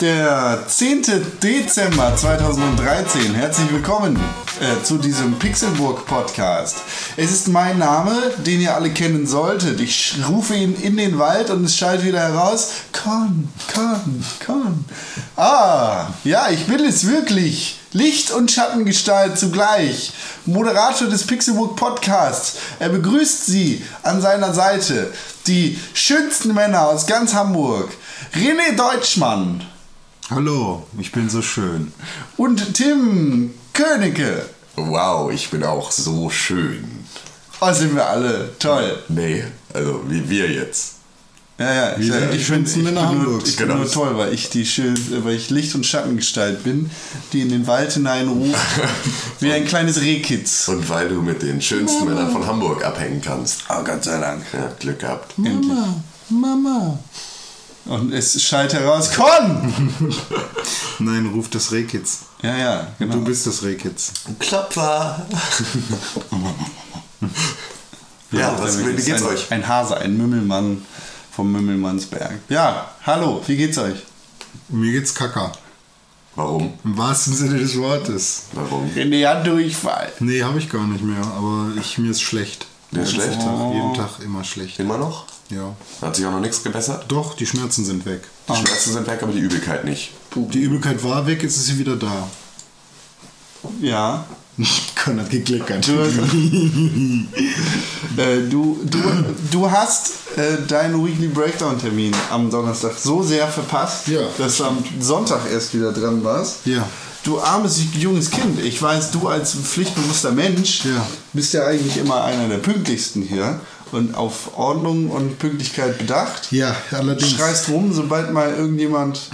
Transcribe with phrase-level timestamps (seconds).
[0.00, 1.02] Der 10.
[1.42, 3.34] Dezember 2013.
[3.34, 4.16] Herzlich willkommen
[4.60, 6.76] äh, zu diesem Pixelburg Podcast.
[7.16, 8.12] Es ist mein Name,
[8.46, 9.80] den ihr alle kennen solltet.
[9.80, 12.70] Ich rufe ihn in den Wald und es schallt wieder heraus.
[12.92, 14.84] Con, Con, Con.
[15.36, 17.80] Ah, ja, ich bin es wirklich.
[17.92, 20.12] Licht- und Schattengestalt zugleich.
[20.46, 22.58] Moderator des Pixelburg Podcasts.
[22.78, 25.12] Er begrüßt Sie an seiner Seite.
[25.48, 27.90] Die schönsten Männer aus ganz Hamburg.
[28.34, 29.64] René Deutschmann
[30.30, 31.92] Hallo, ich bin so schön.
[32.36, 34.44] und Tim Königke.
[34.76, 36.84] Wow, ich bin auch so schön.
[37.60, 39.02] Oh, sind wir alle toll.
[39.08, 40.94] Nee, also wie wir jetzt.
[41.58, 43.50] Ja, ja, ich, Wir sind die schönsten ich, Männer bin nur, Hamburgs.
[43.50, 43.80] ich bin Genau.
[43.80, 46.88] nur toll, weil ich die schön, weil ich Licht- und Schattengestalt bin,
[47.32, 48.54] die in den Wald hineinruft,
[49.40, 50.68] wie ein kleines Rehkitz.
[50.68, 53.64] Und weil du mit den schönsten Männern von Hamburg abhängen kannst.
[53.70, 54.42] Oh, Gott sei Dank.
[54.52, 55.36] Ja, Glück gehabt.
[55.36, 55.96] Mama,
[56.28, 56.98] Mama.
[57.88, 59.72] Und es schallt heraus, Con!
[60.98, 62.26] Nein, ruf das Rehkitz.
[62.42, 63.14] Ja, ja, genau.
[63.14, 64.12] Du bist das Rehkitz.
[64.38, 65.26] Klopfer!
[68.30, 69.50] ja, was, wie geht's ein, euch?
[69.50, 70.84] Ein Hase, ein Mümmelmann
[71.30, 72.40] vom Mümmelmannsberg.
[72.50, 74.02] Ja, hallo, wie geht's euch?
[74.68, 75.52] Mir geht's kacker.
[76.36, 76.74] Warum?
[76.84, 78.42] Im wahrsten Sinne des Wortes.
[78.52, 78.90] Warum?
[78.94, 80.12] René hat Durchfall.
[80.20, 82.66] Nee, habe ich gar nicht mehr, aber ich, mir ist schlecht.
[82.90, 83.40] Dir ist schlecht?
[83.40, 84.78] Tag, jeden Tag immer schlecht.
[84.78, 85.24] Immer noch?
[85.50, 85.74] Ja.
[86.02, 87.06] Hat sich auch noch nichts gebessert?
[87.08, 88.22] Doch, die Schmerzen sind weg.
[88.48, 90.10] Die Schmerzen sind weg, aber die Übelkeit nicht.
[90.34, 92.28] Die Übelkeit war weg, jetzt ist sie wieder da.
[93.80, 94.24] Ja.
[95.04, 95.86] Con hat geklickert.
[95.86, 95.92] Du,
[98.16, 98.98] äh, du, du,
[99.50, 104.20] du hast äh, deinen Weekly Breakdown Termin am Donnerstag so sehr verpasst, Ja.
[104.36, 106.66] dass du am Sonntag erst wieder dran warst.
[106.66, 106.86] Ja.
[107.24, 111.06] Du armes junges Kind, ich weiß, du als pflichtbewusster Mensch Ja.
[111.32, 113.60] bist ja eigentlich immer einer der pünktlichsten hier
[113.92, 116.52] und auf Ordnung und Pünktlichkeit bedacht.
[116.52, 117.32] Ja, allerdings.
[117.32, 119.30] Schreist rum, sobald mal irgendjemand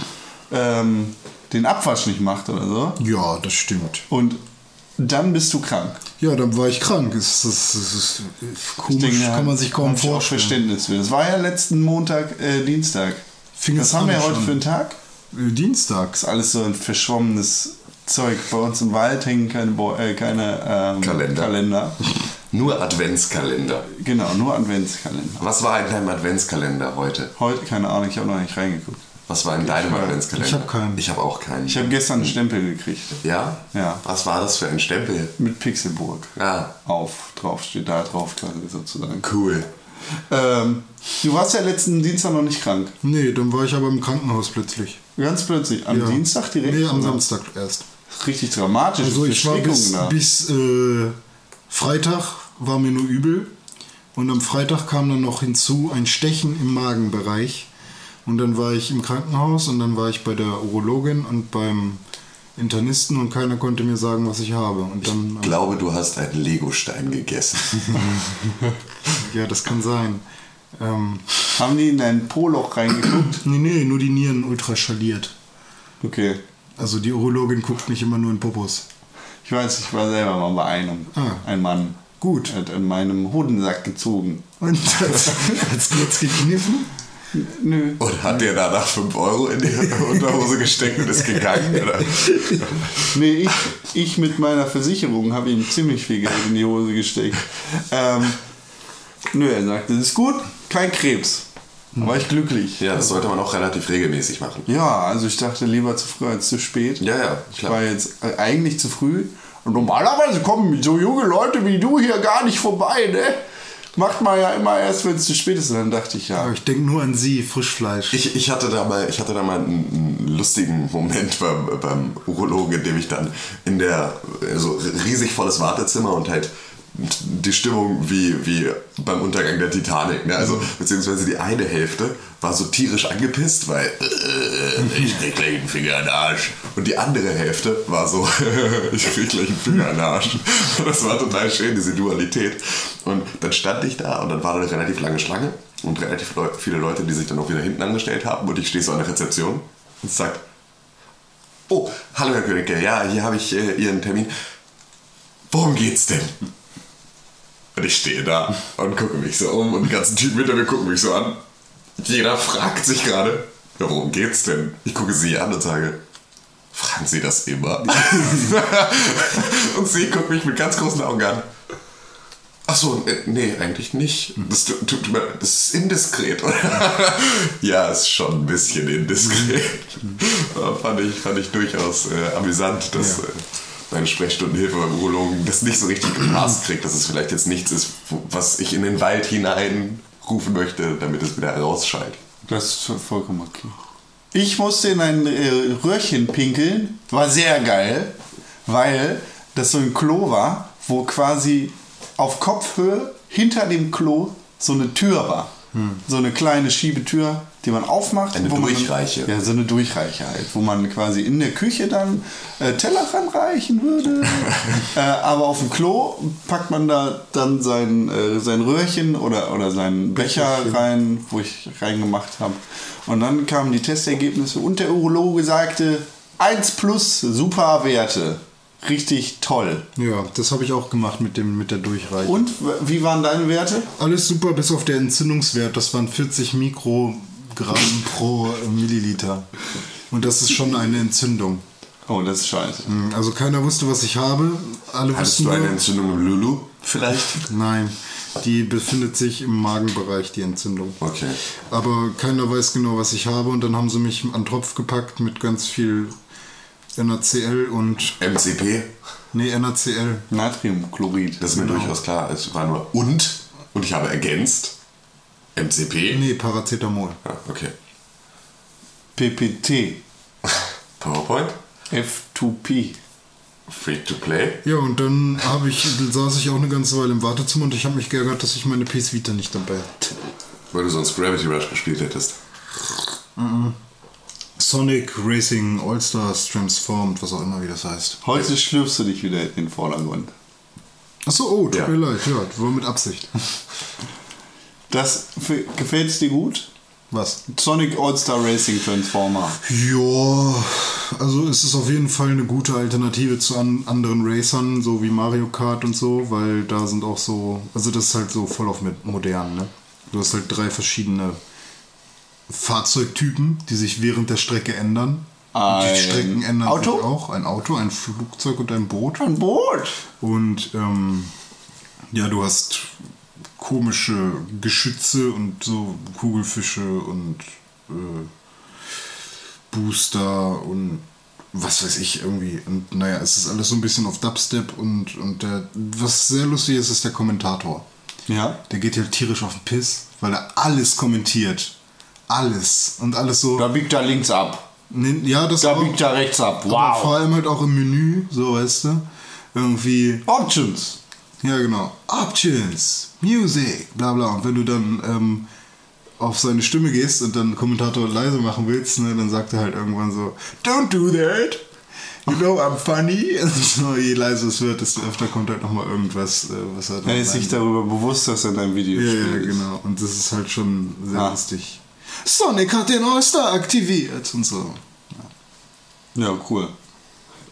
[0.51, 1.15] ähm,
[1.53, 2.93] den Abwasch nicht macht oder so.
[3.03, 4.01] Ja, das stimmt.
[4.09, 4.35] Und
[4.97, 5.91] dann bist du krank.
[6.21, 7.13] Ja, dann war ich krank.
[7.15, 8.21] Es, es, es ist
[8.77, 10.39] komisch, denke, kann man sich kaum ich auch vorstellen.
[10.39, 10.97] Verständnis für.
[10.97, 13.15] Das war ja letzten Montag, äh, Dienstag.
[13.53, 14.45] Fing Was haben wir heute schon.
[14.45, 14.95] für einen Tag?
[15.33, 16.21] Äh, Dienstags.
[16.21, 18.37] Das ist alles so ein verschwommenes Zeug.
[18.51, 21.41] Bei uns im Wald hängen keine, Bo äh, keine ähm, Kalender.
[21.41, 21.95] Kalender.
[22.55, 23.83] Nur Adventskalender.
[24.03, 25.39] Genau, nur Adventskalender.
[25.41, 27.29] Was war in deinem Adventskalender heute?
[27.39, 28.97] Heute, keine Ahnung, ich habe noch nicht reingeguckt.
[29.27, 30.47] Was war in deinem Adventskalender?
[30.47, 30.97] ich hab keinen.
[30.97, 31.65] Ich habe auch keinen.
[31.65, 33.01] Ich habe gestern einen Stempel gekriegt.
[33.23, 33.57] ja?
[33.73, 33.99] Ja.
[34.03, 35.27] Was war das für ein Stempel?
[35.39, 36.27] Mit Pixelburg.
[36.39, 39.21] Ah, Auf, drauf, steht da drauf quasi sozusagen.
[39.33, 39.63] cool.
[40.29, 40.83] Ähm,
[41.23, 42.87] du warst ja letzten Dienstag noch nicht krank.
[43.01, 44.99] Nee, dann war ich aber im Krankenhaus plötzlich.
[45.17, 45.87] Ganz plötzlich.
[45.87, 46.05] Am Ja.
[46.05, 46.75] Dienstag direkt?
[46.75, 47.09] Nee, am Oder?
[47.09, 47.83] Samstag erst.
[48.27, 49.05] Richtig dramatisch.
[49.05, 51.07] Also ich war bis, bis äh,
[51.67, 52.23] Freitag
[52.59, 53.47] war mir nur übel
[54.15, 57.67] und am Freitag kam dann noch hinzu ein Stechen im Magenbereich
[58.25, 61.97] und dann war ich im Krankenhaus und dann war ich bei der Urologin und beim
[62.57, 64.81] Internisten und keiner konnte mir sagen, was ich habe.
[64.81, 67.59] Und dann, Ich glaube, du hast einen Legostein gegessen.
[69.33, 70.21] ja, das kann sein.
[70.79, 71.19] Ähm,
[71.59, 73.41] Haben die in dein Po-Loch reingeguckt?
[73.45, 75.35] nee, nee, nur die Nieren ultraschalliert.
[76.03, 76.35] Okay.
[76.77, 78.87] Also die Urologin guckt nicht immer nur in Popos.
[79.43, 81.05] Ich weiß, ich war selber mal bei einem.
[81.15, 81.31] Ah.
[81.45, 81.95] Ein Mann.
[82.25, 82.55] Gut.
[82.55, 84.41] Hat in meinem Hodensack gezogen.
[84.59, 85.29] Und hat's,
[85.71, 86.83] hat's kurz gekniffen?
[87.61, 87.93] Nö.
[87.99, 89.67] Und hat dir danach 5 Euro in die
[90.09, 91.75] Unterhose gesteckt und ist gegangen?
[91.75, 91.99] Oder?
[93.15, 93.49] Nee, ich,
[93.93, 97.37] ich mit meiner Versicherung habe ihm ziemlich viel Geld in die Hose gesteckt.
[97.91, 98.23] Ähm,
[99.33, 100.33] nö, er sagte, das ist gut,
[100.69, 101.43] kein Krebs.
[101.91, 102.79] Da war ich glücklich.
[102.79, 104.63] Ja, das sollte man auch relativ regelmäßig machen.
[104.65, 107.01] Ja, also ich dachte lieber zu früh als zu spät.
[107.01, 107.73] Ja, ja, Ich klar.
[107.73, 109.25] war jetzt äh, eigentlich zu früh.
[109.65, 113.23] Und normalerweise kommen so junge Leute wie du hier gar nicht vorbei, ne?
[113.97, 115.71] Macht man ja immer erst, wenn es zu spät ist.
[115.71, 118.13] Und dann dachte ich, ja, Aber ich denke nur an sie, Frischfleisch.
[118.13, 122.11] Ich, ich hatte da mal, ich hatte da mal einen, einen lustigen Moment beim, beim
[122.27, 123.31] Urologen, in dem ich dann
[123.63, 124.13] in der
[124.55, 126.49] so riesig volles Wartezimmer und halt
[126.97, 130.25] die Stimmung wie, wie beim Untergang der Titanic.
[130.25, 130.35] Ne?
[130.35, 135.67] Also, beziehungsweise die eine Hälfte war so tierisch angepisst, weil äh, ich krieg gleich einen
[135.67, 136.51] Finger in den Arsch.
[136.75, 138.27] Und die andere Hälfte war so,
[138.93, 140.37] ich krieg gleich einen Finger in den Arsch.
[140.85, 142.61] Das war total schön, diese Dualität.
[143.03, 145.53] Und dann stand ich da und dann war da eine relativ lange Schlange
[145.83, 148.47] und relativ viele Leute, die sich dann auch wieder hinten angestellt haben.
[148.47, 149.59] Und ich stehe so an der Rezeption
[150.01, 150.39] und sag,
[151.67, 154.27] Oh, hallo Herr Königke, ja, hier habe ich äh, Ihren Termin.
[155.51, 156.21] Worum geht's denn?
[157.75, 160.65] Und ich stehe da und gucke mich so um und die ganzen Typen hinter mir
[160.65, 161.35] gucken mich so an.
[162.03, 163.43] Jeder fragt sich gerade,
[163.79, 164.73] ja, worum geht's denn?
[164.85, 165.99] Ich gucke sie an und sage,
[166.71, 167.83] fragen Sie das immer?
[169.77, 171.43] und sie guckt mich mit ganz großen Augen an.
[172.67, 174.33] Ach so, äh, nee, eigentlich nicht.
[174.49, 176.53] Das, tut, mir, das ist indiskret, oder?
[177.61, 179.61] ja, ist schon ein bisschen indiskret.
[180.55, 183.23] Aber fand, ich, fand ich durchaus äh, amüsant, dass äh,
[183.95, 187.71] meine Sprechstundenhilfe beim Urologen das nicht so richtig gepasst kriegt, dass es vielleicht jetzt nichts
[187.71, 187.89] ist,
[188.29, 189.99] was ich in den Wald hinein
[190.29, 192.13] rufen möchte, damit es wieder herausschallt.
[192.47, 193.67] Das ist vollkommen okay.
[194.33, 195.49] Ich musste in ein äh,
[195.83, 196.99] Röhrchen pinkeln.
[197.09, 198.13] War sehr geil,
[198.67, 199.21] weil
[199.55, 201.71] das so ein Klo war, wo quasi
[202.17, 205.49] auf Kopfhöhe hinter dem Klo so eine Tür war.
[206.07, 208.35] So eine kleine Schiebetür, die man aufmacht.
[208.35, 209.25] Eine wo man- Durchreiche.
[209.27, 212.23] ja, so eine Durchreiche halt, wo man quasi in der Küche dann
[212.59, 214.21] äh, Teller ranreichen würde.
[214.95, 216.15] äh, aber auf dem Klo
[216.47, 221.69] packt man da dann sein, äh, sein Röhrchen oder, oder seinen Becher rein, wo ich
[221.81, 222.53] reingemacht habe.
[223.07, 225.99] Und dann kamen die Testergebnisse und der Urologe sagte
[226.37, 228.39] 1 plus, super Werte.
[228.89, 229.81] Richtig toll.
[229.97, 232.29] Ja, das habe ich auch gemacht mit, dem, mit der Durchreiche.
[232.29, 232.51] Und
[232.81, 233.81] wie waren deine Werte?
[233.99, 235.75] Alles super, bis auf der Entzündungswert.
[235.75, 236.53] Das waren 40
[237.55, 239.43] Mikrogramm pro Milliliter.
[240.11, 241.59] Und das ist schon eine Entzündung.
[242.07, 242.83] Oh, das ist scheiße.
[243.15, 244.57] Also keiner wusste, was ich habe.
[244.93, 246.59] Alle Hattest wussten du eine Entzündung im Lulu?
[246.81, 247.51] Vielleicht?
[247.51, 247.89] Nein,
[248.43, 250.93] die befindet sich im Magenbereich, die Entzündung.
[250.99, 251.29] Okay.
[251.71, 253.49] Aber keiner weiß genau, was ich habe.
[253.49, 256.09] Und dann haben sie mich an den Tropf gepackt mit ganz viel
[256.97, 257.97] NaCl und...
[258.19, 258.83] MCP?
[259.33, 260.21] Nee, NaCl.
[260.29, 261.41] Natriumchlorid.
[261.41, 262.29] Das ist mir durchaus klar.
[262.31, 264.75] Es war nur und und ich habe ergänzt
[265.55, 266.17] MCP.
[266.19, 267.09] Nee, Paracetamol.
[267.25, 267.69] Ja, okay.
[269.15, 270.01] PPT.
[270.99, 271.49] PowerPoint?
[271.91, 272.95] F2P.
[273.69, 274.53] Free to play?
[274.65, 277.85] Ja, und dann habe ich, saß ich auch eine ganze Weile im Wartezimmer und ich
[277.85, 280.15] habe mich geärgert, dass ich meine PS Vita nicht dabei hatte.
[280.71, 282.35] Weil du sonst Gravity Rush gespielt hättest.
[284.59, 288.19] Sonic Racing All-Stars Transformed, was auch immer wie das heißt.
[288.27, 290.29] Heute schlürfst du dich wieder in den Vordergrund.
[291.25, 291.87] Achso, oh, tut Ja.
[291.87, 293.27] mir leid, ja, war mit Absicht.
[294.91, 295.27] Das
[295.77, 296.69] gefällt dir gut?
[297.11, 297.43] Was?
[297.59, 299.49] Sonic All-Star Racing Transformer.
[299.69, 300.55] Ja,
[301.19, 305.09] also es ist auf jeden Fall eine gute Alternative zu an anderen Racern, so wie
[305.09, 308.67] Mario Kart und so, weil da sind auch so, also das ist halt so voll
[308.67, 309.67] auf mit modern, ne?
[310.11, 311.33] Du hast halt drei verschiedene
[312.49, 315.25] Fahrzeugtypen, die sich während der Strecke ändern.
[315.53, 316.95] Und Ein die Strecken ändern Auto?
[316.95, 317.29] sich auch.
[317.29, 319.21] Ein Auto, ein Flugzeug und ein Boot.
[319.21, 319.87] Ein Boot.
[320.21, 321.23] Und ähm,
[322.11, 322.79] ja, du hast
[323.65, 324.31] komische
[324.61, 327.37] Geschütze und so Kugelfische und
[327.89, 328.25] äh,
[329.71, 330.99] Booster und
[331.51, 332.61] was weiß ich irgendwie.
[332.67, 336.45] Und naja, es ist alles so ein bisschen auf Dubstep und, und der, was sehr
[336.45, 337.83] lustig ist, ist der Kommentator.
[338.27, 338.59] Ja.
[338.71, 341.75] Der geht ja tierisch auf den Piss, weil er alles kommentiert.
[342.27, 342.97] Alles.
[342.99, 343.57] Und alles so.
[343.57, 344.73] Da biegt er links ab.
[345.23, 345.83] Ja, das Da auch.
[345.83, 346.63] biegt er rechts ab.
[346.65, 346.69] Aber
[347.01, 347.15] vor Wow.
[347.15, 349.01] allem halt auch im Menü, so weißt du.
[349.55, 350.21] Irgendwie.
[350.27, 350.99] Options.
[351.47, 351.95] Ja, genau.
[352.07, 354.27] Options, Music, bla bla.
[354.35, 355.47] Und wenn du dann ähm,
[356.19, 359.75] auf seine Stimme gehst und dann Kommentator leise machen willst, ne, dann sagt er halt
[359.75, 361.57] irgendwann so, Don't do that.
[362.27, 363.37] You know I'm funny.
[363.41, 367.05] Und so, je leiser es wird, desto öfter kommt halt nochmal irgendwas, äh, was er
[367.05, 369.79] Er ist sich darüber bewusst, dass er in deinem Video Ja, ja, genau.
[369.83, 371.29] Und das ist halt schon sehr Ah.
[371.29, 371.79] lustig.
[372.23, 374.73] Sonic hat den All-Star aktiviert und so.
[376.15, 376.67] Ja, cool.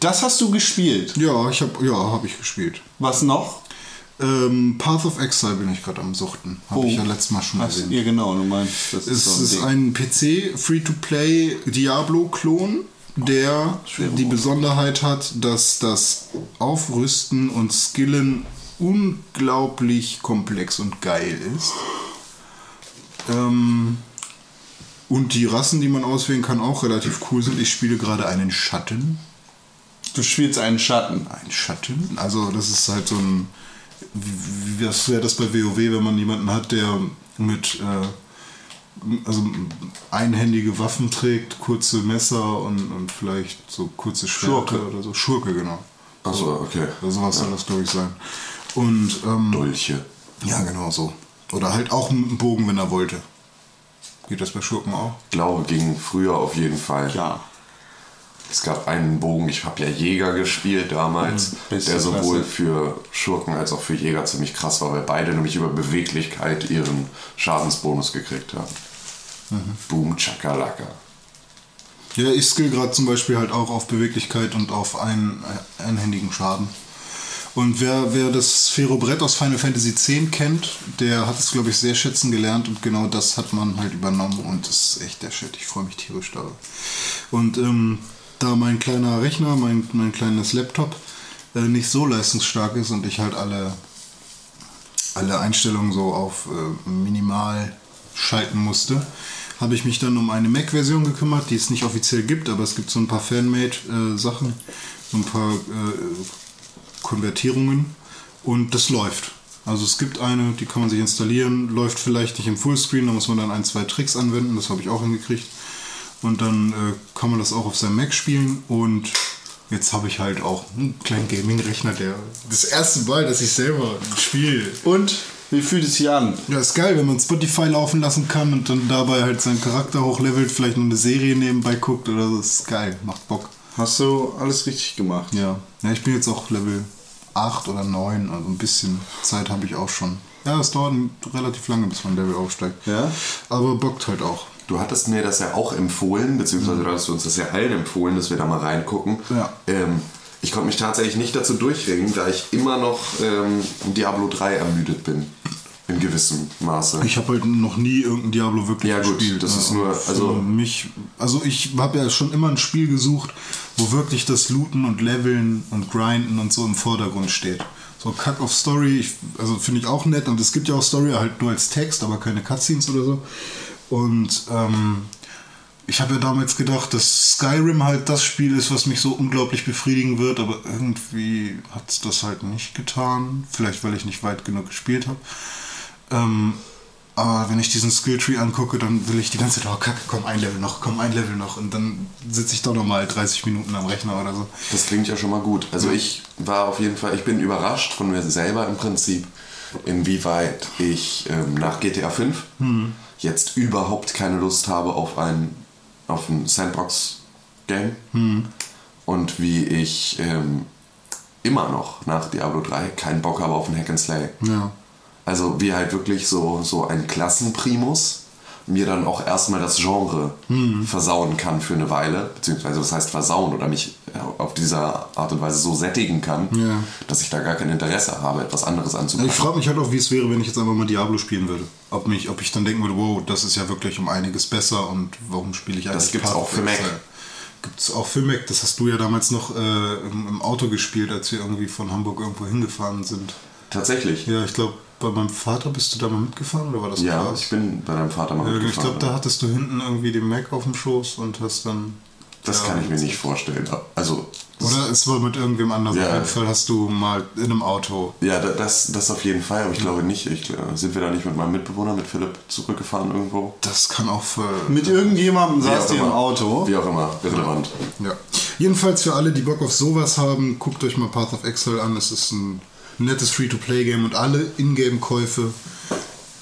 [0.00, 1.16] Das hast du gespielt.
[1.18, 2.80] Ja, ich hab, ja, habe ich gespielt.
[2.98, 3.62] Was noch?
[4.20, 6.60] Ähm, Path of Exile bin ich gerade am Suchten.
[6.70, 6.84] Habe Oh.
[6.86, 7.92] ich ja letztes Mal schon Hast, erwähnt.
[7.92, 10.04] ja, genau, du meinst, das Es ist, ist so ein Ding.
[10.04, 12.84] ein PC Free-to-Play Diablo-Klon,
[13.16, 13.80] der
[14.16, 16.28] die Besonderheit hat, dass das
[16.60, 18.44] Aufrüsten und Skillen
[18.78, 21.72] unglaublich komplex und geil ist.
[23.28, 23.98] Ähm,
[25.08, 27.60] und die Rassen, die man auswählen kann, auch relativ cool sind.
[27.60, 29.18] Ich spiele gerade einen Schatten.
[30.14, 31.26] Du spielst einen Schatten.
[31.28, 32.10] Ein Schatten?
[32.16, 33.48] Also das ist halt so ein...
[34.80, 37.00] Was wäre das bei WoW, wenn man jemanden hat, der
[37.38, 37.80] mit...
[37.80, 38.06] Äh,
[39.24, 39.44] also
[40.10, 44.88] einhändige Waffen trägt, kurze Messer und, und vielleicht so kurze Schwerter Schurke.
[44.88, 45.12] oder so.
[45.12, 45.78] Schurke, genau.
[46.22, 46.86] Achso, okay.
[47.02, 48.08] Oder sowas soll das, glaube ich, sein.
[48.74, 50.04] Und ähm, Dolche.
[50.44, 51.12] ja, genau so.
[51.52, 53.20] Oder halt auch einen Bogen, wenn er wollte.
[54.28, 55.14] Geht das bei Schurken auch?
[55.24, 57.14] Ich glaube, ging früher auf jeden Fall.
[57.14, 57.40] Ja.
[58.54, 62.44] Es gab einen Bogen, ich habe ja Jäger gespielt damals, Mhm, der sowohl Klasse.
[62.44, 67.08] für Schurken als auch für Jäger ziemlich krass war, weil beide nämlich über Beweglichkeit ihren
[67.34, 68.68] Schadensbonus gekriegt haben.
[69.50, 69.76] Mhm.
[69.88, 70.86] Boom Chakalaka.
[72.14, 75.42] Ja, ich skill gerade zum Beispiel halt auch auf Beweglichkeit und auf einen
[75.80, 76.68] äh, einhändigen Schaden.
[77.56, 80.70] Und wer, wer das Sphärobrett aus Final Fantasy X kennt,
[81.00, 84.38] der hat es, glaube ich, sehr schätzen gelernt und genau das hat man halt übernommen
[84.46, 85.56] und das ist echt der Shit.
[85.56, 86.54] Ich freue mich tierisch darüber.
[87.32, 87.98] Und ähm,
[88.38, 90.94] da mein kleiner Rechner, mein, mein kleines Laptop
[91.54, 93.72] äh, nicht so leistungsstark ist und ich halt alle,
[95.14, 97.76] alle Einstellungen so auf äh, minimal
[98.14, 99.04] schalten musste,
[99.60, 102.74] habe ich mich dann um eine Mac-Version gekümmert, die es nicht offiziell gibt, aber es
[102.74, 104.52] gibt so ein paar Fanmade-Sachen,
[105.10, 107.86] so ein paar äh, Konvertierungen
[108.42, 109.32] und das läuft.
[109.66, 113.12] Also es gibt eine, die kann man sich installieren, läuft vielleicht nicht im Fullscreen, da
[113.12, 115.46] muss man dann ein, zwei Tricks anwenden, das habe ich auch hingekriegt.
[116.24, 119.12] Und dann äh, kann man das auch auf seinem Mac spielen und
[119.70, 122.14] jetzt habe ich halt auch einen kleinen Gaming-Rechner, der
[122.48, 124.66] das erste Mal, dass ich selber spiele.
[124.84, 125.16] Und
[125.50, 126.34] wie fühlt es sich an?
[126.48, 130.02] Ja, ist geil, wenn man Spotify laufen lassen kann und dann dabei halt seinen Charakter
[130.02, 132.38] hochlevelt, vielleicht noch eine Serie nebenbei guckt oder so.
[132.38, 133.48] Das ist geil, macht Bock.
[133.76, 135.34] Hast du alles richtig gemacht?
[135.34, 135.60] Ja.
[135.82, 136.84] Ja, ich bin jetzt auch Level
[137.34, 140.16] 8 oder 9, also ein bisschen Zeit habe ich auch schon.
[140.44, 140.94] Ja, es dauert
[141.32, 142.86] relativ lange, bis man Level aufsteigt.
[142.86, 143.10] Ja?
[143.48, 144.46] Aber bockt halt auch.
[144.66, 148.16] Du hattest mir das ja auch empfohlen, beziehungsweise du hast uns das ja allen empfohlen,
[148.16, 149.18] dass wir da mal reingucken.
[149.30, 149.52] Ja.
[149.66, 150.00] Ähm,
[150.40, 153.60] ich konnte mich tatsächlich nicht dazu durchringen, da ich immer noch ähm,
[153.94, 155.26] Diablo 3 ermüdet bin.
[155.86, 157.02] In gewissem Maße.
[157.04, 159.42] Ich habe halt noch nie irgendein Diablo wirklich Ja, gut, gespielt.
[159.42, 160.86] das ist Ja, nur- also- mich,
[161.18, 163.34] also ich habe ja schon immer ein Spiel gesucht,
[163.76, 167.62] wo wirklich das Looten und Leveln und Grinden und so im Vordergrund steht.
[168.02, 170.82] So Cut of Story, ich, also finde ich auch nett und es gibt ja auch
[170.82, 173.22] Story halt nur als Text, aber keine Cutscenes oder so.
[173.94, 175.04] Und ähm,
[175.86, 179.64] ich habe ja damals gedacht, dass Skyrim halt das Spiel ist, was mich so unglaublich
[179.64, 183.46] befriedigen wird, aber irgendwie hat es das halt nicht getan.
[183.48, 185.18] Vielleicht, weil ich nicht weit genug gespielt habe.
[186.10, 186.54] Ähm,
[187.14, 190.26] aber wenn ich diesen Skilltree angucke, dann will ich die ganze Zeit, oh kacke, komm,
[190.26, 191.56] ein Level noch, komm, ein Level noch.
[191.56, 194.48] Und dann sitze ich doch nochmal 30 Minuten am Rechner oder so.
[194.72, 195.68] Das klingt ja schon mal gut.
[195.70, 199.24] Also ich war auf jeden Fall, ich bin überrascht von mir selber im Prinzip,
[199.84, 202.42] inwieweit ich ähm, nach GTA 5
[203.24, 205.54] jetzt überhaupt keine Lust habe auf ein,
[206.06, 207.96] auf ein Sandbox-Game.
[209.06, 210.66] Und wie ich ähm,
[211.42, 214.28] immer noch nach Diablo 3 keinen Bock habe auf ein Hack and Slay.
[214.42, 214.70] Ja.
[215.24, 218.23] Also wie halt wirklich so, so ein Klassenprimus
[218.66, 220.32] mir dann auch erstmal das Genre
[220.86, 223.96] versauen kann für eine Weile, beziehungsweise das heißt versauen oder mich
[224.38, 226.82] auf dieser Art und Weise so sättigen kann, Ja.
[227.08, 229.30] dass ich da gar kein Interesse habe, etwas anderes anzupacken.
[229.30, 231.48] ich frage mich halt auch, wie es wäre, wenn ich jetzt einfach mal Diablo spielen
[231.48, 231.64] würde.
[231.90, 234.88] Ob, mich, ob ich dann denken würde, wow, das ist ja wirklich um einiges besser
[234.88, 236.74] und warum spiele ich eigentlich Das gibt's Path auch für Mac.
[236.74, 237.00] Exile?
[237.62, 238.46] Gibt's auch für Mac.
[238.46, 241.90] Das hast du ja damals noch äh, im, im Auto gespielt, als wir irgendwie von
[241.90, 243.34] Hamburg irgendwo hingefahren sind.
[243.70, 244.26] Tatsächlich.
[244.26, 247.22] Ja, ich glaube, bei meinem Vater bist du da mal mitgefahren oder war das Ja,
[247.22, 247.40] Klaas?
[247.42, 248.90] ich bin bei deinem Vater mal Ja, ich mitgefahren.
[248.98, 251.94] glaube, da hattest du hinten irgendwie den Mac auf dem Schoß und hast dann.
[252.44, 253.66] das Ja, kann ich mir nicht vorstellen.
[253.94, 254.26] Also,
[254.60, 255.96] Oder es war mit irgendwem anders.
[255.96, 256.06] Ja.
[256.08, 258.12] Auf jeden Fall hast du mal in einem Auto.
[258.20, 260.26] ja, da- das, das auf jeden Fall, aber ich glaube nicht.
[260.26, 263.54] Ich, äh, sind wir da nicht mit meinem Mitbewohner, mit Philipp, zurückgefahren irgendwo?
[263.62, 264.48] Das kann auch für.
[264.68, 266.12] Mit irgendjemandem Wie saß auch ihr im.
[266.12, 266.66] Auto.
[266.68, 267.70] Wie auch immer, irrelevant.
[268.00, 268.12] Ja.
[268.58, 271.96] Jedenfalls für alle, die Bock auf sowas haben, guckt euch mal Path of Exile an.
[271.96, 272.60] Es ist ein
[272.98, 275.52] nettes Free-to-Play-Game und alle Ingame-Käufe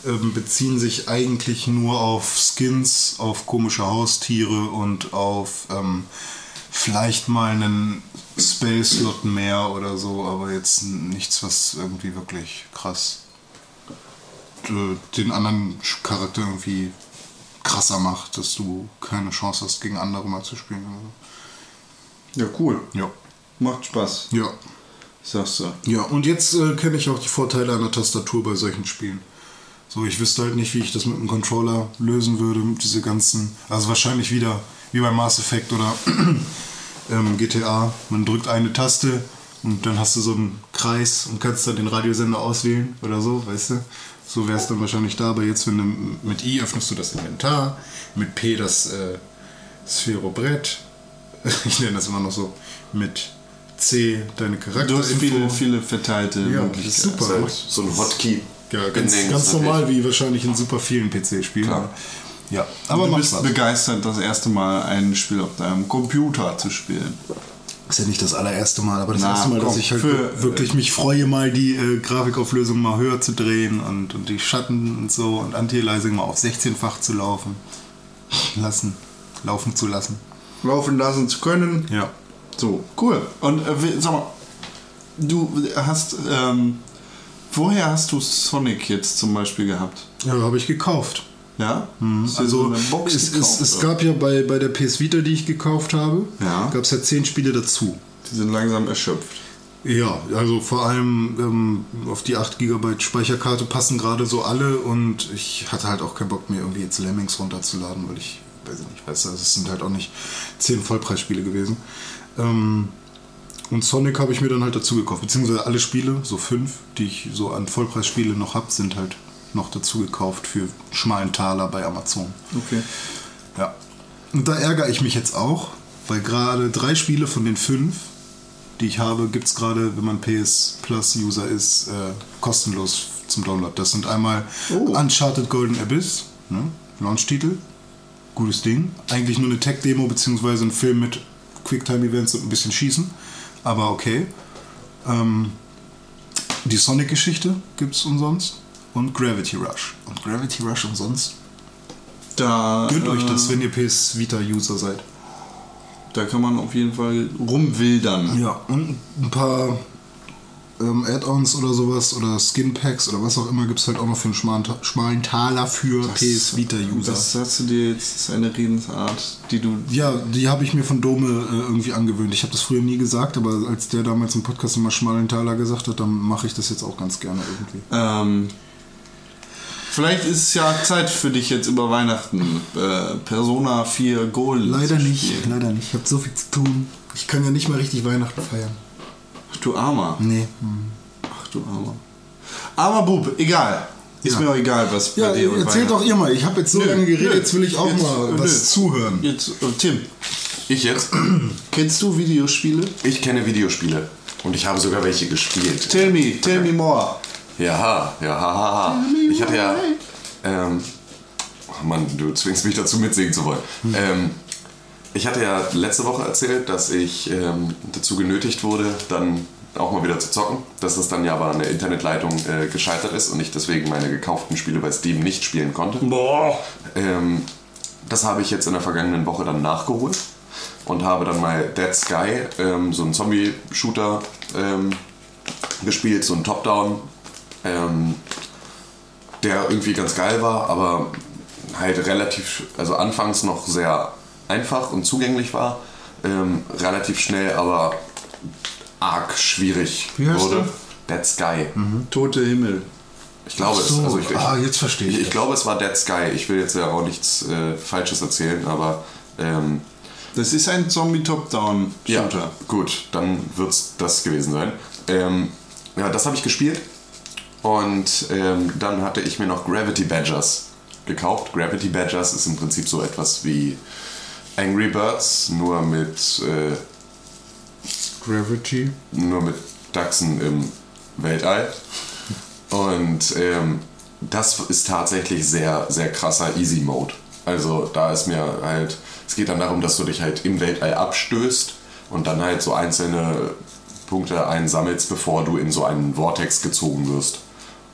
[0.05, 6.05] ähm, beziehen sich eigentlich nur auf Skins, auf komische Haustiere und auf ähm,
[6.71, 8.03] vielleicht mal einen
[8.39, 13.19] Spell-Slot mehr oder so, aber jetzt nichts, was irgendwie wirklich krass
[15.17, 16.93] den anderen Charakter irgendwie
[17.63, 20.85] krasser macht, dass du keine Chance hast, gegen andere mal zu spielen.
[22.35, 22.81] Ja, cool.
[22.93, 23.11] Ja.
[23.59, 24.53] Macht Spaß, Ja.
[25.23, 25.73] Sagst du.
[25.87, 29.21] Ja, und jetzt äh, kenne ich auch die Vorteile einer Tastatur bei solchen Spielen.
[29.89, 33.55] So, ich wüsste halt nicht, wie ich das mit einem Controller lösen würde, diese ganzen,
[33.69, 34.61] also wahrscheinlich wieder
[34.93, 35.95] wie bei Mass Effect oder
[37.11, 37.93] ähm, GTA.
[38.09, 39.23] Man drückt eine Taste
[39.63, 43.47] und dann hast du so einen Kreis und kannst dann den Radiosender auswählen oder so,
[43.47, 43.85] weißt du?
[44.27, 47.13] So wäre es dann wahrscheinlich da, aber jetzt, wenn du mit I öffnest du das
[47.13, 47.79] Inventar,
[48.15, 49.19] mit P das äh,
[49.87, 50.79] Sphärobrett,
[51.67, 52.55] ich nenne das immer noch so,
[52.95, 53.31] mit
[53.83, 54.87] C deine Charakter.
[54.87, 56.85] Du hast viele, viele verteilte Ja, Möglichkeiten.
[56.85, 57.25] das ist super.
[57.25, 58.41] Ist halt so ein Hotkey.
[58.71, 61.71] Ja, ganz, ganz normal, wie wahrscheinlich in super vielen PC-Spielen.
[62.51, 63.43] Ja, Aber du bist Spaß.
[63.43, 67.13] begeistert, das erste Mal ein Spiel auf deinem Computer zu spielen.
[67.89, 70.01] Ist ja nicht das allererste Mal, aber das Na, erste Mal, dass komm, ich halt
[70.01, 74.39] für- wirklich mich freue, mal die äh, Grafikauflösung mal höher zu drehen und, und die
[74.39, 77.57] Schatten und so und Anti-Aliasing mal auf 16-fach zu laufen
[78.57, 78.95] lassen,
[79.45, 80.17] laufen zu lassen.
[80.63, 81.87] Laufen lassen zu können.
[81.91, 82.11] Ja.
[82.57, 83.21] So, cool.
[83.41, 84.27] Und äh, sag mal,
[85.19, 86.79] du hast, ähm,
[87.53, 90.03] woher hast du Sonic jetzt zum Beispiel gehabt?
[90.25, 91.25] Ja, habe ich gekauft.
[91.59, 91.89] Ja?
[92.01, 93.89] Du Also so eine Box es, es, gekauft, es oder?
[93.89, 96.71] gab ja bei, bei der PS Vita, die ich gekauft habe, Ja.
[96.73, 97.97] gab es ja zehn Spiele dazu.
[98.31, 99.37] Die sind langsam erschöpft.
[99.85, 105.29] Ja, also vor allem ähm, auf die 8 GB Speicherkarte passen gerade so alle und
[105.35, 108.89] ich hatte halt auch keinen Bock mehr irgendwie jetzt Lemmings runterzuladen, weil ich, weiß ich
[108.89, 110.13] nicht, weiß, es sind halt auch nicht
[110.59, 111.77] 10 Vollpreisspiele gewesen.
[112.39, 112.89] Ähm,
[113.71, 117.05] und Sonic habe ich mir dann halt dazu gekauft, beziehungsweise alle Spiele, so fünf, die
[117.05, 119.17] ich so an Vollpreisspiele noch habe, sind halt
[119.55, 122.33] noch dazu gekauft für schmalen Taler bei Amazon.
[122.55, 122.83] Okay.
[123.57, 123.75] Ja.
[124.33, 125.69] Und da ärgere ich mich jetzt auch,
[126.09, 127.97] weil gerade drei Spiele von den fünf,
[128.81, 133.45] die ich habe, gibt es gerade, wenn man PS Plus User ist, äh, kostenlos zum
[133.45, 133.73] Download.
[133.75, 134.97] Das sind einmal Oh.
[134.99, 136.65] Uncharted Golden Abyss, ne?
[137.01, 137.57] Launch-Titel.
[138.35, 138.93] Gutes Ding.
[139.11, 141.21] Eigentlich nur eine Tech-Demo beziehungsweise ein Film mit
[141.65, 143.11] Quicktime-Events und ein bisschen Schießen.
[143.65, 144.27] Aber okay.
[145.07, 145.53] Ähm,
[146.65, 148.61] die Sonic-Geschichte gibt es umsonst.
[148.95, 149.95] Und Gravity Rush.
[150.07, 151.35] Und Gravity Rush umsonst
[152.37, 155.03] Da, Gönnt euch äh, das, wenn ihr PS Vita-User seid.
[156.13, 158.39] Da kann man auf jeden Fall rumwildern.
[158.41, 159.79] Ja, und ein paar
[160.81, 164.17] ähm, Add-ons oder sowas oder Skin-Packs oder was auch immer gibt es halt auch noch
[164.17, 167.13] für einen schmalen, schmalen Taler für PS Vita-User.
[167.13, 169.77] Das hast du dir jetzt, das ist eine Redensart, die du.
[169.91, 172.35] Ja, die habe ich mir von Dome äh, irgendwie angewöhnt.
[172.35, 175.57] Ich habe das früher nie gesagt, aber als der damals im Podcast immer schmalen Taler
[175.57, 177.79] gesagt hat, dann mache ich das jetzt auch ganz gerne irgendwie.
[177.93, 178.49] Ähm,
[179.91, 184.65] vielleicht ist es ja Zeit für dich jetzt über Weihnachten äh, Persona 4 Gold.
[184.65, 185.89] Leider nicht, leider nicht.
[185.89, 186.87] Ich habe so viel zu tun.
[187.15, 188.71] Ich kann ja nicht mal richtig Weihnachten feiern.
[189.53, 190.17] Ach, du Armer.
[190.21, 190.47] Nee.
[191.25, 191.95] Ach du Armer.
[192.77, 193.87] Armer Bub, egal.
[194.23, 194.41] Ist Ja.
[194.41, 196.33] mir auch egal, was bei Ja, dir und erzähl doch ihr mal.
[196.33, 197.39] Ich habe jetzt so Nö, lange geredet, nö.
[197.39, 198.59] jetzt will ich auch Jetzt, mal äh, was nö.
[198.67, 199.19] zuhören.
[199.23, 200.01] Jetzt, äh, Tim,
[200.69, 201.11] Ich jetzt?
[201.73, 202.85] kennst du Videospiele?
[203.03, 204.09] Ich kenne Videospiele.
[204.45, 205.89] Und ich habe sogar welche gespielt.
[205.89, 207.17] Tell me, tell me more.
[207.59, 209.05] Ja, ja, ha, ha, ha.
[209.31, 209.75] Ich hatte ja.
[210.45, 210.81] Ähm,
[211.69, 213.61] oh Mann, du zwingst mich dazu mitsingen zu wollen.
[213.95, 214.31] Ähm,
[215.15, 220.03] ich hatte ja letzte Woche erzählt, dass ich ähm, dazu genötigt wurde, dann auch mal
[220.03, 220.59] wieder zu zocken.
[220.81, 224.09] Dass es dann ja aber an der Internetleitung äh, gescheitert ist und ich deswegen meine
[224.09, 225.99] gekauften Spiele bei Steam nicht spielen konnte.
[225.99, 226.59] Boah.
[226.95, 227.43] Ähm,
[228.09, 230.19] das habe ich jetzt in der vergangenen Woche dann nachgeholt
[230.85, 234.21] und habe dann mal Dead Sky, ähm, so einen Zombie-Shooter,
[234.57, 234.91] ähm,
[235.85, 237.01] gespielt, so einen Top-Down,
[237.65, 238.15] ähm,
[239.43, 241.07] der irgendwie ganz geil war, aber
[241.79, 244.13] halt relativ, also anfangs noch sehr
[244.53, 245.81] einfach und zugänglich war,
[246.25, 247.95] ähm, relativ schnell, aber
[249.01, 250.65] arg schwierig Wie heißt wurde.
[251.09, 251.17] der?
[251.17, 251.67] Dead Sky.
[252.11, 252.83] Tote Himmel.
[253.47, 253.89] Ich glaube es.
[253.89, 255.15] So, Also ich, ich, ah, jetzt verstehe ich.
[255.17, 256.31] ich, ich glaube, es war Dead Sky.
[256.35, 259.03] Ich will jetzt ja auch nichts äh, Falsches erzählen, aber
[259.39, 259.81] ähm,
[260.37, 262.39] Das ist ein Zombie-Top-Down-Shooter.
[262.39, 264.73] ja, gut, dann wird es das gewesen sein.
[265.09, 265.49] Ähm,
[265.97, 266.81] ja, das habe ich gespielt
[267.63, 270.67] und ähm, dann hatte ich mir noch Gravity Badgers
[271.07, 271.53] gekauft.
[271.53, 273.77] Gravity Badgers ist im Prinzip so etwas wie
[274.57, 276.77] Angry Birds, nur mit, äh,
[278.25, 278.91] Gravity.
[279.13, 279.55] nur mit
[279.93, 280.73] Dachsen im
[281.17, 281.73] Weltall.
[282.71, 283.81] Und ähm,
[284.21, 287.15] das ist tatsächlich sehr, sehr krasser Easy Mode.
[287.45, 290.95] Also da ist mir halt, es geht dann darum, dass du dich halt im Weltall
[290.95, 291.75] abstößt
[292.11, 293.51] und dann halt so einzelne
[294.07, 297.39] Punkte einsammelst, bevor du in so einen Vortex gezogen wirst.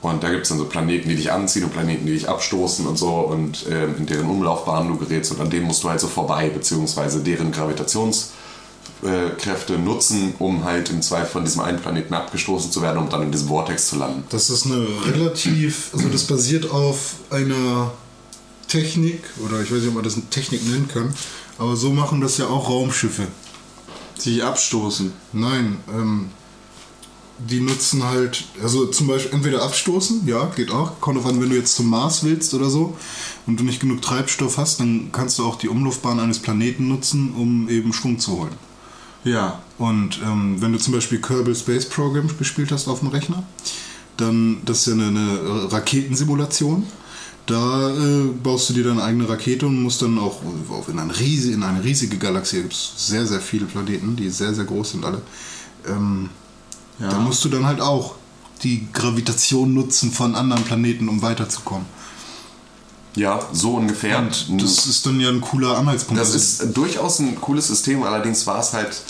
[0.01, 2.87] Und da gibt es dann so Planeten, die dich anziehen und Planeten, die dich abstoßen
[2.87, 5.99] und so und ähm, in deren Umlaufbahn du gerätst und an denen musst du halt
[5.99, 12.71] so vorbei, beziehungsweise deren Gravitationskräfte nutzen, um halt im Zweifel von diesem einen Planeten abgestoßen
[12.71, 14.23] zu werden, um dann in diesem Vortex zu landen.
[14.31, 17.91] Das ist eine relativ, also das basiert auf einer
[18.69, 21.13] Technik, oder ich weiß nicht, ob man das eine Technik nennen kann,
[21.59, 23.27] aber so machen das ja auch Raumschiffe.
[24.17, 25.13] Sich abstoßen.
[25.33, 26.31] Nein, ähm,
[27.38, 31.01] die nutzen halt, also zum Beispiel entweder abstoßen, ja, geht auch.
[31.01, 32.96] Kommt auf an, wenn du jetzt zum Mars willst oder so
[33.46, 37.33] und du nicht genug Treibstoff hast, dann kannst du auch die Umlaufbahn eines Planeten nutzen,
[37.35, 38.55] um eben Schwung zu holen.
[39.24, 39.61] Ja.
[39.79, 43.44] Und ähm, wenn du zum Beispiel Kerbal Space Program gespielt hast auf dem Rechner,
[44.16, 46.85] dann das ist ja eine, eine Raketensimulation.
[47.46, 51.18] Da äh, baust du dir deine eigene Rakete und musst dann auch auf in, eine
[51.18, 54.90] riesige, in eine riesige Galaxie, gibt es sehr, sehr viele Planeten, die sehr, sehr groß
[54.92, 55.22] sind alle.
[55.87, 56.29] Ähm,
[57.01, 57.09] Ja.
[57.09, 58.15] Da musst du dann halt auch
[58.63, 61.87] die Gravitation nutzen von anderen Planeten, um weiterzukommen.
[63.15, 64.19] Ja, so ungefähr.
[64.19, 66.21] Und das ist dann ja ein cooler Anhaltspunkt.
[66.21, 69.01] Das Also, ist durchaus ein cooles System, allerdings war es halt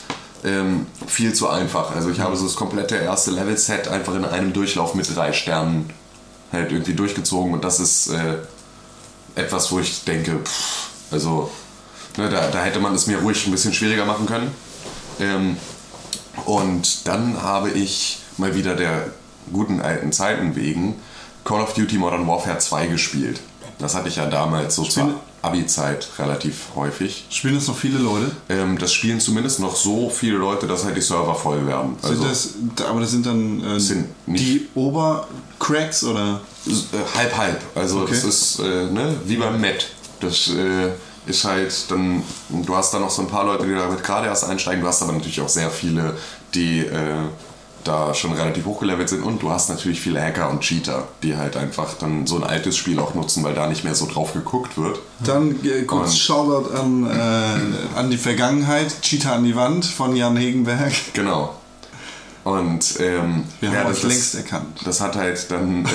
[0.44, 1.94] ähm, viel zu einfach.
[1.94, 5.90] Also ich habe so das komplette erste Level-Set einfach in einem Durchlauf mit drei Sternen
[6.52, 8.36] halt irgendwie durchgezogen und das ist äh,
[9.34, 11.50] etwas, wo ich denke, pff, also
[12.16, 14.50] ne, da, da hätte man es mir ruhig ein bisschen schwieriger machen können.
[15.20, 15.56] Ähm,
[16.46, 19.06] und dann habe ich mal wieder der
[19.52, 20.96] guten alten Zeiten wegen
[21.44, 23.40] Call of Duty Modern Warfare 2 gespielt.
[23.78, 27.24] Das hatte ich ja damals so Spiel- zur Abi-Zeit relativ häufig.
[27.30, 28.32] Spielen das noch viele Leute?
[28.48, 31.96] Ähm, das spielen zumindest noch so viele Leute, dass halt die Server voll werden.
[32.02, 36.40] Also sind das, aber das sind dann äh, Sind die Obercracks oder?
[36.66, 37.60] äh, halb halb.
[37.74, 38.10] Also Okay.
[38.10, 39.86] das ist äh, ne, wie beim Met.
[40.20, 40.88] Das äh,
[41.28, 44.44] ist halt dann, du hast dann noch so ein paar Leute, die damit gerade erst
[44.44, 44.80] einsteigen.
[44.82, 46.16] Du hast aber natürlich auch sehr viele,
[46.54, 47.16] die äh,
[47.84, 51.56] da schon relativ hochgelevelt sind und du hast natürlich viele Hacker und Cheater, die halt
[51.56, 54.76] einfach dann so ein altes Spiel auch nutzen, weil da nicht mehr so drauf geguckt
[54.76, 54.98] wird.
[55.20, 59.00] Dann äh, kurz Und- Shoutout an, äh, an die Vergangenheit.
[59.02, 60.92] Cheater an die Wand von Jan Hegenberg.
[61.14, 61.54] Genau.
[62.44, 64.80] Und ähm, Wir ja, haben das längst erkannt.
[64.84, 65.88] Das hat halt dann äh,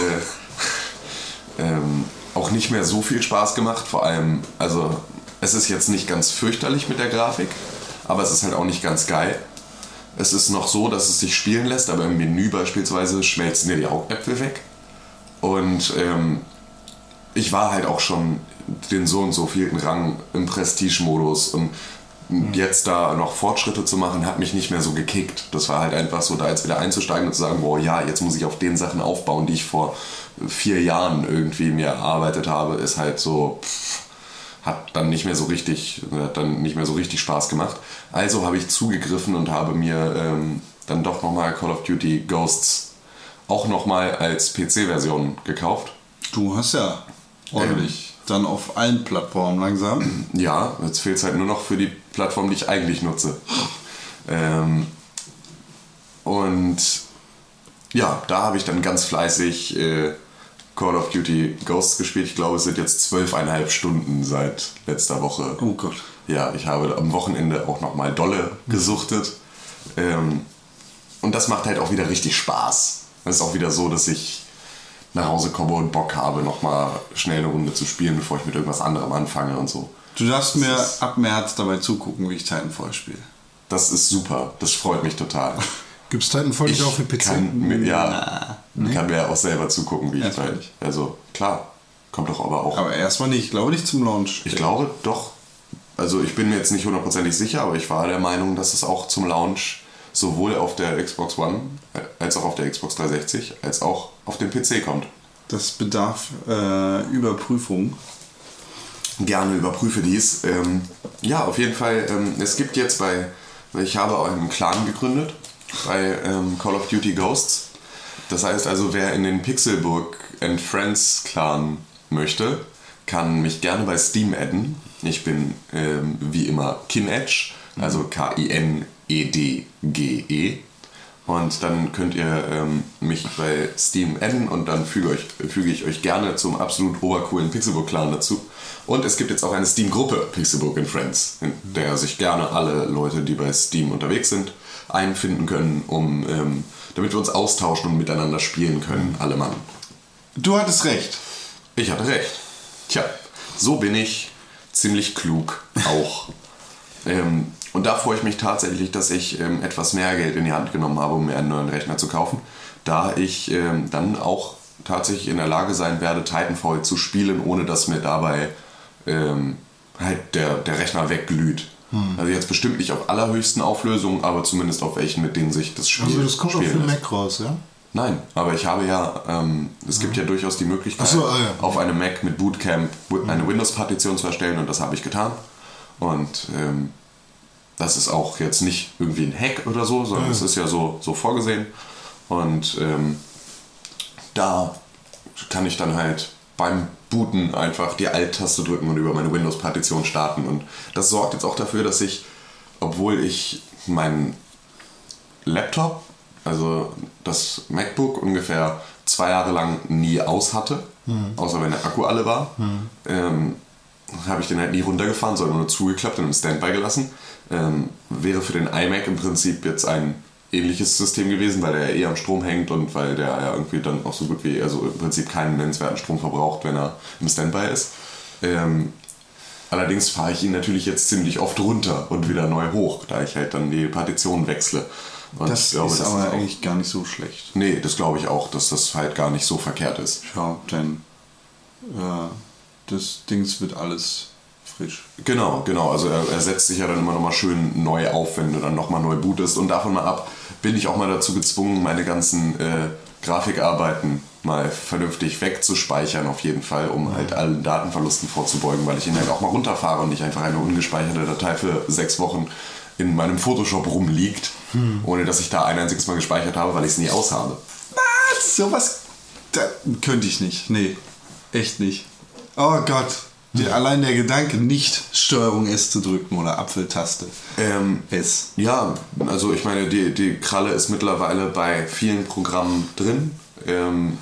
[1.59, 3.87] ähm, auch nicht mehr so viel Spaß gemacht.
[3.87, 4.95] Vor allem, also
[5.43, 7.49] es ist jetzt nicht ganz fürchterlich mit der Grafik,
[8.07, 9.37] aber es ist halt auch nicht ganz geil.
[10.17, 13.77] Es ist noch so, dass es sich spielen lässt, aber im Menü beispielsweise schmelzen dir
[13.77, 14.61] die Augäpfel weg.
[15.41, 16.41] Und ähm,
[17.33, 18.39] ich war halt auch schon
[18.91, 21.71] den so und so vierten Rang im Prestige-Modus und
[22.53, 25.45] jetzt da noch Fortschritte zu machen, hat mich nicht mehr so gekickt.
[25.51, 28.21] Das war halt einfach so, da jetzt wieder einzusteigen und zu sagen, boah, ja, jetzt
[28.21, 29.95] muss ich auf den Sachen aufbauen, die ich vor
[30.47, 34.02] vier Jahren irgendwie mir erarbeitet habe, ist halt so, pff,
[34.63, 37.75] hat dann nicht mehr so richtig, hat dann nicht mehr so richtig Spaß gemacht.
[38.11, 42.93] Also habe ich zugegriffen und habe mir ähm, dann doch nochmal Call of Duty Ghosts
[43.47, 45.91] auch nochmal als PC-Version gekauft.
[46.31, 47.03] Du hast ja
[47.51, 50.25] ordentlich dann auf allen Plattformen langsam.
[50.33, 53.37] Ja, jetzt fehlt es halt nur noch für die Plattform, die ich eigentlich nutze.
[54.29, 54.87] Ähm,
[56.23, 56.77] und
[57.91, 60.13] ja, da habe ich dann ganz fleißig äh,
[60.75, 62.27] Call of Duty Ghosts gespielt.
[62.27, 65.57] Ich glaube, es sind jetzt zwölfeinhalb Stunden seit letzter Woche.
[65.61, 65.95] Oh Gott.
[66.27, 69.33] Ja, ich habe am Wochenende auch nochmal dolle gesuchtet.
[69.97, 70.45] Ähm,
[71.21, 73.01] und das macht halt auch wieder richtig Spaß.
[73.25, 74.43] Es ist auch wieder so, dass ich
[75.13, 78.55] nach Hause komme und Bock habe, nochmal schnell eine Runde zu spielen, bevor ich mit
[78.55, 79.89] irgendwas anderem anfange und so.
[80.15, 83.19] Du darfst mir ab März dabei zugucken, wie ich Titanfall spiele.
[83.69, 84.53] Das ist super.
[84.59, 85.55] Das freut mich total.
[86.13, 87.23] Gibt es Titanfall nicht Ich auch für PC?
[87.23, 88.57] kann mir, ja,
[88.93, 90.47] kann mir auch selber zugucken, wie ich bei.
[90.79, 91.71] Also klar,
[92.11, 92.77] kommt doch aber auch.
[92.77, 94.43] Aber erstmal nicht, ich glaube nicht zum Launch.
[94.45, 95.31] Ich glaube doch.
[95.97, 98.83] Also ich bin mir jetzt nicht hundertprozentig sicher, aber ich war der Meinung, dass es
[98.83, 101.61] auch zum Launch sowohl auf der Xbox One
[102.19, 105.07] als auch auf der Xbox 360 als auch auf den PC kommt.
[105.47, 107.97] Das bedarf äh, Überprüfung.
[109.19, 110.43] Gerne überprüfe dies.
[110.43, 110.83] Ähm,
[111.23, 112.05] ja, auf jeden Fall.
[112.07, 113.29] Ähm, es gibt jetzt bei,
[113.81, 115.33] ich habe auch einen Clan gegründet
[115.85, 117.69] bei ähm, Call of Duty Ghosts.
[118.29, 121.77] Das heißt also, wer in den Pixelburg and Friends Clan
[122.09, 122.65] möchte,
[123.05, 124.75] kann mich gerne bei Steam adden.
[125.01, 128.87] Ich bin ähm, wie immer Kinedge, also K-I-N-E-D-G-E.
[131.25, 135.85] Und dann könnt ihr ähm, mich bei Steam adden und dann füge, euch, füge ich
[135.85, 138.41] euch gerne zum absolut obercoolen Pixelbook-Clan dazu.
[138.87, 142.85] Und es gibt jetzt auch eine Steam-Gruppe Pixelbook and Friends, in der sich gerne alle
[142.85, 144.51] Leute, die bei Steam unterwegs sind,
[144.89, 146.63] einfinden können, um, ähm,
[146.95, 149.53] damit wir uns austauschen und miteinander spielen können, alle Mann.
[150.35, 151.17] Du hattest recht.
[151.75, 152.31] Ich hatte recht.
[152.89, 153.03] Tja,
[153.57, 154.31] so bin ich
[154.71, 156.29] ziemlich klug auch.
[157.05, 160.51] ähm, und da freue ich mich tatsächlich, dass ich ähm, etwas mehr Geld in die
[160.51, 162.39] Hand genommen habe, um mir einen neuen Rechner zu kaufen,
[162.83, 167.65] da ich ähm, dann auch tatsächlich in der Lage sein werde, Titanfall zu spielen, ohne
[167.65, 168.49] dass mir dabei
[169.07, 169.57] ähm,
[169.99, 171.67] halt der, der Rechner wegglüht.
[172.17, 175.89] Also jetzt bestimmt nicht auf allerhöchsten Auflösungen, aber zumindest auf welchen, mit denen sich das
[175.89, 176.85] Spiel Also das kommt für lässt.
[176.85, 177.55] Mac raus, ja?
[177.95, 181.63] Nein, aber ich habe ja, ähm, es gibt ja durchaus die Möglichkeit, so, ah, ja.
[181.63, 182.89] auf einem Mac mit Bootcamp
[183.27, 185.31] eine Windows-Partition zu erstellen und das habe ich getan.
[185.99, 186.89] Und ähm,
[187.77, 190.97] das ist auch jetzt nicht irgendwie ein Hack oder so, sondern es ist ja so,
[191.01, 191.67] so vorgesehen.
[192.29, 193.17] Und ähm,
[194.33, 194.75] da
[195.49, 200.45] kann ich dann halt beim Booten einfach die Alt-Taste drücken und über meine Windows-Partition starten.
[200.45, 200.63] Und
[200.95, 202.25] das sorgt jetzt auch dafür, dass ich,
[202.79, 204.35] obwohl ich meinen
[205.45, 206.03] Laptop,
[206.43, 210.83] also das MacBook, ungefähr zwei Jahre lang nie aus hatte,
[211.37, 212.51] außer wenn der Akku alle war.
[213.07, 213.55] Ähm,
[214.27, 217.11] habe ich den halt nie runtergefahren, sondern nur zugeklappt und im Standby gelassen.
[217.51, 220.15] Ähm, wäre für den iMac im Prinzip jetzt ein
[220.53, 223.79] ähnliches System gewesen, weil der ja eh am Strom hängt und weil der ja irgendwie
[223.79, 227.27] dann auch so gut wie, also im Prinzip keinen nennenswerten Strom verbraucht, wenn er im
[227.27, 227.89] Standby ist.
[228.41, 228.93] Ähm,
[229.69, 233.35] allerdings fahre ich ihn natürlich jetzt ziemlich oft runter und wieder neu hoch, da ich
[233.35, 234.85] halt dann die Partition wechsle.
[235.39, 237.55] Und Das glaube, ist das aber auch- eigentlich gar nicht so schlecht.
[237.55, 240.23] Nee, das glaube ich auch, dass das halt gar nicht so verkehrt ist.
[240.35, 241.01] Ja, denn
[241.97, 242.27] äh,
[242.87, 244.27] das Dings wird alles
[244.63, 245.03] frisch.
[245.25, 245.89] Genau, genau.
[245.91, 248.75] Also er, er setzt sich ja dann immer nochmal schön neu auf, wenn du dann
[248.75, 249.57] nochmal neu bootest.
[249.57, 250.29] Und davon mal ab
[250.63, 252.89] bin ich auch mal dazu gezwungen, meine ganzen äh,
[253.21, 259.15] Grafikarbeiten mal vernünftig wegzuspeichern auf jeden Fall, um halt allen Datenverlusten vorzubeugen, weil ich ihn
[259.15, 262.47] halt auch mal runterfahre und nicht einfach eine ungespeicherte Datei für sechs Wochen
[262.97, 264.51] in meinem Photoshop rumliegt,
[265.05, 267.57] ohne dass ich da ein einziges Mal gespeichert habe, weil ich es nie aushabe.
[267.95, 268.55] Was?
[268.55, 269.01] Sowas
[269.51, 269.61] da,
[270.01, 270.69] könnte ich nicht.
[270.69, 270.97] Nee,
[271.51, 272.05] echt nicht.
[272.55, 273.15] Oh Gott.
[273.53, 277.27] Die, allein der Gedanke, nicht Steuerung S zu drücken oder Apfeltaste.
[277.59, 278.53] Ähm, S.
[278.55, 278.95] Ja,
[279.27, 283.31] also ich meine, die, die Kralle ist mittlerweile bei vielen Programmen drin.
[283.67, 284.17] Ähm,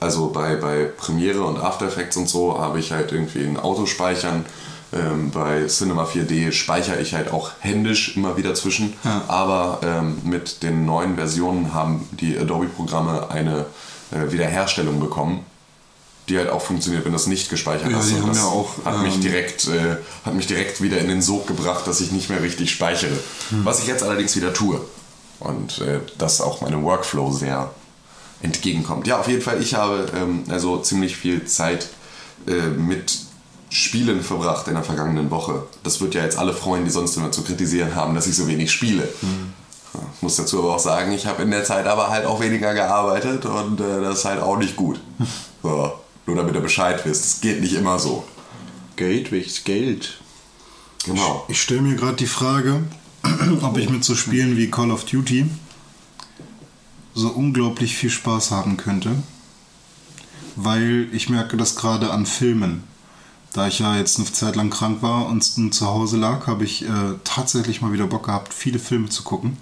[0.00, 4.44] also bei, bei Premiere und After Effects und so habe ich halt irgendwie ein Autospeichern.
[4.92, 8.94] Ähm, bei Cinema 4D speichere ich halt auch händisch immer wieder zwischen.
[9.04, 9.22] Ja.
[9.28, 13.66] Aber ähm, mit den neuen Versionen haben die Adobe-Programme eine
[14.10, 15.44] äh, Wiederherstellung bekommen,
[16.28, 18.12] die halt auch funktioniert, wenn das nicht gespeichert Ja, hast.
[18.12, 21.20] Und das ja auch, hat, mich ähm, direkt, äh, hat mich direkt wieder in den
[21.22, 23.18] Sog gebracht, dass ich nicht mehr richtig speichere.
[23.64, 24.80] Was ich jetzt allerdings wieder tue.
[25.40, 27.70] Und äh, das auch meinem Workflow sehr
[28.42, 29.06] entgegenkommt.
[29.06, 31.88] Ja, auf jeden Fall, ich habe ähm, also ziemlich viel Zeit
[32.46, 33.18] äh, mit
[33.70, 35.64] Spielen verbracht in der vergangenen Woche.
[35.82, 38.46] Das wird ja jetzt alle freuen, die sonst immer zu kritisieren haben, dass ich so
[38.46, 39.08] wenig spiele.
[39.94, 42.40] Ja, Ich muss dazu aber auch sagen, ich habe in der Zeit aber halt auch
[42.40, 45.00] weniger gearbeitet und äh, das ist halt auch nicht gut.
[45.64, 45.92] So,
[46.26, 48.24] nur damit ihr Bescheid wisst, es geht nicht immer so.
[48.96, 50.20] Geld, welches Geld?
[51.04, 51.44] Genau.
[51.48, 52.84] Ich stelle mir gerade die Frage,
[53.62, 55.46] ob ich mit so Spielen wie Call of Duty
[57.14, 59.10] so unglaublich viel Spaß haben könnte.
[60.56, 62.84] Weil ich merke das gerade an Filmen.
[63.52, 66.84] Da ich ja jetzt eine Zeit lang krank war und zu Hause lag, habe ich
[66.84, 69.58] äh, tatsächlich mal wieder Bock gehabt, viele Filme zu gucken.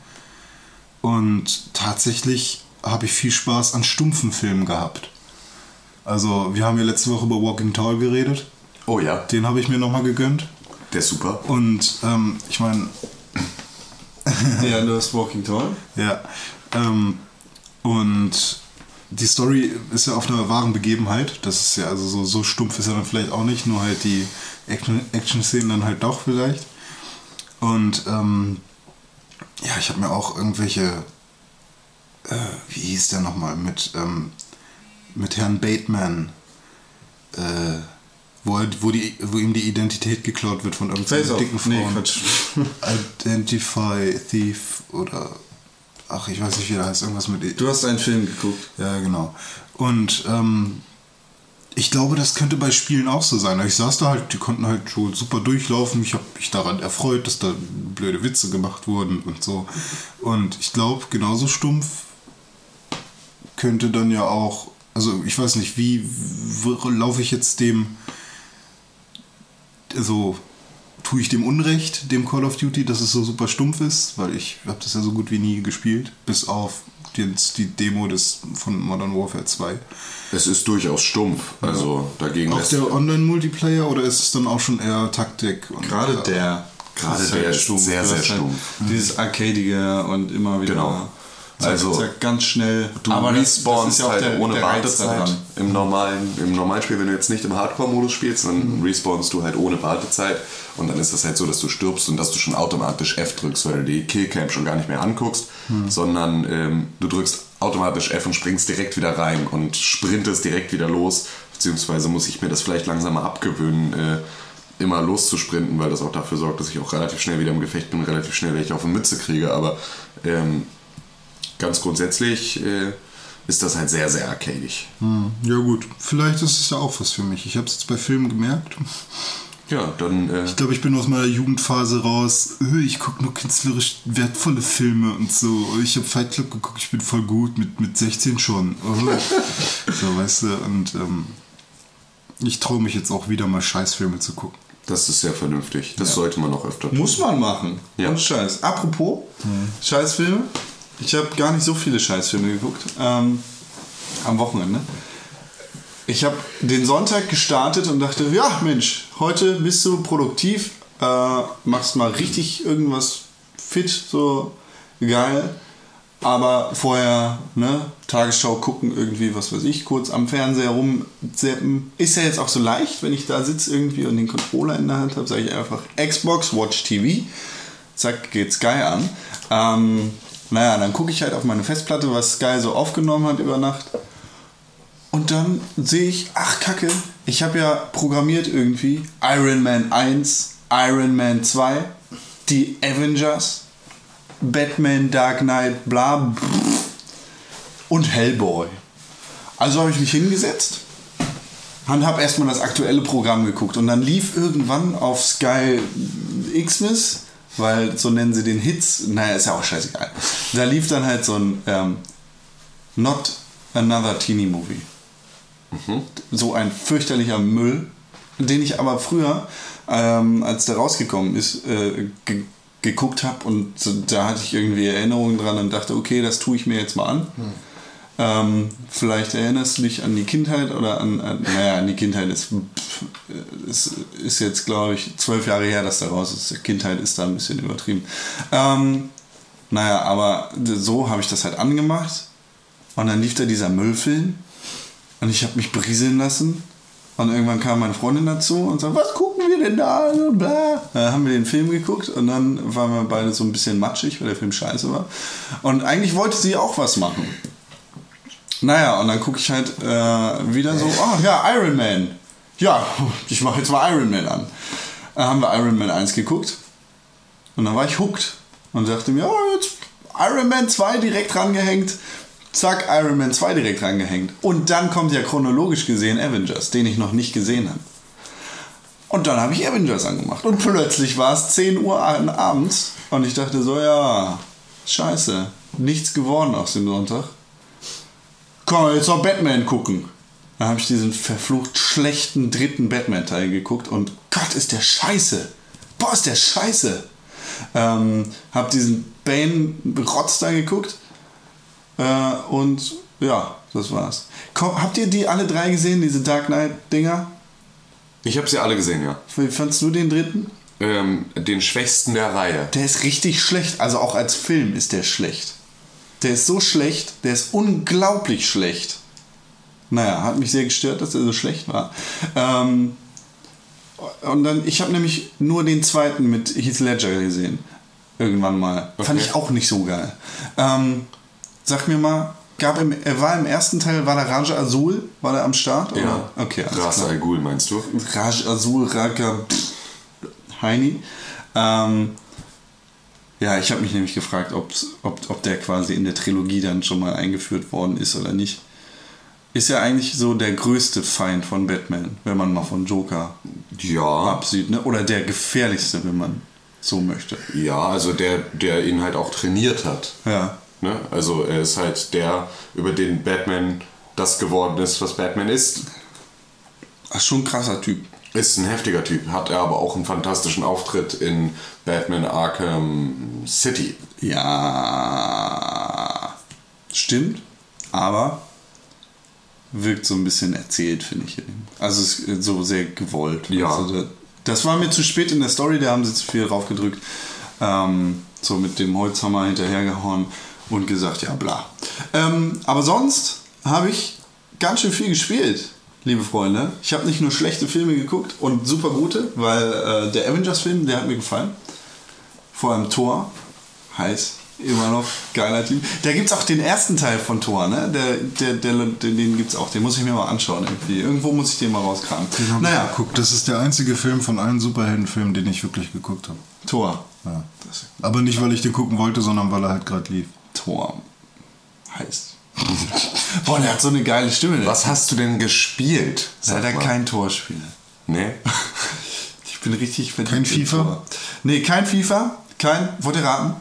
[1.00, 5.10] Und tatsächlich habe ich viel Spaß an stumpfen Filmen gehabt.
[6.10, 8.46] Also, wir haben ja letzte Woche über Walking Tall geredet.
[8.86, 10.48] Oh ja, Den habe ich mir nochmal gegönnt.
[10.92, 11.48] der ist super.
[11.48, 12.88] Und ähm, ich meine,
[14.68, 15.68] Ja, du hast Walking Tall.
[15.96, 16.20] ja.
[16.72, 17.18] Ähm,
[17.82, 18.60] und
[19.10, 21.38] die Story ist ja auf einer wahren Begebenheit.
[21.42, 24.02] Das ist ja, also so, so stumpf ist er dann vielleicht auch nicht, nur halt
[24.04, 24.26] die
[24.68, 26.66] Action- Action-Szenen dann halt doch vielleicht.
[27.60, 28.58] Und ähm,
[29.62, 31.02] ja, ich habe mir auch irgendwelche,
[32.28, 32.36] äh,
[32.68, 34.32] wie hieß der nochmal, mit, ähm,
[35.14, 36.30] mit Herrn Bateman,
[37.36, 37.78] äh,
[38.44, 41.70] wo, er, wo, die, wo ihm die Identität geklaut wird von irgendeiner dicken Frau.
[41.70, 42.20] Nee, Quatsch.
[43.18, 45.30] Identify Thief oder
[46.10, 47.52] ach, ich weiß nicht, wie der heißt, irgendwas mit E.
[47.52, 48.70] Du hast einen Film geguckt.
[48.78, 49.34] Ja, genau.
[49.74, 50.82] Und ähm,
[51.74, 53.64] ich glaube, das könnte bei Spielen auch so sein.
[53.64, 56.02] Ich saß da halt, die konnten halt so super durchlaufen.
[56.02, 57.54] Ich habe mich daran erfreut, dass da
[57.94, 59.66] blöde Witze gemacht wurden und so.
[60.20, 62.04] Und ich glaube, genauso stumpf
[63.56, 66.04] könnte dann ja auch, also ich weiß nicht, wie
[66.90, 67.86] laufe ich jetzt dem,
[69.96, 70.36] also
[71.02, 74.34] tue ich dem Unrecht, dem Call of Duty, dass es so super stumpf ist, weil
[74.34, 76.82] ich habe das ja so gut wie nie gespielt, bis auf
[77.16, 79.78] die, die Demo des, von Modern Warfare 2.
[80.32, 84.78] Es ist durchaus stumpf, also dagegen Auch der Online-Multiplayer oder ist es dann auch schon
[84.78, 85.70] eher Taktik?
[85.70, 86.20] Und Gerade ja.
[86.20, 86.70] der.
[86.94, 87.82] Gerade ist der halt ist stumpf.
[87.82, 88.58] sehr, sehr halt stumpf.
[88.80, 90.74] Dieses Arcadige und immer wieder.
[90.74, 91.08] Genau.
[91.60, 92.88] Zack, Also, zack, ganz schnell.
[93.02, 95.30] Du Aber respawnst ja auch halt der- ohne der Wartezeit.
[95.56, 98.82] Im normalen, Im normalen Spiel, wenn du jetzt nicht im Hardcore-Modus spielst, dann Mhm.
[98.82, 100.36] respawnst du halt ohne Wartezeit.
[100.78, 103.36] Und dann ist das halt so, dass du stirbst und dass du schon automatisch F
[103.36, 105.90] drückst, weil du die Killcam schon gar nicht mehr anguckst, Mhm.
[105.90, 110.88] sondern ähm, du drückst automatisch F und springst direkt wieder rein und sprintest direkt wieder
[110.88, 111.26] los.
[111.52, 114.18] Beziehungsweise muss ich mir das vielleicht langsam mal abgewöhnen, äh,
[114.82, 117.90] immer loszusprinten, weil das auch dafür sorgt, dass ich auch relativ schnell wieder im Gefecht
[117.90, 119.52] bin, relativ schnell welche auf die Mütze kriege.
[119.52, 119.76] Aber
[120.24, 120.62] ähm,
[121.60, 122.92] ganz grundsätzlich äh,
[123.46, 124.88] ist das halt sehr, sehr arcadig.
[124.98, 127.46] Hm, Ja gut, vielleicht ist es ja auch was für mich.
[127.46, 128.76] Ich habe es jetzt bei Filmen gemerkt.
[129.68, 132.56] Ja, dann äh, Ich glaube, ich bin aus meiner Jugendphase raus.
[132.84, 135.48] Ich gucke nur künstlerisch wertvolle Filme und so.
[135.82, 138.72] Ich habe Fight Club geguckt, ich bin voll gut, mit, mit 16 schon.
[138.72, 139.92] Äh.
[139.92, 141.26] so, weißt du, und ähm,
[142.40, 144.58] ich traue mich jetzt auch wieder mal Scheißfilme zu gucken.
[144.86, 145.94] das ist sehr vernünftig.
[145.98, 146.98] Das sollte man auch öfter tun.
[146.98, 147.78] Muss man machen.
[147.96, 148.08] Ja.
[148.08, 148.62] Und Scheiß.
[148.64, 149.20] Apropos
[149.82, 150.40] Scheißfilme.
[151.00, 152.82] Ich habe gar nicht so viele Scheißfilme geguckt.
[152.98, 153.42] Ähm,
[154.24, 154.80] am Wochenende.
[156.06, 161.96] Ich habe den Sonntag gestartet und dachte, ja Mensch, heute bist du produktiv, äh, machst
[161.96, 163.20] mal richtig irgendwas
[163.56, 164.52] fit, so
[165.00, 165.54] geil.
[166.22, 171.92] Aber vorher, ne, Tagesschau gucken, irgendwie, was weiß ich, kurz am Fernseher rumzappen.
[171.96, 174.88] Ist ja jetzt auch so leicht, wenn ich da sitze irgendwie und den Controller in
[174.88, 177.24] der Hand habe, sage ich einfach Xbox, Watch TV.
[177.94, 179.08] Zack, geht Sky an.
[179.50, 180.10] Ähm,
[180.50, 183.86] naja, dann gucke ich halt auf meine Festplatte, was Sky so aufgenommen hat über Nacht.
[185.10, 186.88] Und dann sehe ich, ach Kacke,
[187.26, 191.84] ich habe ja programmiert irgendwie Iron Man 1, Iron Man 2,
[192.48, 193.62] die Avengers,
[194.40, 196.34] Batman, Dark Knight, bla,
[197.88, 198.68] und Hellboy.
[199.56, 200.80] Also habe ich mich hingesetzt
[201.86, 205.80] und habe erstmal das aktuelle Programm geguckt und dann lief irgendwann auf Sky
[206.64, 207.24] Xmas,
[207.60, 210.10] weil so nennen sie den Hits, naja, ist ja auch scheißegal.
[210.52, 211.96] Da lief dann halt so ein ähm,
[212.96, 213.32] Not
[213.74, 214.80] Another Teeny Movie.
[216.32, 217.88] So ein fürchterlicher Müll,
[218.38, 219.46] den ich aber früher,
[219.88, 222.44] ähm, als der rausgekommen ist, äh, ge
[222.82, 223.74] geguckt habe und
[224.10, 227.04] da hatte ich irgendwie Erinnerungen dran und dachte, okay, das tue ich mir jetzt mal
[227.04, 227.26] an.
[228.22, 232.28] Ähm, vielleicht erinnerst du dich an die Kindheit oder an, an naja, an die Kindheit
[232.28, 233.04] ist, pff,
[233.66, 236.62] ist, ist jetzt, glaube ich, zwölf Jahre her, dass der raus ist.
[236.62, 238.04] Kindheit ist da ein bisschen übertrieben.
[238.52, 239.08] Ähm,
[239.70, 242.26] naja, aber so habe ich das halt angemacht
[242.94, 244.34] und dann lief da dieser Müllfilm
[245.22, 246.62] und ich habe mich berieseln lassen.
[247.16, 250.10] Und irgendwann kam meine Freundin dazu und sagte, was gucken wir denn da?
[250.10, 250.82] Und bla.
[250.92, 254.20] Dann haben wir den Film geguckt und dann waren wir beide so ein bisschen matschig,
[254.20, 255.06] weil der Film scheiße war.
[255.62, 257.26] Und eigentlich wollte sie auch was machen.
[258.62, 262.14] Naja, und dann gucke ich halt äh, wieder so, oh ja, Iron Man.
[262.58, 262.86] Ja,
[263.28, 264.46] ich mache jetzt mal Iron Man an.
[265.14, 266.58] Dann haben wir Iron Man 1 geguckt
[267.56, 268.34] und dann war ich hooked
[268.72, 269.72] und dachte mir, oh, jetzt
[270.18, 271.94] Iron Man 2 direkt rangehängt.
[272.52, 274.32] Zack, Iron Man 2 direkt rangehängt.
[274.42, 277.80] Und dann kommt ja chronologisch gesehen Avengers, den ich noch nicht gesehen habe.
[279.08, 280.44] Und dann habe ich Avengers angemacht.
[280.44, 282.92] Und plötzlich war es 10 Uhr abends.
[283.10, 284.38] Und ich dachte so, ja,
[284.86, 285.46] scheiße,
[285.78, 287.24] nichts geworden aus dem Sonntag.
[288.70, 290.08] Komm, jetzt noch Batman gucken.
[290.60, 295.48] Dann habe ich diesen verflucht schlechten dritten Batman-Teil geguckt und Gott, ist der scheiße.
[295.98, 297.02] Boah, ist der scheiße.
[297.74, 300.94] Ähm, hab diesen Bane-Rotz da geguckt
[301.98, 304.26] äh, und ja, das war's.
[304.54, 307.28] Komm, habt ihr die alle drei gesehen, diese Dark Knight-Dinger?
[308.22, 309.18] Ich habe sie alle gesehen, ja.
[309.34, 310.48] Wie fandst du den dritten?
[310.78, 312.68] Ähm, den schwächsten der Reihe.
[312.74, 313.80] Der ist richtig schlecht.
[313.80, 315.54] Also auch als Film ist der schlecht.
[316.22, 318.98] Der ist so schlecht, der ist unglaublich schlecht.
[319.90, 321.90] Naja, hat mich sehr gestört, dass er so schlecht war.
[322.36, 322.96] Ähm,
[324.22, 327.58] und dann, ich habe nämlich nur den zweiten mit Heath Ledger gesehen.
[328.18, 328.92] Irgendwann mal.
[328.98, 329.18] Fand Okay.
[329.20, 330.12] ich auch nicht so geil.
[330.56, 331.06] Ähm,
[331.64, 335.32] sag mir mal, gab im, er war im ersten Teil, war der Raja Azul, war
[335.32, 335.92] der am Start?
[335.92, 336.02] Oder?
[336.02, 336.30] Ja.
[336.36, 336.64] Okay.
[336.64, 337.82] Al Ghul meinst du?
[338.14, 339.40] Raj Azul, Raka,
[340.62, 341.02] Heini.
[341.54, 342.10] Ähm,
[343.40, 344.70] ja, ich habe mich nämlich gefragt, ob,
[345.02, 348.60] ob der quasi in der Trilogie dann schon mal eingeführt worden ist oder nicht.
[349.52, 353.34] Ist ja eigentlich so der größte Feind von Batman, wenn man mal von Joker
[353.78, 354.24] Ja.
[354.26, 354.70] absieht.
[354.70, 354.80] Ne?
[354.82, 356.42] Oder der gefährlichste, wenn man
[356.80, 357.36] so möchte.
[357.54, 360.12] Ja, also der, der ihn halt auch trainiert hat.
[360.24, 360.58] Ja.
[360.82, 361.00] Ne?
[361.10, 363.80] Also er ist halt der, über den Batman
[364.16, 365.82] das geworden ist, was Batman ist.
[367.10, 368.04] Ach, schon ein krasser Typ.
[368.32, 371.52] Ist ein heftiger Typ, hat er aber auch einen fantastischen Auftritt in
[371.84, 373.96] Batman Arkham City.
[374.20, 374.36] Ja,
[376.92, 377.42] stimmt,
[377.90, 378.40] aber
[379.72, 381.42] wirkt so ein bisschen erzählt, finde ich.
[381.80, 382.02] Also
[382.40, 383.50] so sehr gewollt.
[383.50, 383.74] Ja.
[383.74, 384.08] Also da-
[384.44, 387.02] das war mir zu spät in der Story, da haben sie zu viel draufgedrückt.
[387.60, 390.26] Ähm, so mit dem Holzhammer hinterhergehauen
[390.70, 391.66] und gesagt, ja bla.
[392.12, 394.18] Ähm, aber sonst habe ich
[394.58, 395.68] ganz schön viel gespielt,
[396.04, 396.72] liebe Freunde.
[396.82, 400.98] Ich habe nicht nur schlechte Filme geguckt und super gute, weil äh, der Avengers-Film, der
[400.98, 401.50] hat mir gefallen.
[402.52, 403.30] Vor allem Thor.
[403.96, 404.34] Heiß.
[404.58, 405.82] Immer noch geiler Typ.
[406.02, 407.90] Da gibt es auch den ersten Teil von Thor, ne?
[407.92, 409.70] Der, der, der, den, gibt es auch.
[409.70, 411.00] Den muss ich mir mal anschauen irgendwie.
[411.00, 412.26] Irgendwo muss ich den mal rauskramen.
[412.38, 413.16] Den hab ich Naja, geguckt.
[413.16, 416.38] Das ist der einzige Film von allen Superheldenfilmen, den ich wirklich geguckt habe.
[416.66, 417.04] Thor.
[417.24, 417.42] Ja.
[418.02, 420.26] Aber nicht, weil ich den gucken wollte, sondern weil er halt gerade lief.
[420.52, 421.00] Thor.
[421.98, 422.29] Heiß.
[423.44, 424.64] Boah, der hat so eine geile Stimme.
[424.66, 426.30] Was hast du denn gespielt?
[426.46, 426.84] Leider mal.
[426.84, 427.60] kein Torspieler.
[428.06, 428.32] Nee?
[429.62, 430.46] Ich bin richtig verdient.
[430.46, 430.76] Kein in FIFA?
[430.78, 431.06] Tor.
[431.42, 432.38] Nee, kein FIFA.
[432.58, 432.88] Kein.
[433.00, 433.60] Wollt ihr raten?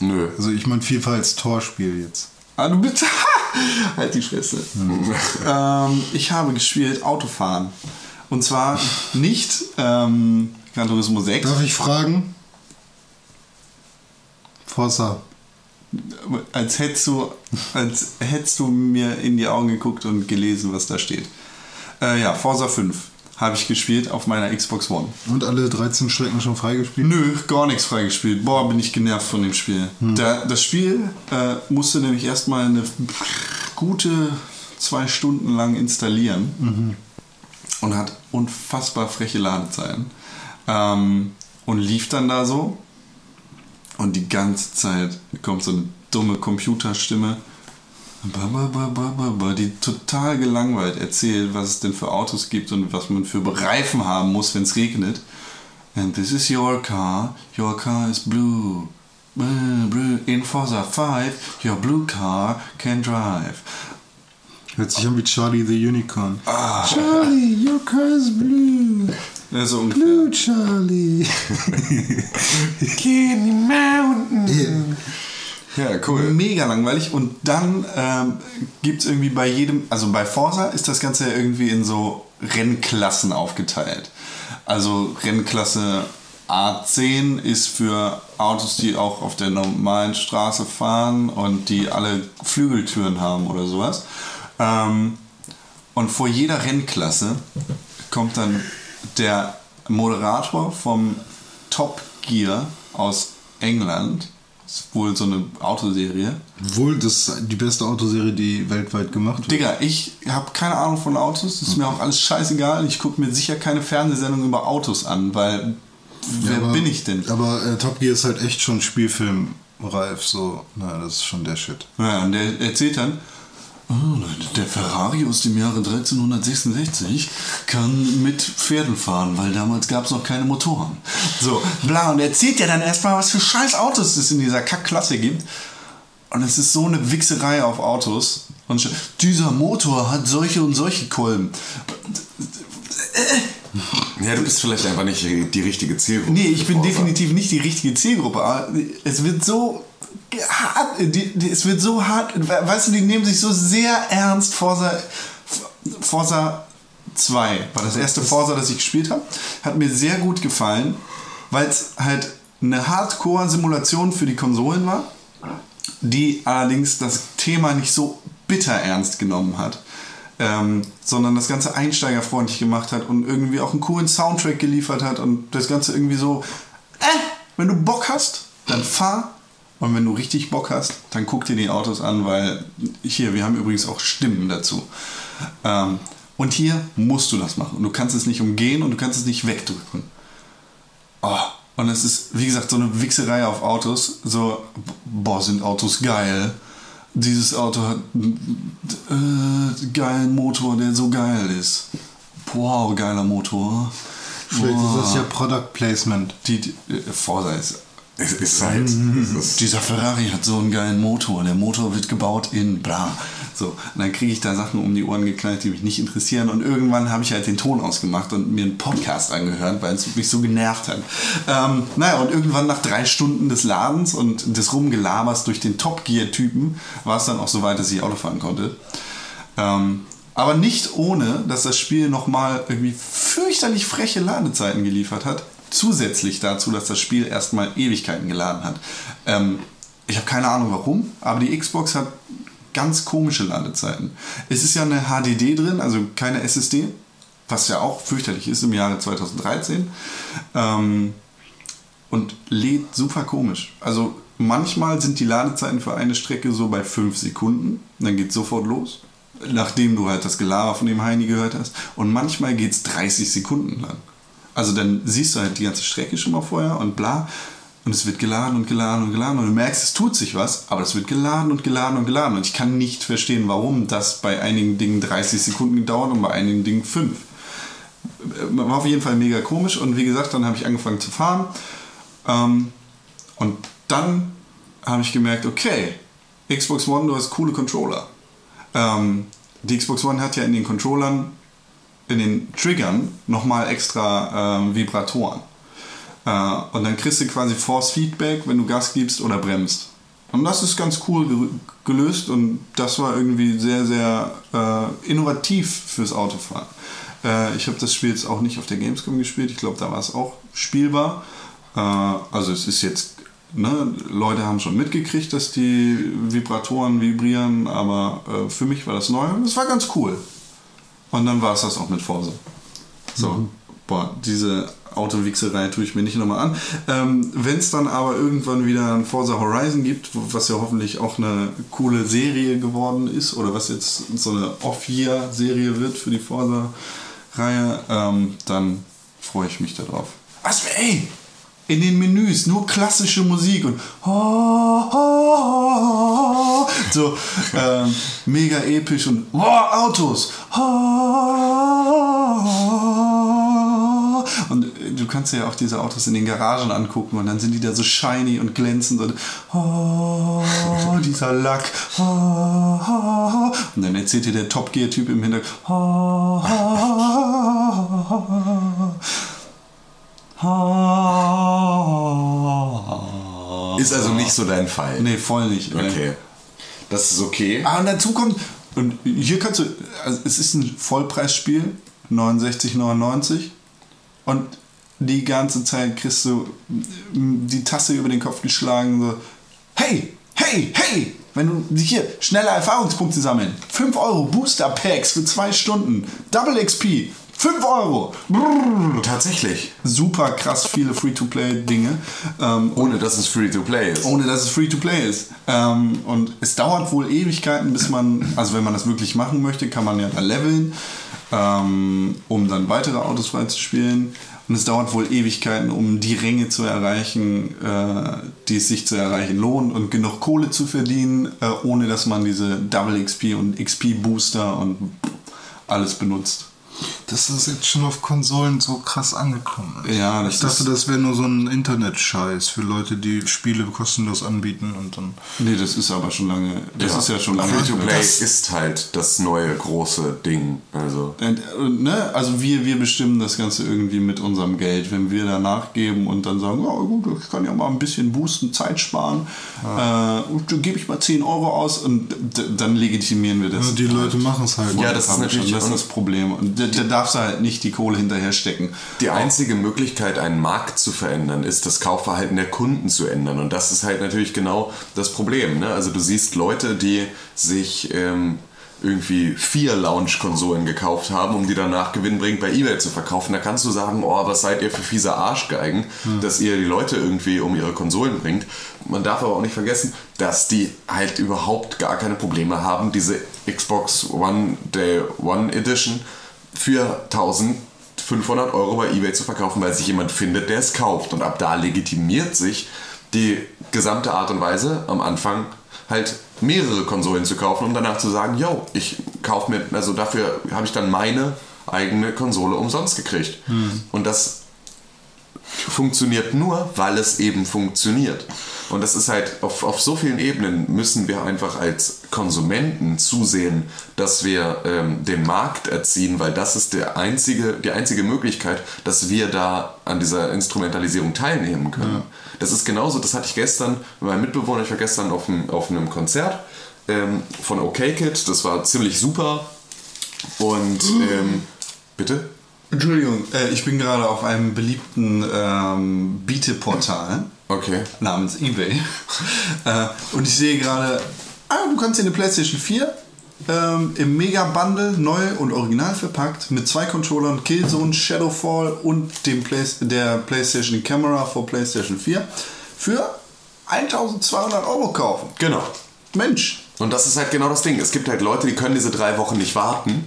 [0.00, 0.28] Nö.
[0.36, 2.30] Also ich meine FIFA als Torspiel jetzt.
[2.56, 3.06] Ah, du bitte.
[3.96, 4.58] halt die Fresse.
[5.46, 7.70] ähm, ich habe gespielt Autofahren.
[8.28, 8.80] Und zwar
[9.12, 11.48] nicht ähm, Gran Turismo 6.
[11.48, 12.34] Darf ich fragen?
[14.66, 15.20] Forza.
[16.52, 17.32] Als hättest du,
[17.74, 21.28] als hättest du mir in die Augen geguckt und gelesen, was da steht.
[22.00, 22.96] Äh, ja, Forza 5
[23.36, 25.08] habe ich gespielt auf meiner Xbox One.
[25.26, 27.06] Und alle 13 Strecken schon freigespielt?
[27.06, 28.44] Nö, gar nichts freigespielt.
[28.44, 29.88] Boah, bin ich genervt von dem Spiel.
[30.00, 32.82] Da, das Spiel äh, musste nämlich erstmal eine
[33.76, 34.10] gute
[34.78, 36.96] zwei Stunden lang installieren
[37.80, 40.06] und hat unfassbar freche Ladezeiten.
[40.66, 41.32] Ähm,
[41.66, 42.76] und lief dann da so
[43.96, 47.36] und die ganze Zeit kommt so eine dumme Computerstimme,
[49.56, 54.04] die total gelangweilt erzählt, was es denn für Autos gibt und was man für Reifen
[54.04, 55.20] haben muss, wenn es regnet.
[55.96, 58.88] And this is your car, your car is blue.
[60.26, 63.62] In Forza 5, your blue car can drive.
[64.76, 66.40] Hört sich an wie Charlie the Unicorn.
[66.44, 69.08] Charlie, your car is blue.
[69.50, 70.04] Ja, so ungefähr.
[70.04, 71.26] Blue Charlie.
[72.96, 74.96] Candy Mountain.
[75.76, 76.30] Ja, cool.
[76.30, 77.12] Mega langweilig.
[77.12, 78.38] Und dann ähm,
[78.82, 83.32] gibt es irgendwie bei jedem, also bei Forza ist das Ganze irgendwie in so Rennklassen
[83.32, 84.10] aufgeteilt.
[84.64, 86.04] Also Rennklasse
[86.48, 93.20] A10 ist für Autos, die auch auf der normalen Straße fahren und die alle Flügeltüren
[93.20, 94.04] haben oder sowas.
[94.58, 95.16] Ähm,
[95.94, 97.36] und vor jeder Rennklasse
[98.10, 98.62] kommt dann
[99.18, 99.56] der
[99.88, 101.16] Moderator vom
[101.68, 104.28] Top Gear aus England.
[104.70, 106.32] Das ist wohl so eine Autoserie.
[106.74, 109.50] Wohl, das ist die beste Autoserie, die weltweit gemacht wird.
[109.50, 111.58] Digga, ich habe keine Ahnung von Autos.
[111.58, 112.86] Das ist mir auch alles scheißegal.
[112.86, 115.74] Ich gucke mir sicher keine Fernsehsendung über Autos an, weil
[116.42, 117.28] wer aber, bin ich denn?
[117.28, 120.64] Aber äh, Top Gear ist halt echt schon Spielfilmreif, so.
[120.76, 121.88] Na, das ist schon der Shit.
[121.98, 123.16] Ja, und der erzählt dann, "Oh,
[124.56, 127.28] der Ferrari aus dem Jahre 1366
[127.66, 130.96] kann mit Pferden fahren, weil damals gab es noch keine Motoren.
[131.40, 132.12] So, bla.
[132.12, 135.44] Und er erzählt ja dann erstmal, was für scheiß Autos es in dieser Kackklasse gibt.
[136.30, 138.46] Und es ist so eine Wichserei auf Autos.
[138.68, 138.88] Und
[139.20, 141.50] dieser Motor hat solche und solche Kolben.
[144.20, 146.32] Ja, du bist vielleicht einfach nicht die richtige Zielgruppe.
[146.32, 148.40] Nee, ich bin definitiv nicht die richtige Zielgruppe.
[148.40, 148.68] Aber
[149.02, 149.84] es wird so
[150.48, 154.54] hart, die, die, es wird so hart, weißt du, die nehmen sich so sehr ernst.
[154.54, 154.92] Forza,
[156.00, 156.66] Forza
[157.14, 159.22] 2 war das erste Forza, das ich gespielt habe.
[159.62, 160.96] Hat mir sehr gut gefallen,
[161.50, 162.32] weil es halt
[162.62, 165.04] eine Hardcore-Simulation für die Konsolen war,
[166.00, 169.82] die allerdings das Thema nicht so bitter ernst genommen hat.
[170.38, 175.18] Ähm, sondern das Ganze einsteigerfreundlich gemacht hat und irgendwie auch einen coolen Soundtrack geliefert hat
[175.18, 176.42] und das Ganze irgendwie so,
[176.98, 177.04] äh,
[177.58, 179.34] wenn du Bock hast, dann fahr
[179.80, 182.64] und wenn du richtig Bock hast, dann guck dir die Autos an, weil
[183.02, 184.82] hier, wir haben übrigens auch Stimmen dazu.
[185.64, 185.98] Ähm,
[186.36, 189.18] und hier musst du das machen und du kannst es nicht umgehen und du kannst
[189.18, 190.04] es nicht wegdrücken.
[191.22, 191.36] Oh,
[191.76, 194.20] und es ist, wie gesagt, so eine Wichserei auf Autos.
[194.24, 194.62] So,
[195.06, 196.52] boah, sind Autos geil.
[197.14, 198.78] Dieses Auto hat einen
[199.10, 201.88] äh, geilen Motor, der so geil ist.
[202.52, 203.90] Wow, geiler Motor.
[204.48, 206.34] Vielleicht ist das ja Product Placement.
[206.46, 207.80] Die, die äh, Forza ist.
[208.20, 208.86] Es ist halt.
[208.86, 211.42] Es ist, Dieser Ferrari hat so einen geilen Motor.
[211.42, 213.16] Der Motor wird gebaut in bla.
[213.54, 216.50] So, und dann kriege ich da Sachen um die Ohren geknallt, die mich nicht interessieren.
[216.50, 220.16] Und irgendwann habe ich halt den Ton ausgemacht und mir einen Podcast angehört, weil es
[220.16, 220.98] mich so genervt hat.
[221.48, 226.04] Ähm, naja, und irgendwann nach drei Stunden des Ladens und des Rumgelabers durch den Top
[226.04, 228.76] Gear-Typen war es dann auch so weit, dass ich Auto fahren konnte.
[229.56, 230.02] Ähm,
[230.34, 235.42] aber nicht ohne, dass das Spiel nochmal irgendwie fürchterlich freche Ladezeiten geliefert hat.
[235.70, 238.76] Zusätzlich dazu, dass das Spiel erstmal Ewigkeiten geladen hat.
[239.26, 239.60] Ähm,
[240.06, 242.08] ich habe keine Ahnung warum, aber die Xbox hat
[242.74, 244.10] ganz komische Ladezeiten.
[244.48, 246.88] Es ist ja eine HDD drin, also keine SSD,
[247.48, 249.90] was ja auch fürchterlich ist im Jahre 2013.
[250.54, 251.14] Ähm,
[252.10, 253.76] und lädt super komisch.
[253.80, 258.66] Also manchmal sind die Ladezeiten für eine Strecke so bei 5 Sekunden, dann geht sofort
[258.66, 259.02] los,
[259.52, 261.72] nachdem du halt das Gelaber von dem Heini gehört hast.
[261.96, 263.96] Und manchmal geht es 30 Sekunden lang.
[264.60, 267.26] Also dann siehst du halt die ganze Strecke schon mal vorher und bla.
[267.86, 270.66] Und es wird geladen und geladen und geladen und du merkst, es tut sich was,
[270.68, 272.36] aber es wird geladen und geladen und geladen.
[272.36, 276.30] Und ich kann nicht verstehen, warum das bei einigen Dingen 30 Sekunden dauert und bei
[276.30, 277.16] einigen Dingen 5
[278.50, 281.46] war auf jeden Fall mega komisch und wie gesagt, dann habe ich angefangen zu fahren
[282.28, 282.70] ähm,
[283.36, 283.56] und
[283.88, 284.32] dann
[284.84, 285.94] habe ich gemerkt, okay,
[286.54, 288.08] Xbox One, du hast coole Controller.
[288.74, 289.26] Ähm,
[289.62, 291.32] die Xbox One hat ja in den Controllern,
[292.10, 295.40] in den Triggern nochmal extra ähm, Vibratoren.
[296.26, 296.30] Äh,
[296.72, 299.88] und dann kriegst du quasi Force Feedback, wenn du Gas gibst oder bremst.
[300.32, 301.48] Und das ist ganz cool ge-
[301.84, 306.66] gelöst und das war irgendwie sehr, sehr äh, innovativ fürs Autofahren.
[307.24, 309.50] Äh, ich habe das Spiel jetzt auch nicht auf der Gamescom gespielt.
[309.50, 311.24] Ich glaube, da war es auch spielbar.
[311.74, 313.16] Äh, also es ist jetzt,
[313.54, 319.08] ne, Leute haben schon mitgekriegt, dass die Vibratoren vibrieren, aber äh, für mich war das
[319.08, 320.16] neu es war ganz cool.
[321.10, 322.32] Und dann war es das auch mit Forza.
[323.14, 323.48] So,
[323.86, 326.56] boah, diese Autowichserei tue ich mir nicht nochmal an.
[326.88, 331.18] Ähm, Wenn es dann aber irgendwann wieder ein Forza Horizon gibt, was ja hoffentlich auch
[331.18, 337.80] eine coole Serie geworden ist, oder was jetzt so eine Off-Year-Serie wird für die Forza-Reihe,
[337.88, 338.84] ähm, dann
[339.20, 340.08] freue ich mich darauf.
[340.42, 341.06] Was, ey,
[341.70, 343.80] in den Menüs nur klassische Musik und
[346.92, 347.16] so
[347.54, 347.94] ähm,
[348.26, 350.32] mega episch und wow, Autos
[354.48, 354.66] und
[354.96, 357.72] du kannst ja auch diese Autos in den Garagen angucken und dann sind die da
[357.72, 359.14] so shiny und glänzend und
[359.54, 360.42] oh,
[361.04, 361.70] dieser Lack.
[361.98, 366.44] Oh, oh, und dann erzählt dir der Top Gear Typ im Hintergrund.
[370.42, 370.46] Oh,
[373.78, 375.00] Ist also nicht so dein Fall.
[375.00, 375.74] Nee, voll nicht.
[375.74, 376.14] Okay.
[376.88, 377.62] Das ist okay.
[377.64, 378.36] Ah, und dazu kommt,
[378.74, 379.64] und hier kannst du,
[380.04, 381.76] also es ist ein Vollpreisspiel,
[382.10, 383.50] 69,99
[384.24, 384.58] und
[384.98, 386.48] die ganze Zeit kriegst du
[387.12, 389.14] die Tasse über den Kopf geschlagen, so,
[389.74, 395.52] hey, hey, hey, wenn du hier schnelle Erfahrungspunkte sammeln, 5 Euro Booster Packs für 2
[395.52, 397.10] Stunden, Double XP,
[397.40, 398.14] 5 Euro.
[398.28, 399.00] Brrr.
[399.02, 399.72] Tatsächlich.
[399.82, 401.96] Super krass viele Free-to-Play-Dinge.
[402.38, 404.04] Ähm, Ohne dass es Free-to-Play ist.
[404.04, 405.30] ohne dass es free to play ist.
[405.46, 409.70] Ähm, und es dauert wohl Ewigkeiten, bis man, also wenn man das wirklich machen möchte,
[409.70, 410.74] kann man ja da leveln,
[411.32, 414.12] ähm, um dann weitere Autos freizuspielen.
[414.46, 418.18] Und es dauert wohl Ewigkeiten, um die Ränge zu erreichen, äh,
[418.48, 422.22] die es sich zu erreichen lohnt und genug Kohle zu verdienen, äh, ohne dass man
[422.22, 424.90] diese Double XP und XP Booster und
[425.66, 426.49] alles benutzt.
[427.08, 429.96] Dass das jetzt schon auf Konsolen so krass angekommen ist.
[429.98, 433.64] Ja, das ich dachte, ist- das wäre nur so ein Internet-Scheiß für Leute, die Spiele
[433.64, 435.14] kostenlos anbieten und dann.
[435.40, 437.52] Nee, das ist aber schon lange, das ist ja schon lange.
[437.52, 440.60] Free-to-Play ist halt das neue große Ding.
[440.72, 441.14] Also.
[441.20, 442.10] Und, und, ne?
[442.14, 444.90] Also wir, wir bestimmen das Ganze irgendwie mit unserem Geld.
[444.92, 448.12] Wenn wir da nachgeben und dann sagen, ja gut, ich kann ja mal ein bisschen
[448.12, 449.26] boosten, Zeit sparen,
[449.64, 452.14] äh, und dann gebe ich mal 10 Euro aus und
[452.56, 453.68] dann legitimieren wir das.
[453.70, 454.74] Ja, die Leute machen es halt.
[454.80, 455.38] Ja, das ist Haben wir schon.
[455.40, 456.32] natürlich- das ist das Problem.
[456.32, 458.74] Und da, da darfst du halt nicht die Kohle hinterher stecken.
[459.00, 463.38] Die einzige Möglichkeit, einen Markt zu verändern, ist das Kaufverhalten der Kunden zu ändern.
[463.38, 465.60] Und das ist halt natürlich genau das Problem.
[465.60, 465.68] Ne?
[465.68, 468.38] Also du siehst Leute, die sich ähm,
[468.82, 473.32] irgendwie vier Launch-Konsolen gekauft haben, um die danach gewinnbringend bei Ebay zu verkaufen.
[473.32, 475.84] Da kannst du sagen, oh, was seid ihr für fiese Arschgeigen,
[476.20, 478.46] dass ihr die Leute irgendwie um ihre Konsolen bringt.
[478.88, 483.20] Man darf aber auch nicht vergessen, dass die halt überhaupt gar keine Probleme haben, diese
[483.46, 486.00] Xbox One Day One Edition
[486.60, 491.14] für 1500 Euro bei eBay zu verkaufen, weil sich jemand findet, der es kauft.
[491.14, 492.68] Und ab da legitimiert sich
[493.14, 493.38] die
[493.70, 495.46] gesamte Art und Weise am Anfang
[495.88, 500.38] halt mehrere Konsolen zu kaufen, um danach zu sagen, yo, ich kaufe mir, also dafür
[500.50, 501.32] habe ich dann meine
[501.66, 503.38] eigene Konsole umsonst gekriegt.
[503.90, 504.42] Und das
[505.42, 508.26] funktioniert nur, weil es eben funktioniert.
[508.70, 513.64] Und das ist halt, auf, auf so vielen Ebenen müssen wir einfach als Konsumenten zusehen,
[513.96, 519.08] dass wir ähm, den Markt erziehen, weil das ist der einzige, die einzige Möglichkeit, dass
[519.08, 522.02] wir da an dieser Instrumentalisierung teilnehmen können.
[522.38, 525.50] Das ist genauso, das hatte ich gestern mit meinem Mitbewohner, ich war gestern auf einem,
[525.50, 526.40] auf einem Konzert
[526.88, 529.46] ähm, von OK Kid, das war ziemlich super.
[530.38, 531.42] Und ähm,
[531.96, 532.30] bitte?
[532.70, 537.82] Entschuldigung, äh, ich bin gerade auf einem beliebten ähm, Bieteportal Okay.
[537.98, 538.70] namens eBay
[539.64, 541.00] äh, und ich sehe gerade,
[541.48, 542.94] ah, du kannst dir eine PlayStation 4
[543.48, 549.64] ähm, im Mega-Bundle neu und original verpackt mit zwei Controllern, Killzone, Shadowfall und dem Play
[549.80, 552.26] der PlayStation Camera für PlayStation 4
[552.78, 553.14] für
[553.66, 555.30] 1200 Euro kaufen.
[555.38, 555.62] Genau.
[556.14, 557.78] Mensch, Und das ist halt genau das Ding.
[557.78, 560.06] Es gibt halt Leute, die können diese drei Wochen nicht warten.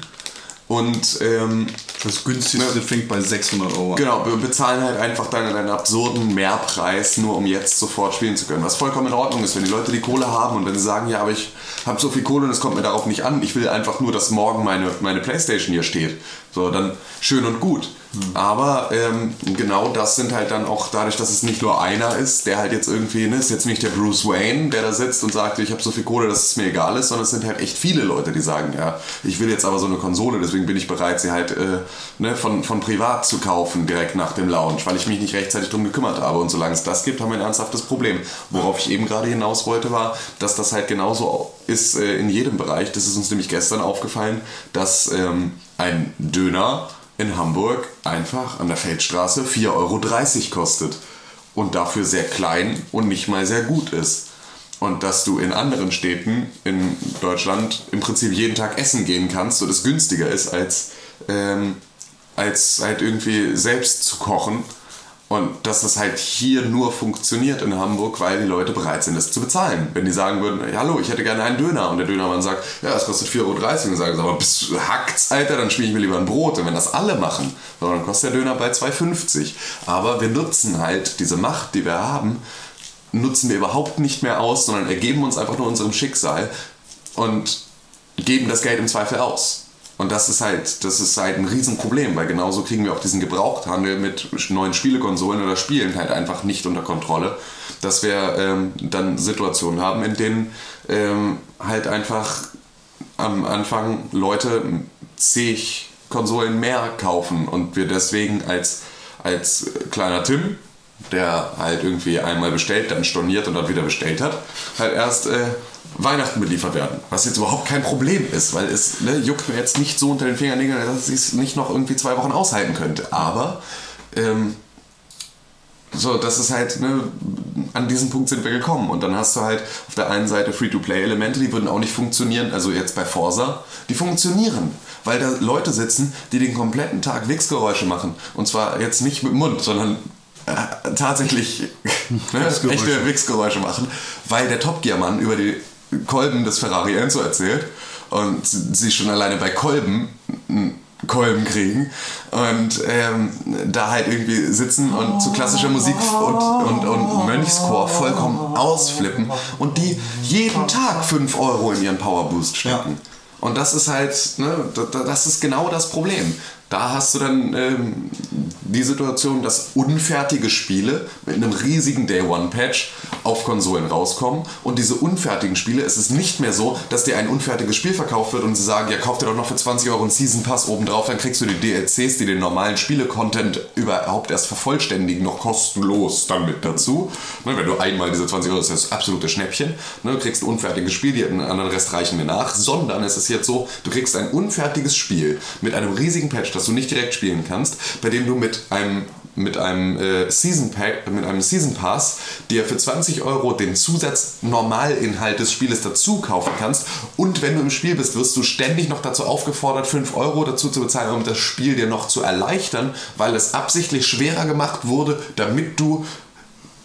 [0.68, 1.68] Und ähm,
[2.04, 3.96] das günstigste fängt bei 600 Euro an.
[3.98, 8.46] genau, wir bezahlen halt einfach dann einen absurden Mehrpreis, nur um jetzt sofort spielen zu
[8.46, 8.64] können.
[8.64, 11.10] Was vollkommen in Ordnung ist, wenn die Leute die Kohle haben und wenn sie sagen,
[11.10, 11.52] ja, aber ich
[11.86, 13.44] habe so viel Kohle und es kommt mir darauf nicht an.
[13.44, 16.20] Ich will einfach nur, dass morgen meine, meine Playstation hier steht.
[16.54, 17.90] So, dann schön und gut.
[18.36, 22.46] Aber ähm, genau das sind halt dann auch dadurch, dass es nicht nur einer ist,
[22.46, 25.34] der halt jetzt irgendwie, ne, ist jetzt nicht der Bruce Wayne, der da sitzt und
[25.34, 27.60] sagt, ich habe so viel Kohle, dass es mir egal ist, sondern es sind halt
[27.60, 30.78] echt viele Leute, die sagen, ja, ich will jetzt aber so eine Konsole, deswegen bin
[30.78, 31.80] ich bereit, sie halt äh,
[32.20, 35.70] ne, von, von privat zu kaufen, direkt nach dem Launch, weil ich mich nicht rechtzeitig
[35.70, 36.38] drum gekümmert habe.
[36.38, 38.20] Und solange es das gibt, haben wir ein ernsthaftes Problem.
[38.52, 42.58] Worauf ich eben gerade hinaus wollte, war, dass das halt genauso ist äh, in jedem
[42.58, 42.92] Bereich.
[42.92, 44.42] Das ist uns nämlich gestern aufgefallen,
[44.72, 50.00] dass ähm, ein Döner in Hamburg einfach an der Feldstraße 4,30 Euro
[50.50, 50.98] kostet
[51.56, 54.30] und dafür sehr klein und nicht mal sehr gut ist.
[54.80, 59.62] Und dass du in anderen Städten in Deutschland im Prinzip jeden Tag essen gehen kannst
[59.62, 60.92] und es günstiger ist, als,
[61.30, 61.76] ähm,
[62.36, 64.64] als halt irgendwie selbst zu kochen.
[65.34, 69.32] Und dass das halt hier nur funktioniert in Hamburg, weil die Leute bereit sind, es
[69.32, 69.88] zu bezahlen.
[69.96, 72.92] Wenn die sagen würden, hallo, ich hätte gerne einen Döner und der Dönermann sagt, ja,
[72.92, 75.94] das kostet 4,30 Euro, dann sagen sie, aber bist du hackt's, Alter, dann spiele ich
[75.96, 76.60] mir lieber ein Brot.
[76.60, 79.54] Und wenn das alle machen, dann kostet der Döner bei 2,50.
[79.88, 82.40] Aber wir nutzen halt diese Macht, die wir haben,
[83.12, 86.48] nutzen wir überhaupt nicht mehr aus, sondern ergeben uns einfach nur unserem Schicksal
[87.16, 87.64] und
[88.18, 89.63] geben das Geld im Zweifel aus.
[89.98, 93.20] Und das ist halt, das ist halt ein Riesenproblem, weil genauso kriegen wir auch diesen
[93.20, 97.38] Gebrauchthandel mit neuen Spielekonsolen oder Spielen halt einfach nicht unter Kontrolle.
[97.82, 100.56] Dass wir ähm, dann Situationen haben, in denen
[100.90, 102.48] ähm, halt einfach
[103.18, 104.64] am Anfang Leute
[105.16, 108.84] zig Konsolen mehr kaufen und wir deswegen als,
[109.24, 110.58] als kleiner Tim,
[111.12, 114.38] der halt irgendwie einmal bestellt, dann storniert und dann wieder bestellt hat,
[114.78, 115.46] halt erst äh,
[115.98, 117.00] Weihnachten beliefert werden.
[117.10, 120.26] Was jetzt überhaupt kein Problem ist, weil es ne, juckt mir jetzt nicht so unter
[120.26, 123.12] den Fingernägeln, dass ich es nicht noch irgendwie zwei Wochen aushalten könnte.
[123.12, 123.62] Aber
[124.16, 124.56] ähm,
[125.96, 127.04] so, das ist halt, ne,
[127.74, 128.90] an diesen Punkt sind wir gekommen.
[128.90, 132.52] Und dann hast du halt auf der einen Seite Free-to-Play-Elemente, die würden auch nicht funktionieren,
[132.52, 134.72] also jetzt bei Forsa, die funktionieren.
[135.04, 138.16] Weil da Leute sitzen, die den kompletten Tag Wichsgeräusche machen.
[138.34, 139.98] Und zwar jetzt nicht mit dem Mund, sondern
[140.46, 141.64] äh, tatsächlich
[142.32, 143.88] ne, echte Wichsgeräusche machen,
[144.30, 145.56] weil der Top Gear-Mann über die
[146.06, 147.66] Kolben des Ferrari Enzo erzählt
[148.10, 150.10] und sie schon alleine bei Kolben
[150.50, 151.90] einen Kolben kriegen
[152.32, 153.32] und ähm,
[153.68, 159.30] da halt irgendwie sitzen und zu klassischer Musik und, und, und Mönchschor vollkommen ausflippen
[159.60, 162.98] und die jeden Tag 5 Euro in ihren Powerboost stecken.
[163.42, 164.56] Und das ist halt, ne,
[165.06, 166.34] das ist genau das Problem.
[166.74, 168.10] Da hast du dann ähm,
[168.64, 172.92] die Situation, dass unfertige Spiele mit einem riesigen Day One Patch
[173.24, 174.44] auf Konsolen rauskommen.
[174.64, 178.34] Und diese unfertigen Spiele, es ist nicht mehr so, dass dir ein unfertiges Spiel verkauft
[178.34, 180.68] wird und sie sagen, ja, kauf dir doch noch für 20 Euro einen Season Pass
[180.68, 186.28] obendrauf, dann kriegst du die DLCs, die den normalen Spiele-Content überhaupt erst vervollständigen, noch kostenlos
[186.28, 187.12] dann mit dazu.
[187.46, 190.42] Ne, wenn du einmal diese 20 Euro, das ist das absolute Schnäppchen, ne, du kriegst
[190.42, 193.92] ein unfertiges Spiel, die anderen Rest reichen mir nach, sondern es ist jetzt so, du
[193.92, 198.10] kriegst ein unfertiges Spiel mit einem riesigen Patch, das du nicht direkt spielen kannst, bei
[198.10, 199.06] dem du mit einem
[199.36, 202.18] mit einem äh, Season Pack, mit einem Season Pass,
[202.50, 206.86] dir für 20 Euro den Zusatz Normalinhalt des Spieles dazu kaufen kannst.
[207.18, 210.70] Und wenn du im Spiel bist, wirst du ständig noch dazu aufgefordert, 5 Euro dazu
[210.70, 215.22] zu bezahlen, um das Spiel dir noch zu erleichtern, weil es absichtlich schwerer gemacht wurde,
[215.36, 216.06] damit du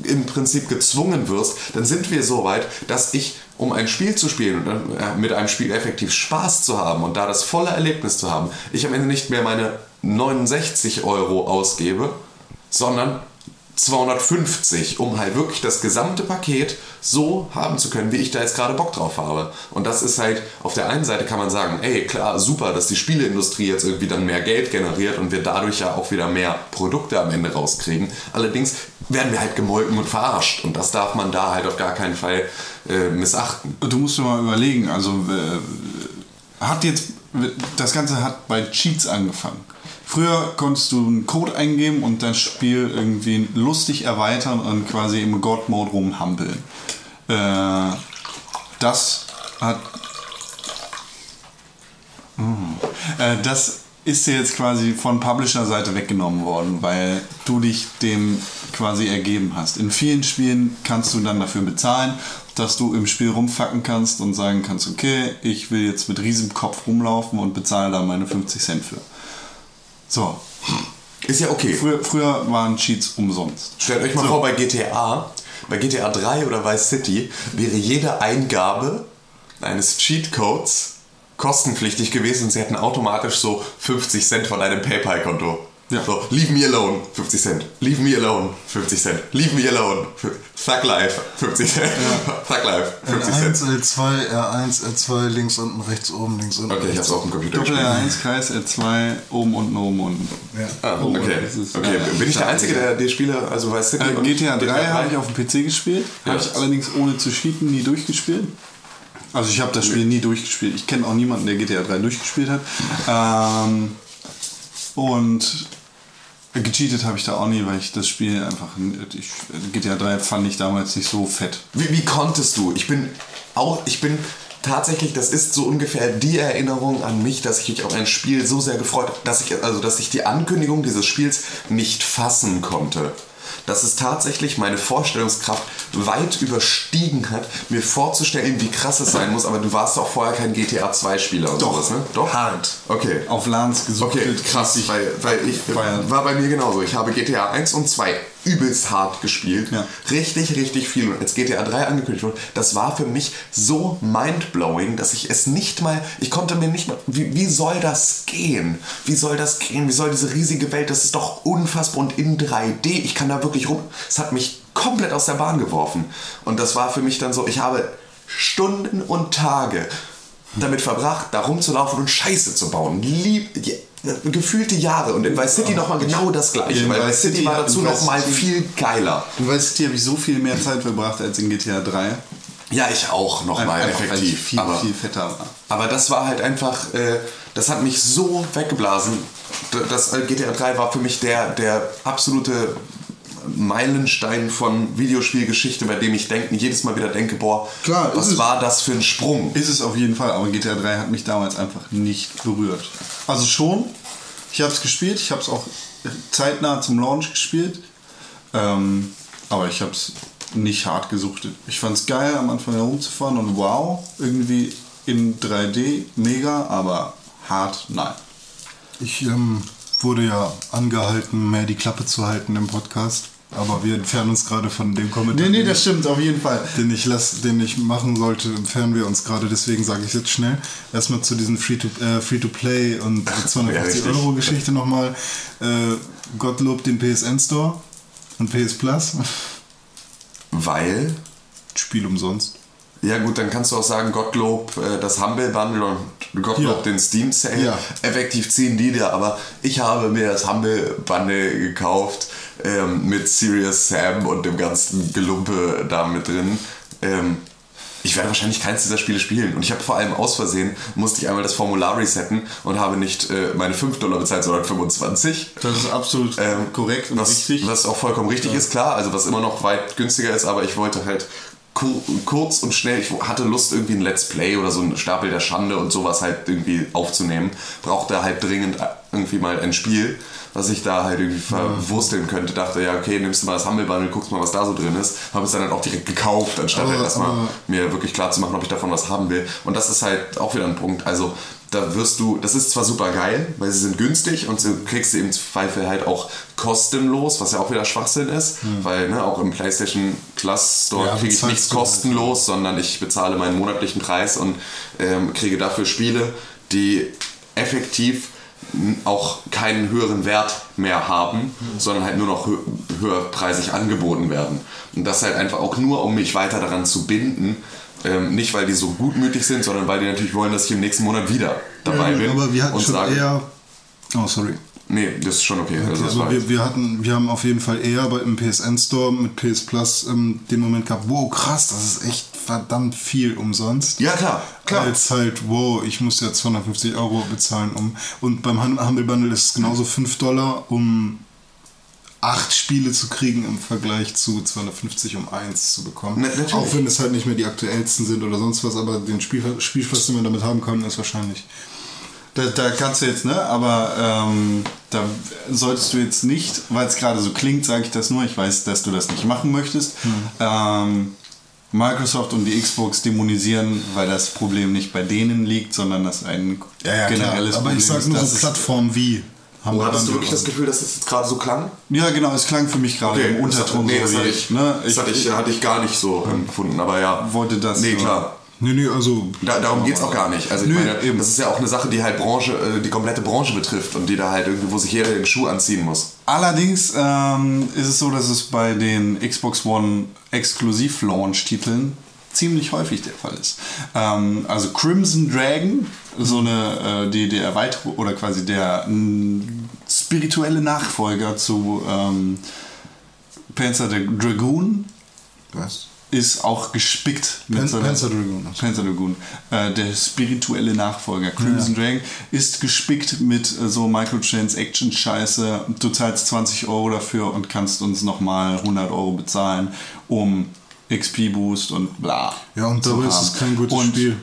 [0.04, 4.28] im Prinzip gezwungen wirst, dann sind wir so weit, dass ich, um ein Spiel zu
[4.28, 8.18] spielen und äh, mit einem Spiel effektiv Spaß zu haben und da das volle Erlebnis
[8.18, 12.10] zu haben, ich am Ende nicht mehr meine 69 Euro ausgebe,
[12.70, 13.20] sondern
[13.78, 18.56] 250, um halt wirklich das gesamte Paket so haben zu können, wie ich da jetzt
[18.56, 19.52] gerade Bock drauf habe.
[19.70, 22.88] Und das ist halt, auf der einen Seite kann man sagen, ey, klar, super, dass
[22.88, 26.58] die Spieleindustrie jetzt irgendwie dann mehr Geld generiert und wir dadurch ja auch wieder mehr
[26.72, 28.10] Produkte am Ende rauskriegen.
[28.32, 28.74] Allerdings
[29.08, 32.16] werden wir halt gemolken und verarscht und das darf man da halt auf gar keinen
[32.16, 32.42] Fall
[32.88, 33.76] äh, missachten.
[33.80, 37.10] Du musst dir mal überlegen, also äh, hat jetzt,
[37.76, 39.67] das Ganze hat bei Cheats angefangen.
[40.10, 45.42] Früher konntest du einen Code eingeben und das Spiel irgendwie lustig erweitern und quasi im
[45.42, 46.56] God-Mode rumhampeln.
[47.28, 47.90] Äh,
[48.78, 49.26] das
[49.60, 49.78] hat.
[52.38, 52.72] Mm,
[53.18, 58.40] äh, das ist dir jetzt quasi von Publisher-Seite weggenommen worden, weil du dich dem
[58.72, 59.76] quasi ergeben hast.
[59.76, 62.14] In vielen Spielen kannst du dann dafür bezahlen,
[62.54, 66.54] dass du im Spiel rumfacken kannst und sagen kannst, okay, ich will jetzt mit riesigem
[66.54, 69.02] Kopf rumlaufen und bezahle da meine 50 Cent für.
[70.08, 70.40] So.
[71.26, 71.74] Ist ja okay.
[71.74, 73.74] Früher, früher waren Cheats umsonst.
[73.78, 74.28] Stellt euch mal So.
[74.28, 75.30] vor, bei GTA,
[75.68, 79.04] bei GTA 3 oder Vice City wäre jede Eingabe
[79.60, 80.94] eines Cheatcodes
[81.36, 85.67] kostenpflichtig gewesen und sie hätten automatisch so 50 Cent von einem PayPal-Konto.
[85.90, 86.04] Ja.
[86.04, 87.64] So, leave me alone, 50 Cent.
[87.80, 89.20] Leave me alone, 50 Cent.
[89.32, 91.90] Leave me alone, Thug Life, 50 Cent.
[92.46, 93.82] Thug Life, 50 L1, Cent.
[93.82, 96.72] L2, R1, L2, links unten, rechts oben, links unten.
[96.72, 97.90] Okay, ich hab's auf dem Computer Doppel gespielt.
[97.90, 100.28] R1, Kreis, R2, oben, unten, oben, unten.
[100.82, 101.20] Ah, Oh, okay.
[101.20, 101.34] okay.
[101.82, 102.48] ja, Bin ich der.
[102.48, 105.64] Einzige, der die Spiele, also Vice City Äh, GTA 3 habe ich auf dem PC
[105.64, 106.32] gespielt, Ja.
[106.34, 108.44] habe ich allerdings ohne zu cheaten nie durchgespielt.
[109.32, 110.74] Also ich habe das Spiel nie durchgespielt.
[110.74, 112.60] Ich kenne auch niemanden, der GTA 3 durchgespielt hat.
[113.08, 113.92] Ähm,
[114.94, 115.66] und
[116.54, 118.68] gecheatet habe ich da auch nie, weil ich das Spiel einfach...
[119.14, 119.30] Ich,
[119.72, 121.60] GTA 3 fand ich damals nicht so fett.
[121.74, 122.72] Wie, wie konntest du?
[122.74, 123.10] Ich bin
[123.54, 124.18] auch, ich bin
[124.62, 128.46] tatsächlich, das ist so ungefähr die Erinnerung an mich, dass ich mich auf ein Spiel
[128.46, 132.60] so sehr gefreut habe, dass ich, also dass ich die Ankündigung dieses Spiels nicht fassen
[132.60, 133.12] konnte.
[133.68, 135.62] Dass es tatsächlich meine Vorstellungskraft
[135.92, 140.34] weit überstiegen hat, mir vorzustellen, wie krass es sein muss, aber du warst auch vorher
[140.34, 141.74] kein GTA 2-Spieler oder Doch.
[141.74, 142.02] sowas, ne?
[142.14, 142.32] Doch?
[142.32, 142.70] Hart.
[142.88, 143.20] Okay.
[143.28, 144.12] Auf LANs gesucht.
[144.12, 145.60] Okay, krass, weil, weil ich
[146.08, 146.82] war bei mir genauso.
[146.82, 148.18] Ich habe GTA 1 und 2
[148.48, 149.70] übelst hart gespielt.
[149.70, 149.86] Ja.
[150.10, 151.08] Richtig, richtig viel.
[151.08, 155.46] Und als GTA 3 angekündigt wurde, das war für mich so mindblowing, dass ich es
[155.46, 158.78] nicht mal, ich konnte mir nicht mal, wie, wie soll das gehen?
[159.04, 159.88] Wie soll das gehen?
[159.88, 163.42] Wie soll diese riesige Welt, das ist doch unfassbar und in 3D, ich kann da
[163.42, 163.82] wirklich rum.
[164.08, 166.06] Es hat mich komplett aus der Bahn geworfen.
[166.44, 167.92] Und das war für mich dann so, ich habe
[168.26, 169.86] Stunden und Tage
[170.56, 173.02] damit verbracht, da rumzulaufen und Scheiße zu bauen.
[173.02, 173.50] Lieb,
[174.24, 175.12] gefühlte Jahre.
[175.14, 176.80] Und in Vice City nochmal genau das gleiche.
[176.80, 179.24] In Weil Vice Vice City City war dazu in Vice nochmal City- viel geiler.
[179.38, 182.10] Du weißt, hier habe ich so viel mehr Zeit verbracht als in GTA 3.
[182.70, 184.42] Ja, ich auch nochmal effektiv.
[184.42, 185.46] viel, aber, viel fetter war.
[185.70, 187.16] aber das war halt einfach, äh,
[187.54, 189.14] das hat mich so weggeblasen.
[189.88, 192.76] Das äh, GTA 3 war für mich der, der absolute
[193.56, 198.60] Meilenstein von Videospielgeschichte, bei dem ich denke, jedes Mal wieder denke, boah, Klar, was war
[198.60, 199.52] das für ein Sprung?
[199.54, 202.84] Ist es auf jeden Fall, aber GTA 3 hat mich damals einfach nicht berührt.
[203.26, 203.84] Also schon,
[204.52, 205.64] ich habe es gespielt, ich habe es auch
[206.30, 207.82] zeitnah zum Launch gespielt,
[208.54, 209.14] ähm,
[209.48, 210.12] aber ich habe es
[210.54, 211.54] nicht hart gesuchtet.
[211.66, 214.72] Ich fand es geil, am Anfang herumzufahren und wow, irgendwie
[215.06, 217.14] in 3D, mega, aber
[217.48, 218.14] hart, nein.
[219.00, 219.62] Ich ähm,
[220.00, 223.28] wurde ja angehalten, mehr die Klappe zu halten im Podcast.
[223.50, 225.48] Aber wir entfernen uns gerade von dem Kommentar.
[225.48, 226.60] Nee, nee, das stimmt, auf jeden Fall.
[226.76, 230.28] den ich, lass, den ich machen sollte, entfernen wir uns gerade, deswegen sage ich jetzt
[230.28, 230.58] schnell.
[230.92, 234.14] Erstmal zu diesen Free-to- äh, Free-to-Play und 250 richtig.
[234.14, 235.14] Euro Geschichte nochmal.
[235.60, 235.94] Äh,
[236.38, 237.80] Gottlob den PSN Store
[238.38, 239.12] und PS Plus.
[240.50, 241.14] Weil,
[241.74, 242.56] Spiel umsonst.
[243.02, 246.82] ja gut, dann kannst du auch sagen, Gottlob äh, das Humble Bundle und Gottlob Ja.
[246.82, 247.64] den Steam Sale.
[247.64, 247.78] Ja.
[248.02, 252.28] Effektiv ziehen die dir, aber ich habe mir das Humble Bundle gekauft
[252.64, 256.58] ähm, mit Serious Sam und dem ganzen Gelumpe da mit drin.
[257.02, 257.38] Ähm,
[258.02, 259.54] ich werde wahrscheinlich keins dieser Spiele spielen.
[259.54, 262.96] Und ich habe vor allem aus Versehen, musste ich einmal das Formular resetten und habe
[262.96, 265.54] nicht äh, meine 5 Dollar bezahlt, sondern 25.
[265.60, 267.66] Das ist absolut Ähm, korrekt und was, richtig.
[267.66, 268.94] Was auch vollkommen richtig ist, klar.
[268.94, 271.26] Also was immer noch weit günstiger ist, aber ich wollte halt
[271.74, 275.30] kur kurz und schnell, ich hatte Lust irgendwie ein Let's Play oder so ein Stapel
[275.30, 277.50] der Schande und sowas halt irgendwie aufzunehmen.
[277.82, 278.76] Brauchte halt dringend
[279.12, 280.18] irgendwie mal ein Spiel,
[280.54, 282.52] was ich da halt irgendwie verwursteln könnte.
[282.52, 284.96] Dachte, ja okay, nimmst du mal das Humble Bundle, guckst mal, was da so drin
[285.00, 285.16] ist.
[285.34, 288.40] Habe es dann halt auch direkt gekauft, anstatt Aber- halt erstmal mir wirklich klar zu
[288.40, 289.46] machen, ob ich davon was haben will.
[289.64, 291.06] Und das ist halt auch wieder ein Punkt.
[291.06, 291.32] Also
[291.70, 295.10] da wirst du, das ist zwar super geil, weil sie sind günstig und du kriegst
[295.12, 299.38] sie im Zweifel halt auch kostenlos, was ja auch wieder Schwachsinn ist, weil ne, auch
[299.38, 301.78] im PlayStation Plus Store Ja, kriege ich nichts halt.
[301.78, 304.54] kostenlos, sondern ich bezahle meinen monatlichen Preis und
[304.98, 306.32] ähm, kriege dafür Spiele,
[306.72, 307.06] die
[307.54, 308.28] effektiv
[309.04, 312.58] auch keinen höheren Wert mehr haben, sondern halt nur noch hö
[313.00, 314.60] höherpreisig angeboten werden.
[314.94, 317.56] Und das halt einfach auch nur, um mich weiter daran zu binden.
[318.04, 320.80] Ähm, nicht, weil die so gutmütig sind, sondern weil die natürlich wollen, dass ich im
[320.80, 322.30] nächsten Monat wieder dabei bin.
[322.30, 323.42] aber wir hatten und schon sage, eher.
[324.16, 324.54] Oh, sorry.
[324.88, 325.78] Nee, das ist schon okay.
[325.86, 328.36] also das aber war wir, wir hatten, wir haben auf jeden Fall eher bei, im
[328.36, 332.94] PSN Store mit PS Plus ähm, den Moment gehabt, wow, krass, das ist echt verdammt
[332.94, 334.00] viel umsonst.
[334.00, 334.84] ja, klar, klar.
[334.84, 337.94] Als halt, wow, ich muss jetzt 250 Euro bezahlen, um.
[338.22, 341.18] Und beim Hum- Humble Bundle ist es genauso 5 Dollar, um
[342.20, 346.26] acht Spiele zu kriegen im Vergleich zu 250, um eins zu bekommen.
[346.26, 346.56] Na-.
[346.56, 349.42] Auch wenn es halt nicht mehr die aktuellsten sind oder sonst was, aber den Spiel,
[349.60, 351.44] Spielspaß, den man damit haben kann, ist wahrscheinlich.
[352.34, 353.40] Da, da kannst du jetzt, ne?
[353.42, 353.94] Aber
[354.30, 355.04] ähm, da
[355.50, 358.64] solltest du jetzt nicht, weil es gerade so klingt, sage ich das nur, ich weiß,
[358.64, 360.12] dass du das nicht machen möchtest, Hm.
[360.40, 361.12] ähm,
[361.72, 366.60] Microsoft und die Xbox dämonisieren, weil das Problem nicht bei denen liegt, sondern das ein
[366.82, 368.08] generelles aber Problem ich sag ist.
[368.08, 369.22] nur dass so es- Plattformen wie.
[369.64, 371.70] Oh, Humble hattest du wirklich das Gefühl, dass das jetzt gerade so klang?
[371.90, 374.28] Ja, genau, es klang für mich gerade im das Unterton hatte, nee, so das hatte
[374.28, 374.74] ich, ich, ne?
[374.84, 377.28] das hatte ich, hatte ich gar nicht so empfunden, aber ja.
[377.32, 378.36] wollte das Nee, nur- klar.
[378.60, 379.28] Nee, nee, also.
[379.42, 380.50] Da, darum geht es auch gar nicht.
[380.50, 381.18] Also Nö, meine, eben.
[381.18, 384.06] das ist ja auch eine Sache, die halt Branche, äh, die komplette Branche betrifft und
[384.06, 386.14] die da halt irgendwie, wo sich jeder den Schuh anziehen muss.
[386.26, 391.96] Allerdings ähm, ist es so, dass es bei den Xbox One Exklusiv-Launch-Titeln
[392.32, 393.58] ziemlich häufig der Fall ist.
[393.94, 395.86] Ähm, also Crimson Dragon,
[396.18, 402.38] so eine, äh, die, die Erweiterung oder quasi der m, spirituelle Nachfolger zu ähm,
[403.54, 404.84] Panzer the Dragoon,
[405.52, 405.86] Was?
[406.10, 408.46] Ist auch gespickt mit Pan so einer- Panzer Dragoon.
[408.58, 409.16] Panzer Dragoon.
[409.50, 411.30] Äh, der spirituelle Nachfolger.
[411.32, 412.00] Crimson Dragon
[412.30, 415.60] ist gespickt mit äh, so Microtransaction-Scheiße.
[415.78, 419.68] Du zahlst 20 Euro dafür und kannst uns nochmal 100 Euro bezahlen,
[420.08, 420.46] um
[420.90, 422.34] XP-Boost und bla.
[422.54, 424.16] Ja, und dabei ist es kein gutes und Spiel.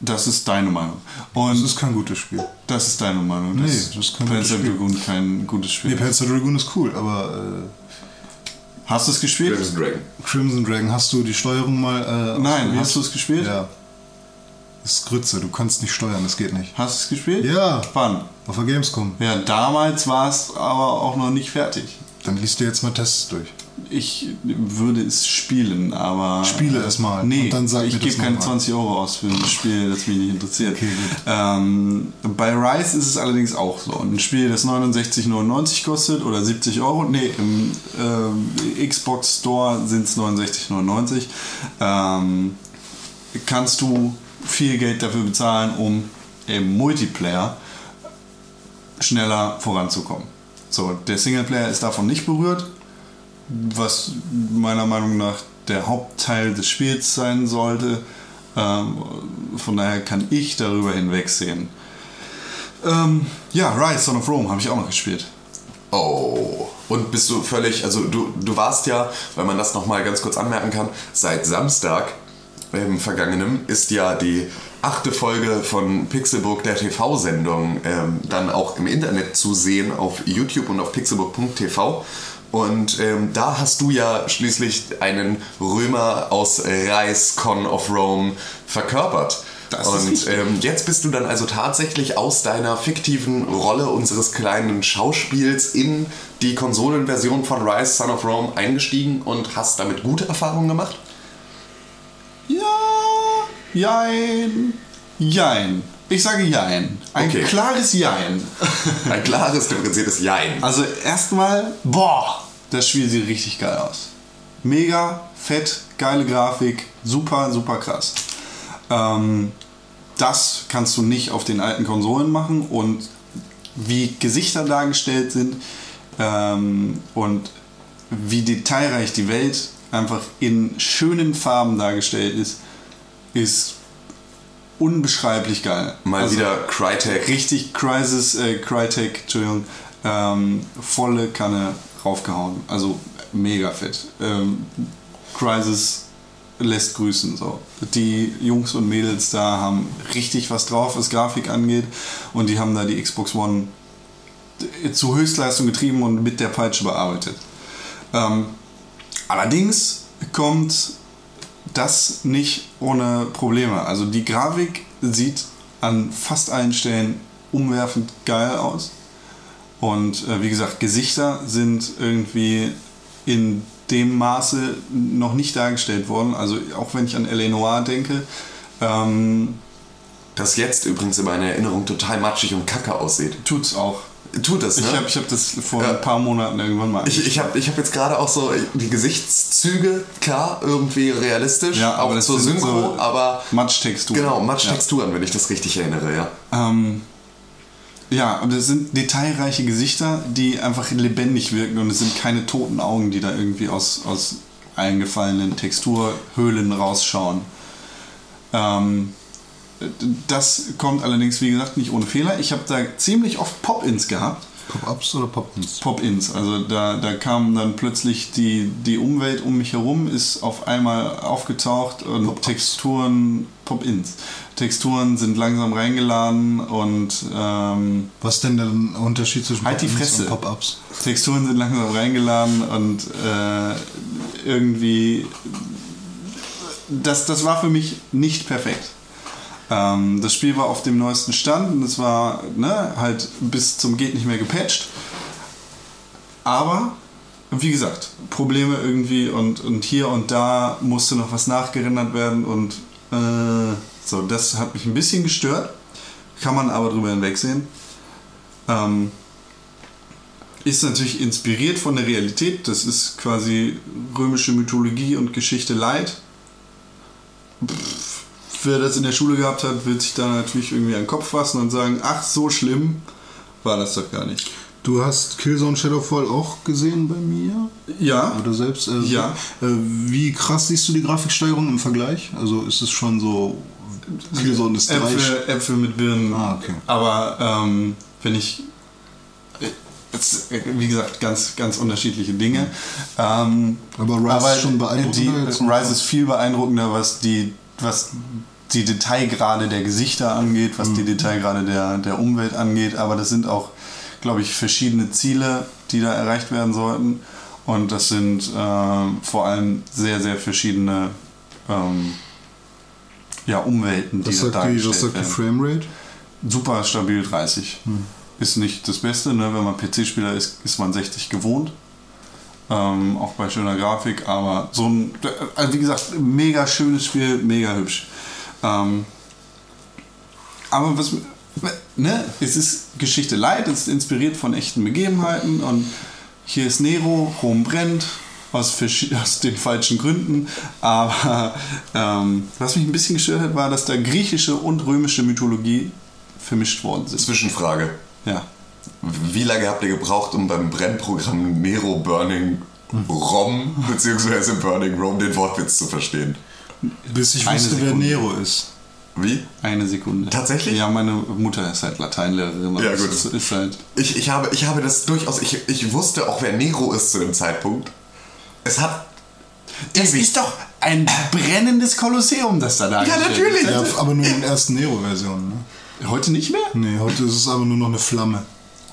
[0.00, 0.96] Das ist deine Meinung.
[1.34, 2.42] Das Und ist kein gutes Spiel.
[2.66, 3.54] das ist deine Meinung.
[3.54, 4.70] Nee, dass das ist kein Panzer gutes Spiel.
[4.70, 5.90] Dragoon kein gutes Spiel.
[5.92, 7.62] Nee, Panzer Dragoon ist cool, aber
[8.86, 9.54] Hast du es gespielt?
[9.56, 10.00] Crimson Dragon.
[10.24, 12.02] Crimson Dragon, hast du die Steuerung mal.
[12.02, 12.06] Äh,
[12.38, 12.80] Nein, ausprobiert?
[12.80, 13.46] hast du es gespielt?
[13.46, 13.68] Ja.
[14.82, 16.76] Das ist Grütze, du kannst nicht steuern, das geht nicht.
[16.76, 17.44] Hast du es gespielt?
[17.46, 17.80] Ja.
[17.94, 18.20] Wann?
[18.46, 19.14] Auf der Gamescom.
[19.18, 21.84] Ja, damals war es aber auch noch nicht fertig.
[22.24, 23.48] Dann liest du jetzt mal Tests durch.
[23.90, 26.44] Ich würde es spielen, aber.
[26.44, 28.46] Spiele es mal Nee, dann sag ich gebe keine noch mal.
[28.46, 30.76] 20 Euro aus für ein Spiel, das mich nicht interessiert.
[30.76, 30.88] Okay.
[31.26, 33.98] Ähm, bei Rise ist es allerdings auch so.
[34.00, 37.04] Ein Spiel, das 69,99 kostet oder 70 Euro.
[37.04, 41.24] Nee, im ähm, Xbox Store sind es 69,99.
[41.80, 42.56] Ähm,
[43.46, 44.14] kannst du
[44.44, 46.04] viel Geld dafür bezahlen, um
[46.46, 47.56] im Multiplayer
[49.00, 50.26] schneller voranzukommen.
[50.70, 52.66] So, der Singleplayer ist davon nicht berührt,
[53.48, 54.12] was
[54.50, 55.36] meiner Meinung nach
[55.68, 58.00] der Hauptteil des Spiels sein sollte.
[58.56, 59.02] Ähm,
[59.56, 61.68] von daher kann ich darüber hinwegsehen.
[62.84, 65.26] Ähm, ja, Rise, Son of Rome habe ich auch noch gespielt.
[65.90, 66.68] Oh.
[66.88, 70.36] Und bist du völlig, also du, du warst ja, wenn man das nochmal ganz kurz
[70.36, 72.12] anmerken kann, seit Samstag
[72.72, 74.48] im vergangenen ist ja die
[74.82, 80.68] achte Folge von Pixelbook der TV-Sendung ähm, dann auch im Internet zu sehen auf YouTube
[80.68, 82.04] und auf pixelbook.tv.
[82.54, 88.34] Und ähm, da hast du ja schließlich einen Römer aus Reis Con of Rome
[88.68, 89.42] verkörpert.
[89.70, 94.30] Das ist und ähm, jetzt bist du dann also tatsächlich aus deiner fiktiven Rolle unseres
[94.30, 96.06] kleinen Schauspiels in
[96.42, 100.96] die Konsolenversion von Rise Son of Rome eingestiegen und hast damit gute Erfahrungen gemacht?
[102.46, 102.60] Ja,
[103.72, 104.74] jein,
[105.18, 105.82] jein.
[106.08, 106.98] Ich sage jein.
[107.14, 107.42] Ein Okay.
[107.42, 108.40] klares Jein.
[109.10, 110.62] Ein klares, differenziertes Jein.
[110.62, 112.43] Also erstmal, boah,
[112.74, 114.08] das Spiel sieht richtig geil aus.
[114.62, 118.14] Mega, fett, geile Grafik, super, super krass.
[118.90, 119.52] Ähm,
[120.18, 123.08] das kannst du nicht auf den alten Konsolen machen und
[123.76, 125.56] wie Gesichter dargestellt sind
[126.18, 127.50] ähm, und
[128.10, 132.58] wie detailreich die Welt einfach in schönen Farben dargestellt ist,
[133.34, 133.74] ist
[134.78, 135.94] unbeschreiblich geil.
[136.04, 137.28] Mal Also- wieder Crytek.
[137.28, 139.64] richtig Crisis, äh, Crytek, Entschuldigung,
[140.04, 141.74] ähm, volle Kanne
[142.04, 142.56] raufgehauen.
[142.68, 142.98] Also
[143.32, 144.06] mega fett.
[144.20, 144.66] Ähm,
[145.36, 146.04] Crisis
[146.58, 147.36] lässt grüßen.
[147.36, 147.60] So.
[147.94, 151.84] Die Jungs und Mädels da haben richtig was drauf, was Grafik angeht.
[152.32, 153.68] Und die haben da die Xbox One
[154.92, 157.36] zu Höchstleistung getrieben und mit der Peitsche bearbeitet.
[158.12, 158.46] Ähm,
[159.28, 160.92] allerdings kommt
[161.72, 163.82] das nicht ohne Probleme.
[163.82, 165.44] Also die Grafik sieht
[165.80, 167.20] an fast allen Stellen
[167.52, 168.92] umwerfend geil aus.
[169.84, 172.72] Und äh, wie gesagt, Gesichter sind irgendwie
[173.26, 176.34] in dem Maße noch nicht dargestellt worden.
[176.34, 177.48] Also auch wenn ich an L.A.
[177.50, 178.22] Noir denke,
[178.80, 179.54] ähm,
[180.36, 183.36] Das jetzt übrigens in meiner Erinnerung total matschig und kacke aussieht.
[183.44, 184.00] tut's auch.
[184.42, 184.86] Tut das, ne?
[184.90, 185.90] Ich habe ich hab das vor Ja.
[185.90, 187.06] ein paar Monaten irgendwann mal.
[187.06, 191.94] Ich, ich habe ich hab jetzt gerade auch so die Gesichtszüge, klar, irgendwie realistisch, Ja,
[191.94, 194.20] aber auch das zur Synchro, so aber Matchtexturen.
[194.22, 196.28] genau, Matschtexturen, wenn ich das richtig erinnere, ja.
[196.52, 197.02] Ähm,
[198.10, 202.80] ja, aber das sind detailreiche Gesichter, die einfach lebendig wirken und es sind keine toten
[202.80, 204.36] Augen, die da irgendwie aus, aus
[204.76, 207.40] eingefallenen Texturhöhlen rausschauen.
[208.52, 209.12] Ähm,
[210.28, 212.38] das kommt allerdings, wie gesagt, nicht ohne Fehler.
[212.38, 214.46] Ich habe da ziemlich oft Pop-Ins gehabt.
[214.68, 215.80] Pop-ups oder Pop-ins?
[215.80, 216.34] Pop-ins.
[216.34, 221.18] Also da, da kam dann plötzlich die, die Umwelt um mich herum, ist auf einmal
[221.20, 224.14] aufgetaucht und Texturen, Pop-ins.
[224.56, 228.66] Texturen sind langsam reingeladen und ähm, Was denn der
[229.00, 230.78] Unterschied zwischen Halt Pop-ins und Pop-ups?
[231.02, 235.26] Texturen sind langsam reingeladen und äh, irgendwie.
[236.88, 238.90] Das, das war für mich nicht perfekt.
[239.70, 243.96] Ähm, das Spiel war auf dem neuesten Stand und es war ne, halt bis zum
[243.96, 244.88] Geht nicht mehr gepatcht.
[246.44, 246.92] Aber,
[247.50, 252.74] wie gesagt, Probleme irgendwie und, und hier und da musste noch was nachgerendert werden und
[253.10, 255.72] äh, so, das hat mich ein bisschen gestört.
[256.40, 257.66] Kann man aber drüber hinwegsehen.
[258.68, 259.10] Ähm,
[260.64, 262.68] ist natürlich inspiriert von der Realität.
[262.68, 263.78] Das ist quasi
[264.18, 266.16] römische Mythologie und Geschichte light.
[267.64, 268.23] Pff,
[268.66, 271.28] wer das in der Schule gehabt hat, wird sich da natürlich irgendwie an den Kopf
[271.28, 272.96] fassen und sagen, ach, so schlimm
[273.62, 274.50] war das doch gar nicht.
[274.82, 277.70] Du hast Killzone Shadowfall auch gesehen bei mir?
[277.98, 278.88] Ja, Oder selbst?
[278.88, 279.30] Äh, Ja.
[279.62, 282.30] Äh, wie krass siehst du die Grafiksteigerung im Vergleich?
[282.38, 283.56] Also ist es schon so.
[284.38, 284.90] Killzone ist.
[284.90, 286.34] Äpfel, Äpfel mit Birnen.
[286.34, 286.74] Ah, okay.
[286.86, 288.62] Aber ähm, wenn ich.
[289.60, 289.68] äh,
[290.12, 292.66] Jetzt, äh, wie gesagt, ganz, ganz unterschiedliche Dinge.
[293.18, 295.64] Ähm, Aber Rise ist schon beeindruckender Die.
[295.64, 298.10] Rise ist viel beeindruckender, was die, was
[298.74, 300.94] die Detailgrade der Gesichter angeht, was Mhm.
[300.96, 302.96] die Detailgrade der, der Umwelt angeht.
[302.96, 303.70] Aber das sind auch,
[304.20, 307.20] glaube ich, verschiedene Ziele, die da erreicht werden sollten.
[307.66, 311.10] Und das sind ähm, vor allem sehr, sehr verschiedene
[311.68, 312.12] ähm,
[313.46, 315.86] ja, Umwelten, die Was da sagt, die, dargestellt was sagt die Framerate?
[316.46, 317.80] super stabil 30.
[318.40, 319.54] Ist nicht das Beste, ne?
[319.54, 321.72] wenn man PC-Spieler ist, ist man 60 gewohnt.
[322.68, 325.14] Ähm, auch bei schöner Grafik, aber so ein,
[325.54, 328.08] also wie gesagt, mega schönes Spiel, mega hübsch.
[328.64, 329.04] Ähm,
[330.70, 331.12] aber was,
[331.96, 335.86] ne, es ist Geschichte light, es ist inspiriert von echten Begebenheiten und
[336.46, 338.04] hier ist Nero, Rom brennt,
[338.52, 338.82] aus,
[339.22, 340.48] aus den falschen Gründen.
[340.80, 341.54] Aber
[341.94, 345.92] ähm, was mich ein bisschen gestört hat, war, dass da griechische und römische Mythologie
[346.38, 347.20] vermischt worden sind.
[347.20, 347.90] Zwischenfrage.
[348.24, 348.44] Ja.
[349.02, 352.62] Wie lange habt ihr gebraucht, um beim Brennprogramm Nero Burning
[353.08, 354.60] Rom bzw.
[354.60, 356.36] Burning Rome den Wortwitz zu verstehen?
[357.12, 357.94] Bis ich Eine wusste, wer.
[357.94, 358.68] Nero ist.
[359.16, 359.44] Wie?
[359.62, 360.28] Eine Sekunde.
[360.28, 360.76] Tatsächlich?
[360.76, 362.76] Ja, meine Mutter ist halt Lateinlehrerin.
[362.78, 363.10] Ja, gut.
[363.12, 363.78] Es ist halt.
[363.94, 365.40] Ich, ich, habe, ich habe das durchaus.
[365.40, 367.92] Ich, ich wusste auch, wer Nero ist zu dem Zeitpunkt.
[368.64, 369.06] Es hat.
[369.92, 373.62] Das ewig- ist doch ein brennendes Kolosseum, das da Ja, dargestellt natürlich.
[373.62, 373.70] ist.
[373.70, 375.48] Ja, aber nur in der ersten Nero-Version.
[375.48, 376.08] Ne?
[376.08, 376.60] Heute nicht mehr?
[376.74, 378.42] Nee, heute ist es aber nur noch eine Flamme.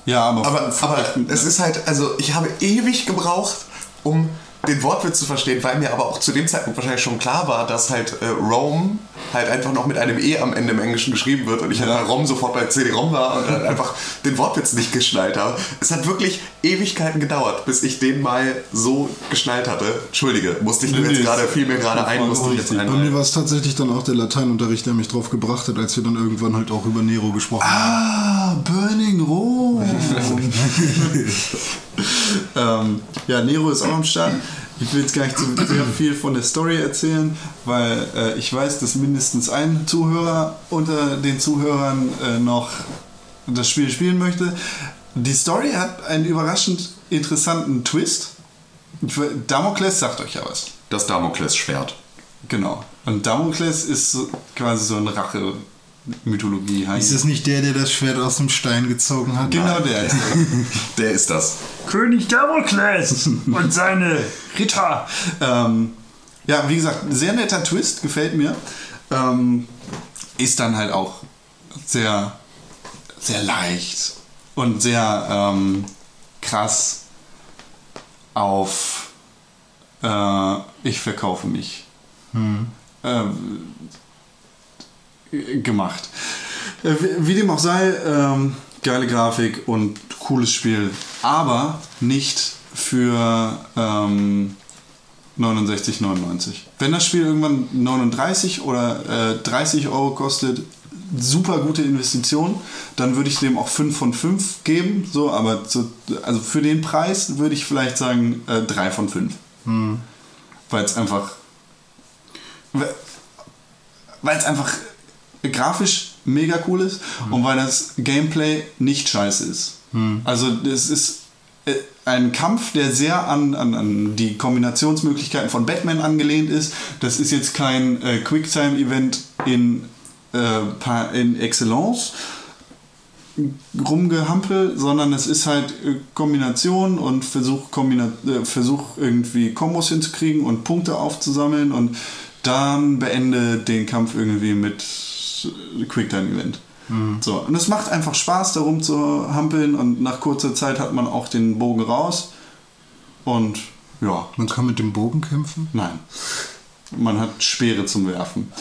[0.06, 3.56] Ja, aber, Aber, aber es ist halt, also ich habe ewig gebraucht,
[4.02, 4.28] um
[4.66, 7.66] den Wortwitz zu verstehen, weil mir aber auch zu dem Zeitpunkt wahrscheinlich schon klar war,
[7.66, 8.98] dass halt äh, Rome
[9.32, 11.90] halt einfach noch mit einem E am Ende im Englischen geschrieben wird und ich halt
[11.90, 13.94] bei Rom sofort bei CD-ROM war und dann einfach
[14.24, 15.58] den Wortwitz nicht geschnallt habe.
[15.80, 19.86] Es hat wirklich Ewigkeiten gedauert, bis ich den mal so geschnallt hatte.
[20.06, 22.76] Entschuldige, musste ich nur Nee, jetzt nee, gerade, fiel mir gerade ein, musste ich jetzt.
[22.76, 25.96] Bei mir war es tatsächlich dann auch der Lateinunterricht, der mich drauf gebracht hat, als
[25.96, 27.72] wir dann irgendwann halt auch über Nero gesprochen haben.
[27.72, 29.84] Ah, Burning Rome.
[32.56, 34.32] ähm, ja, Nero ist auch am Start.
[34.82, 38.52] Ich will jetzt gar nicht so sehr viel von der Story erzählen, weil äh, ich
[38.52, 42.68] weiß, dass mindestens ein Zuhörer unter den Zuhörern äh, noch
[43.46, 44.52] das Spiel spielen möchte.
[45.14, 48.30] Die Story hat einen überraschend interessanten Twist.
[49.46, 50.72] Damokles sagt euch ja was.
[50.90, 51.94] Das Damoklesschwert.
[52.48, 52.84] Genau.
[53.04, 54.16] Und Damokles ist
[54.56, 55.06] quasi so ein
[56.06, 56.86] Rache-Mythologie.
[56.98, 59.50] Ist das nicht der, der das Schwert aus dem Stein gezogen hat?
[59.50, 60.16] Genau der ist
[60.98, 61.58] Der ist das.
[61.86, 64.18] König Damokles und seine
[64.58, 65.06] Ritter.
[65.40, 65.92] ähm,
[66.46, 68.56] ja, wie gesagt, sehr netter Twist, gefällt mir.
[69.10, 69.68] Ähm,
[70.38, 71.22] ist dann halt auch
[71.86, 72.36] sehr,
[73.20, 74.14] sehr leicht
[74.54, 75.84] und sehr ähm,
[76.40, 77.02] krass
[78.34, 79.10] auf
[80.02, 81.84] äh, ich verkaufe mich
[82.34, 82.66] ähm,
[85.62, 86.08] gemacht.
[86.84, 90.90] Äh, wie, dem auch sei, ähm, geile Grafik und cooles Spiel,
[91.22, 94.56] aber nicht für ähm,
[95.38, 96.54] 69,99.
[96.78, 100.62] Wenn das Spiel irgendwann 39 oder äh, 30 Euro kostet,
[101.18, 102.58] super gute Investition,
[102.96, 105.08] dann würde ich dem auch 5 von 5 geben.
[105.10, 109.34] So, aber zu, also für den Preis würde ich vielleicht sagen äh, 3 von 5.
[110.70, 111.32] Weil es einfach
[114.22, 114.72] weil es einfach
[115.42, 119.78] grafisch mega cool ist und weil das Gameplay nicht scheiße ist.
[120.24, 121.18] Also es ist
[121.64, 121.74] äh,
[122.04, 126.74] ein Kampf, der sehr an, an, an die Kombinationsmöglichkeiten von Batman angelehnt ist.
[127.00, 129.84] Das ist jetzt kein äh, Quicktime-Event in,
[130.32, 132.12] äh, in Excellence
[133.88, 140.42] rumgehampel, sondern es ist halt äh, Kombination und Versuch, Kombina äh, Versuch irgendwie Kombos hinzukriegen
[140.42, 141.96] und Punkte aufzusammeln und
[142.42, 144.84] dann beende den Kampf irgendwie mit
[145.44, 146.60] äh, Quicktime-Event.
[147.20, 151.06] So, und es macht einfach Spaß, darum zu hampeln und nach kurzer Zeit hat man
[151.06, 152.32] auch den Bogen raus
[153.24, 153.58] und
[154.02, 155.68] ja, Man kann mit dem Bogen kämpfen?
[155.72, 155.98] nein.
[156.94, 158.52] Man hat Speere zum Werfen.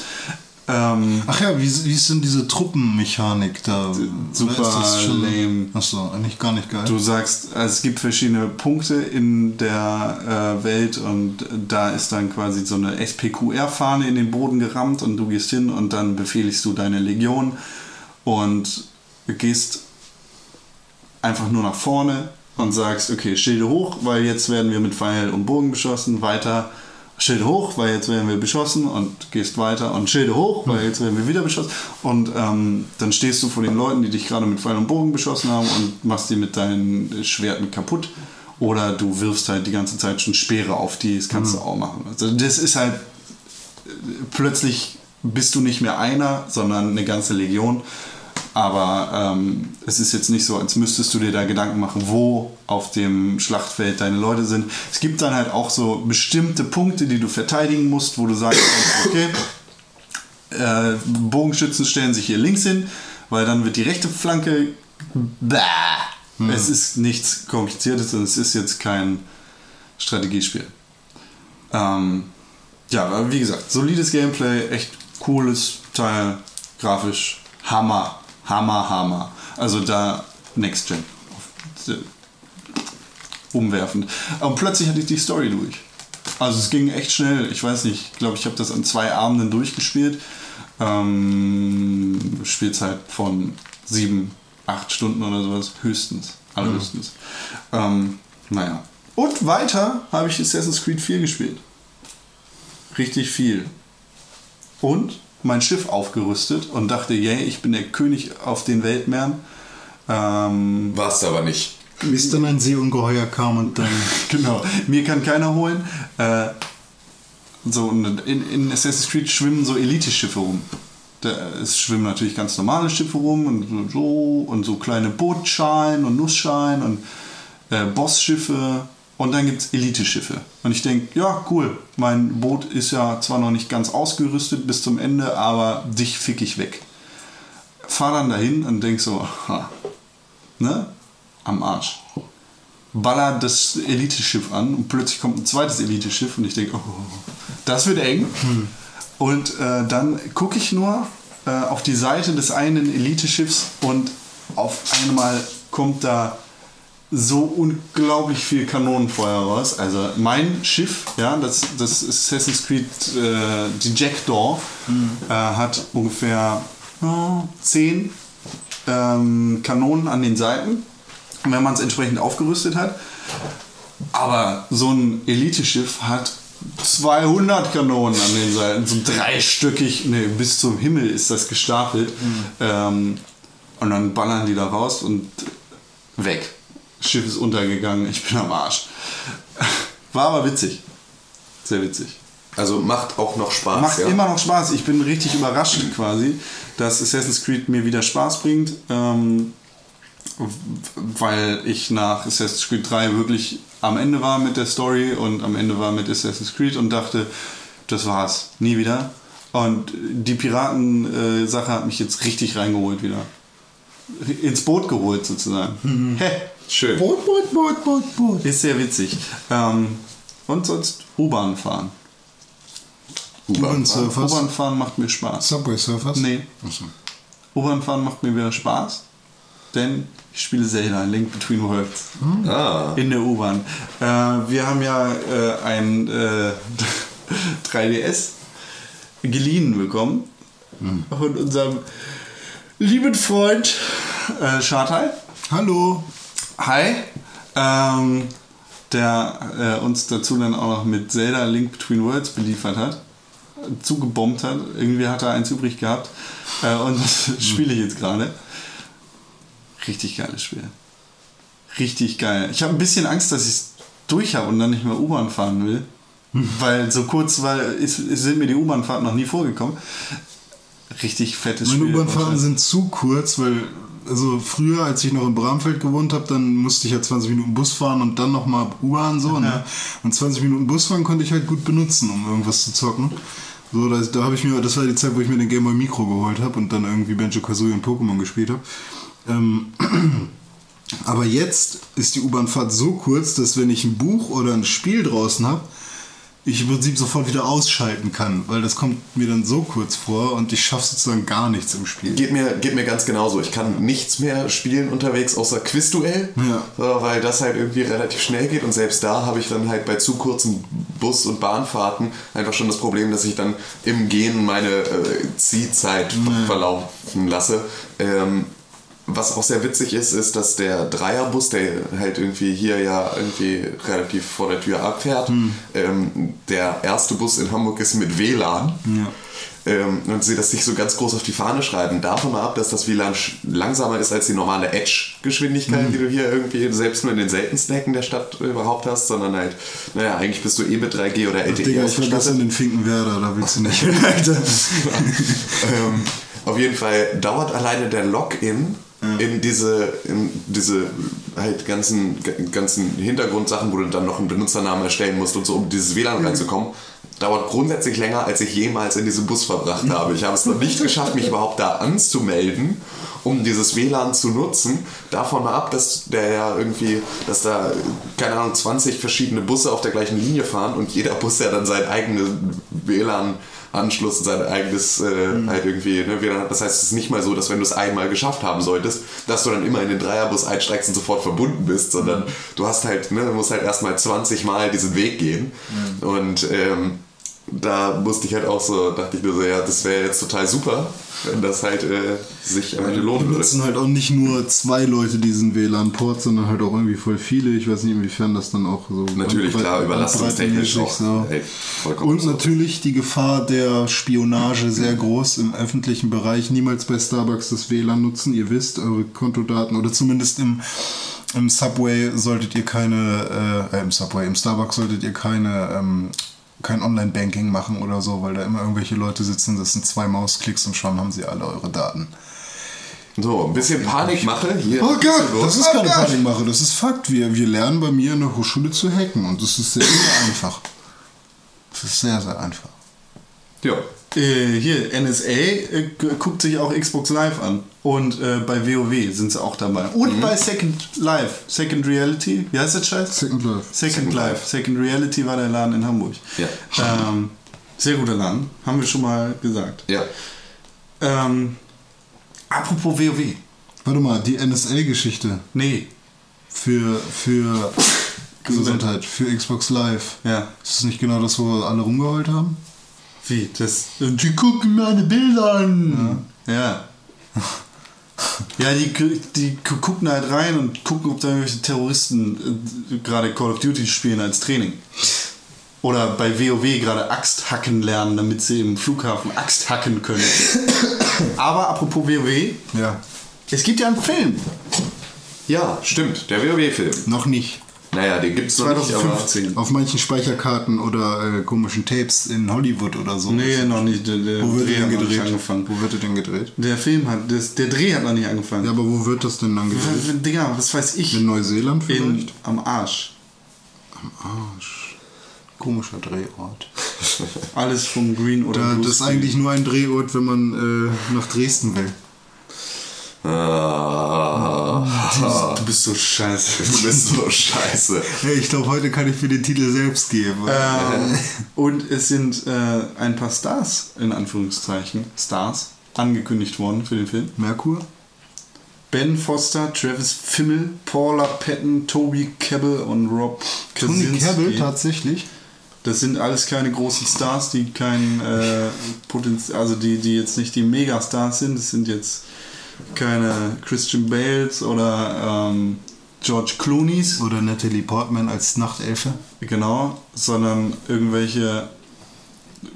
[0.72, 3.94] Ähm, Ach ja, wie, wie ist denn diese Truppenmechanik da?
[4.32, 5.68] super lame.
[5.74, 6.86] Achso, eigentlich gar nicht geil.
[6.86, 12.34] Du sagst, also es gibt verschiedene Punkte in der äh, Welt und da ist dann
[12.34, 16.64] quasi so eine SPQR-Fahne in den Boden gerammt und du gehst hin und dann befehligst
[16.64, 17.54] du deine Legion
[18.24, 18.86] und
[19.28, 19.82] gehst
[21.22, 25.30] einfach nur nach vorne und sagst, okay, Schilde hoch, weil jetzt werden wir mit Pfeil
[25.32, 26.72] und Bogen beschossen, weiter.
[27.22, 29.94] Schilde hoch, weil jetzt werden wir beschossen und gehst weiter.
[29.94, 31.72] Und Schilde hoch, weil jetzt werden wir wieder beschossen.
[32.02, 35.12] Und ähm, dann stehst du vor den Leuten, die dich gerade mit Pfeil und Bogen
[35.12, 38.10] beschossen haben und machst die mit deinen Schwerten kaputt.
[38.60, 41.76] Oder du wirfst halt die ganze Zeit schon Speere auf die, das kannst du auch
[41.76, 42.06] machen.
[42.10, 42.94] Also das ist halt
[44.32, 47.82] plötzlich bist du nicht mehr einer, sondern eine ganze Legion.
[48.54, 52.52] Aber ähm, es ist jetzt nicht so, als müsstest du dir da Gedanken machen, wo
[52.68, 54.70] auf dem Schlachtfeld deine Leute sind.
[54.92, 58.60] Es gibt dann halt auch so bestimmte Punkte, die du verteidigen musst, wo du sagst,
[59.06, 59.30] okay,
[60.50, 62.90] äh, Bogenschützen stellen sich hier links hin,
[63.30, 64.70] weil dann wird die rechte Flanke.
[65.40, 65.58] Bäh.
[66.50, 69.20] Es ist nichts Kompliziertes und es ist jetzt kein
[69.98, 70.66] Strategiespiel.
[71.72, 72.26] Ähm,
[72.90, 76.38] ja, aber wie gesagt, solides Gameplay, echt cooles Teil,
[76.80, 78.20] grafisch Hammer,
[78.52, 79.32] Hammer, Hammer.
[79.58, 80.24] Also da
[80.56, 81.04] Next Gen.
[83.54, 84.08] Umwerfend.
[84.40, 85.80] Und plötzlich hatte ich die Story durch.
[86.38, 87.52] Also es ging echt schnell.
[87.52, 90.22] Ich weiß nicht, ich glaube, ich habe das an zwei Abenden durchgespielt.
[90.80, 93.54] Ähm, Spielzeit von
[93.86, 94.32] sieben,
[94.66, 96.34] acht Stunden oder sowas, höchstens.
[96.56, 97.14] Allerhöchstens.
[97.72, 98.84] Ähm, naja,
[99.16, 101.58] Und weiter habe ich Assassin's Creed 4 gespielt.
[102.98, 103.66] Richtig viel.
[104.82, 109.34] Und mein Schiff aufgerüstet und dachte, yay, ich bin der König auf den Weltmeeren.
[110.10, 111.78] Ähm, Warst du aber nicht.
[112.02, 113.88] Bis dann ein Seeungeheuer kam und dann.
[114.30, 115.84] genau, mir kann keiner holen.
[116.18, 116.48] Äh,
[117.66, 120.62] so, und in, in Assassin's Creed schwimmen so Elite-Schiffe rum.
[121.22, 121.30] Da,
[121.62, 126.82] es schwimmen natürlich ganz normale Schiffe rum und so und so kleine Bootschalen und Nussschalen
[126.82, 127.04] und
[127.70, 128.88] äh, Bossschiffe
[129.22, 130.42] und dann gibt es Elite-Schiffe.
[130.64, 134.82] Und ich denke, ja, cool, mein Boot ist ja zwar noch nicht ganz ausgerüstet bis
[134.82, 136.82] zum Ende, aber dich fick ich weg.
[137.88, 139.70] Fahr dann dahin und denk so, ha,
[140.58, 140.88] ne?
[141.44, 142.00] Am Arsch
[142.94, 146.80] baller das Elite-Schiff an und plötzlich kommt ein zweites Elite-Schiff und ich denke, oh,
[147.66, 148.26] das wird eng.
[149.18, 151.08] Und äh, dann gucke ich nur
[151.46, 154.10] äh, auf die Seite des einen Elite-Schiffs und
[154.56, 156.38] auf einmal kommt da
[157.12, 159.80] so unglaublich viel Kanonenfeuer raus.
[159.80, 162.86] Also mein Schiff, ja, das, das Assassin's Creed,
[163.18, 164.60] äh, die Jackdaw,
[165.30, 166.62] äh, hat ungefähr
[167.02, 168.12] ja, zehn
[168.88, 170.84] ähm, Kanonen an den Seiten
[171.44, 173.00] wenn man es entsprechend aufgerüstet hat.
[174.12, 176.32] Aber so ein Elite-Schiff hat
[176.84, 182.12] 200 Kanonen an den Seiten, so dreistöckig, nee, bis zum Himmel ist das gestapelt.
[182.60, 183.18] Ähm,
[183.80, 185.30] und dann ballern die da raus und
[186.18, 186.54] weg.
[187.02, 188.86] Schiff ist untergegangen, ich bin am Arsch.
[190.14, 190.82] War aber witzig.
[191.64, 192.08] Sehr witzig.
[192.56, 193.82] Also macht auch noch Spaß.
[193.82, 194.08] Macht ja?
[194.08, 194.72] immer noch Spaß.
[194.72, 196.36] Ich bin richtig überrascht quasi,
[196.78, 198.74] dass Assassin's Creed mir wieder Spaß bringt.
[198.90, 199.54] Ähm,
[200.96, 205.56] weil ich nach Assassin's Creed 3 wirklich am Ende war mit der Story und am
[205.56, 207.28] Ende war mit Assassin's Creed und dachte,
[207.88, 209.12] das war's, nie wieder.
[209.52, 213.26] Und die Piraten-Sache hat mich jetzt richtig reingeholt wieder.
[214.42, 216.16] Ins Boot geholt sozusagen.
[216.20, 216.30] Hä,
[216.68, 217.00] Schön.
[217.00, 218.46] Boot, Boot, Boot, Boot, Boot.
[218.46, 219.18] ist sehr witzig.
[219.50, 219.98] Ähm,
[220.48, 221.92] und sonst U-Bahn fahren.
[223.48, 224.32] U-Bahn Surfers.
[224.32, 225.48] U-Bahn fahren macht mir Spaß.
[225.48, 226.18] Subway Surfers?
[226.18, 226.42] Nee.
[226.66, 226.86] Achso.
[227.56, 229.04] U-Bahn fahren macht mir wieder Spaß,
[229.76, 232.12] denn ich spiele Zelda, Link Between Worlds.
[232.48, 232.94] Ah.
[232.96, 233.66] In der U-Bahn.
[234.00, 236.52] Äh, wir haben ja äh, ein äh,
[237.70, 238.30] 3DS
[239.24, 240.24] geliehen bekommen
[241.10, 241.80] von unserem
[242.82, 243.76] lieben Freund
[244.42, 245.12] äh, Schartai.
[245.52, 246.04] Hallo.
[246.58, 246.96] Hi.
[247.56, 248.28] Ähm,
[248.92, 253.02] der äh, uns dazu dann auch noch mit Zelda Link Between Worlds beliefert hat.
[253.84, 254.58] Zugebombt hat.
[254.78, 256.10] Irgendwie hat er eins übrig gehabt.
[256.64, 258.34] Äh, und das spiele ich jetzt gerade.
[259.88, 260.64] Richtig geiles Spiel.
[261.78, 262.50] Richtig geil.
[262.52, 263.70] Ich habe ein bisschen Angst, dass ich es
[264.08, 265.84] durch habe und dann nicht mehr U-Bahn fahren will.
[266.34, 269.78] Weil so kurz weil ist, sind mir die U-Bahn-Fahrten noch nie vorgekommen.
[271.04, 271.96] Richtig fettes Meine Spiel.
[271.96, 273.64] U-Bahn-Fahrten sind zu kurz, weil
[274.10, 277.54] also früher, als ich noch in Bramfeld gewohnt habe, dann musste ich ja 20 Minuten
[277.54, 279.40] Bus fahren und dann nochmal U-Bahn so.
[279.40, 279.64] Ne?
[280.04, 283.12] Und 20 Minuten Bus fahren konnte ich halt gut benutzen, um irgendwas zu zocken.
[283.72, 285.64] So, da, da habe ich mir, das war die Zeit, wo ich mir den Game
[285.64, 288.60] Boy Micro geholt habe und dann irgendwie Banjo Kazooie und Pokémon gespielt habe.
[289.30, 289.68] Ähm,
[291.06, 295.04] aber jetzt ist die U-Bahn-Fahrt so kurz, dass wenn ich ein Buch oder ein Spiel
[295.04, 295.62] draußen habe,
[296.44, 300.34] ich im Prinzip sofort wieder ausschalten kann, weil das kommt mir dann so kurz vor
[300.34, 302.14] und ich schaffe sozusagen gar nichts im Spiel.
[302.16, 303.40] Geht mir, geht mir ganz genauso.
[303.42, 306.64] Ich kann nichts mehr spielen unterwegs außer Quizduell, Ja.
[306.78, 309.86] so, weil das halt irgendwie relativ schnell geht und selbst da habe ich dann halt
[309.86, 310.64] bei zu kurzen
[311.00, 313.54] Bus- und Bahnfahrten einfach schon das Problem, dass ich dann
[313.86, 317.64] im Gehen meine äh, Ziehzeit ver- verlaufen lasse.
[318.00, 318.46] Ähm,
[319.16, 323.66] was auch sehr witzig ist, ist, dass der Dreierbus, der halt irgendwie hier ja irgendwie
[323.88, 325.30] relativ vor der Tür abfährt,
[325.74, 328.74] ähm, der erste Bus in Hamburg ist mit WLAN.
[329.64, 332.02] Ähm, und sie das nicht so ganz groß auf die Fahne schreiben.
[332.02, 333.14] Davon mal ab, dass das WLAN
[333.44, 337.76] langsamer ist als die normale Edge-Geschwindigkeit, die du hier irgendwie selbst nur in den seltensten
[337.76, 339.56] Ecken der Stadt überhaupt hast, sondern halt,
[339.94, 342.42] naja, eigentlich bist du eh mit 3G oder LTE Digga, ich gestern ausgestattet.
[342.42, 344.32] in Finkenwerder, da willst du nicht hin, Alter.
[344.36, 346.02] ähm,
[346.46, 348.76] auf jeden Fall dauert alleine der Login
[349.18, 350.92] in diese, in diese
[351.36, 352.18] halt ganzen,
[352.52, 356.24] ganzen Hintergrundsachen, wo du dann noch einen Benutzernamen erstellen musst und so, um dieses WLAN
[356.24, 356.70] reinzukommen,
[357.18, 360.14] dauert grundsätzlich länger, als ich jemals in diesem Bus verbracht habe.
[360.14, 362.80] Ich habe es noch nicht geschafft, mich überhaupt da anzumelden,
[363.24, 364.86] um dieses WLAN zu nutzen.
[365.10, 367.72] Davon mal ab, dass der ja irgendwie, dass da,
[368.18, 371.66] keine Ahnung, 20 verschiedene Busse auf der gleichen Linie fahren und jeder Bus ja dann
[371.66, 372.30] sein eigenes
[372.70, 373.36] WLAN
[373.72, 376.18] Anschluss und sein eigenes äh, halt irgendwie, ne.
[376.50, 379.04] Das heißt, es ist nicht mal so, dass wenn du es einmal geschafft haben solltest,
[379.28, 382.24] dass du dann immer in den Dreierbus einsteigst und sofort verbunden bist, sondern
[382.56, 385.52] du hast halt, ne, du musst halt erstmal 20 Mal diesen Weg gehen.
[386.02, 387.00] Und ähm,
[387.52, 390.48] da musste ich halt auch so, dachte ich mir so, ja, das wäre jetzt total
[390.48, 390.88] super,
[391.26, 393.40] wenn das halt äh, sich am Ende lohnen würde.
[393.40, 397.50] nutzen halt auch nicht nur zwei Leute diesen WLAN-Port, sondern halt auch irgendwie voll viele.
[397.52, 399.06] Ich weiß nicht, inwiefern das dann auch so.
[399.16, 400.92] Natürlich, klar, überlastungstechnisch auch.
[400.92, 401.28] so.
[401.30, 401.42] Ey,
[402.02, 402.32] Und so.
[402.32, 406.52] natürlich die Gefahr der Spionage sehr groß im öffentlichen Bereich.
[406.52, 408.34] Niemals bei Starbucks das WLAN nutzen.
[408.34, 410.62] Ihr wisst, eure Kontodaten oder zumindest im,
[411.36, 416.10] im Subway solltet ihr keine, äh, äh, im Subway, im Starbucks solltet ihr keine, ähm,
[416.62, 419.58] kein Online-Banking machen oder so, weil da immer irgendwelche Leute sitzen.
[419.58, 422.08] Das sind zwei Mausklicks und schon haben sie alle eure Daten.
[423.18, 424.82] So, ein bisschen Panikmache hier.
[424.82, 426.06] Oh Gott, das ist Oh keine Gott.
[426.08, 427.12] Panikmache, das ist Fakt.
[427.12, 430.26] Wir, wir lernen bei mir in der Hochschule zu hacken und das ist sehr, sehr
[430.28, 430.62] einfach.
[431.72, 432.70] Das ist sehr, sehr einfach.
[433.64, 433.74] Ja.
[434.16, 437.64] Äh, hier, NSA äh, gu- guckt sich auch Xbox Live an.
[437.84, 439.88] Und äh, bei WoW sind sie auch dabei.
[439.88, 442.46] Und bei Second Life, Second Reality.
[442.52, 443.20] Wie heißt das Scheiß?
[443.20, 443.66] Second Life.
[443.72, 444.30] Second, Second Life.
[444.34, 444.46] Life.
[444.48, 446.14] Second Reality war der Laden in Hamburg.
[446.38, 446.48] Ja.
[447.10, 447.30] Ähm,
[447.78, 449.84] sehr guter Laden, haben wir schon mal gesagt.
[449.88, 450.04] Ja.
[451.00, 451.56] Ähm,
[452.50, 453.34] apropos WoW.
[453.86, 455.88] Warte mal, die NSA-Geschichte Nee,
[456.50, 457.74] für, für
[458.44, 460.18] Gesundheit, für Xbox Live.
[460.24, 460.50] ja.
[460.64, 462.58] Ist das nicht genau das, wo alle rumgeheult haben?
[463.32, 463.50] Wie?
[463.58, 466.26] Das, die gucken meine Bilder an.
[466.48, 466.84] Ja.
[468.58, 468.92] Ja, die,
[469.36, 473.60] die gu- gucken halt rein und gucken, ob da irgendwelche Terroristen äh, gerade Call of
[473.60, 474.74] Duty spielen als Training.
[475.82, 480.24] Oder bei WoW gerade Axt hacken lernen, damit sie im Flughafen Axt hacken können.
[481.38, 483.00] Aber apropos WoW, Ja.
[483.50, 484.36] es gibt ja einen Film.
[485.48, 486.30] Ja, stimmt.
[486.30, 486.92] Der WoW-Film.
[487.08, 487.62] Noch nicht.
[487.94, 489.58] Naja, den gibt's noch nicht, aber 2015.
[489.58, 493.32] Auf manchen Speicherkarten oder äh, komischen Tapes in Hollywood oder so.
[493.32, 494.08] Nee, noch nicht.
[494.08, 495.22] Der, der Wo wird Dreh er denn nicht gedreht?
[495.28, 495.66] angefangen.
[495.68, 496.54] Wo wird er denn gedreht?
[496.56, 498.64] Der Film hat, das, der Dreh hat noch nicht angefangen.
[498.64, 500.26] Ja, aber wo wird das denn dann gedreht?
[500.26, 501.16] Digga, was weiß ich.
[501.18, 502.02] In Neuseeland vielleicht?
[502.04, 503.14] In, am Arsch.
[504.24, 504.96] Arsch.
[505.60, 506.70] Komischer Drehort.
[507.56, 511.28] Alles vom Green oder Da, das ist eigentlich nur ein Drehort, wenn man äh, nach
[511.28, 511.92] Dresden will.
[513.24, 514.86] Ah,
[515.58, 516.64] Du bist so scheiße.
[516.64, 518.02] du bist so scheiße.
[518.22, 520.48] Hey, ich glaube, heute kann ich mir den Titel selbst geben.
[520.50, 521.18] ähm,
[521.56, 527.30] und es sind äh, ein paar Stars, in Anführungszeichen, Stars, angekündigt worden für den Film.
[527.38, 527.80] Merkur?
[528.90, 533.42] Ben Foster, Travis Fimmel, Paula Patton, Toby Kebbell und Rob
[533.76, 534.20] Tony Krasinski.
[534.26, 535.28] Cavill tatsächlich.
[535.84, 538.68] Das sind alles keine großen Stars, die kein äh,
[539.08, 541.58] Potenzial, also die, die jetzt nicht die Megastars sind.
[541.58, 542.24] Das sind jetzt
[542.96, 545.80] keine Christian Bales oder ähm,
[546.24, 549.14] George Clooney's, Oder Natalie Portman als Nachtelfe.
[549.40, 551.68] genau, sondern irgendwelche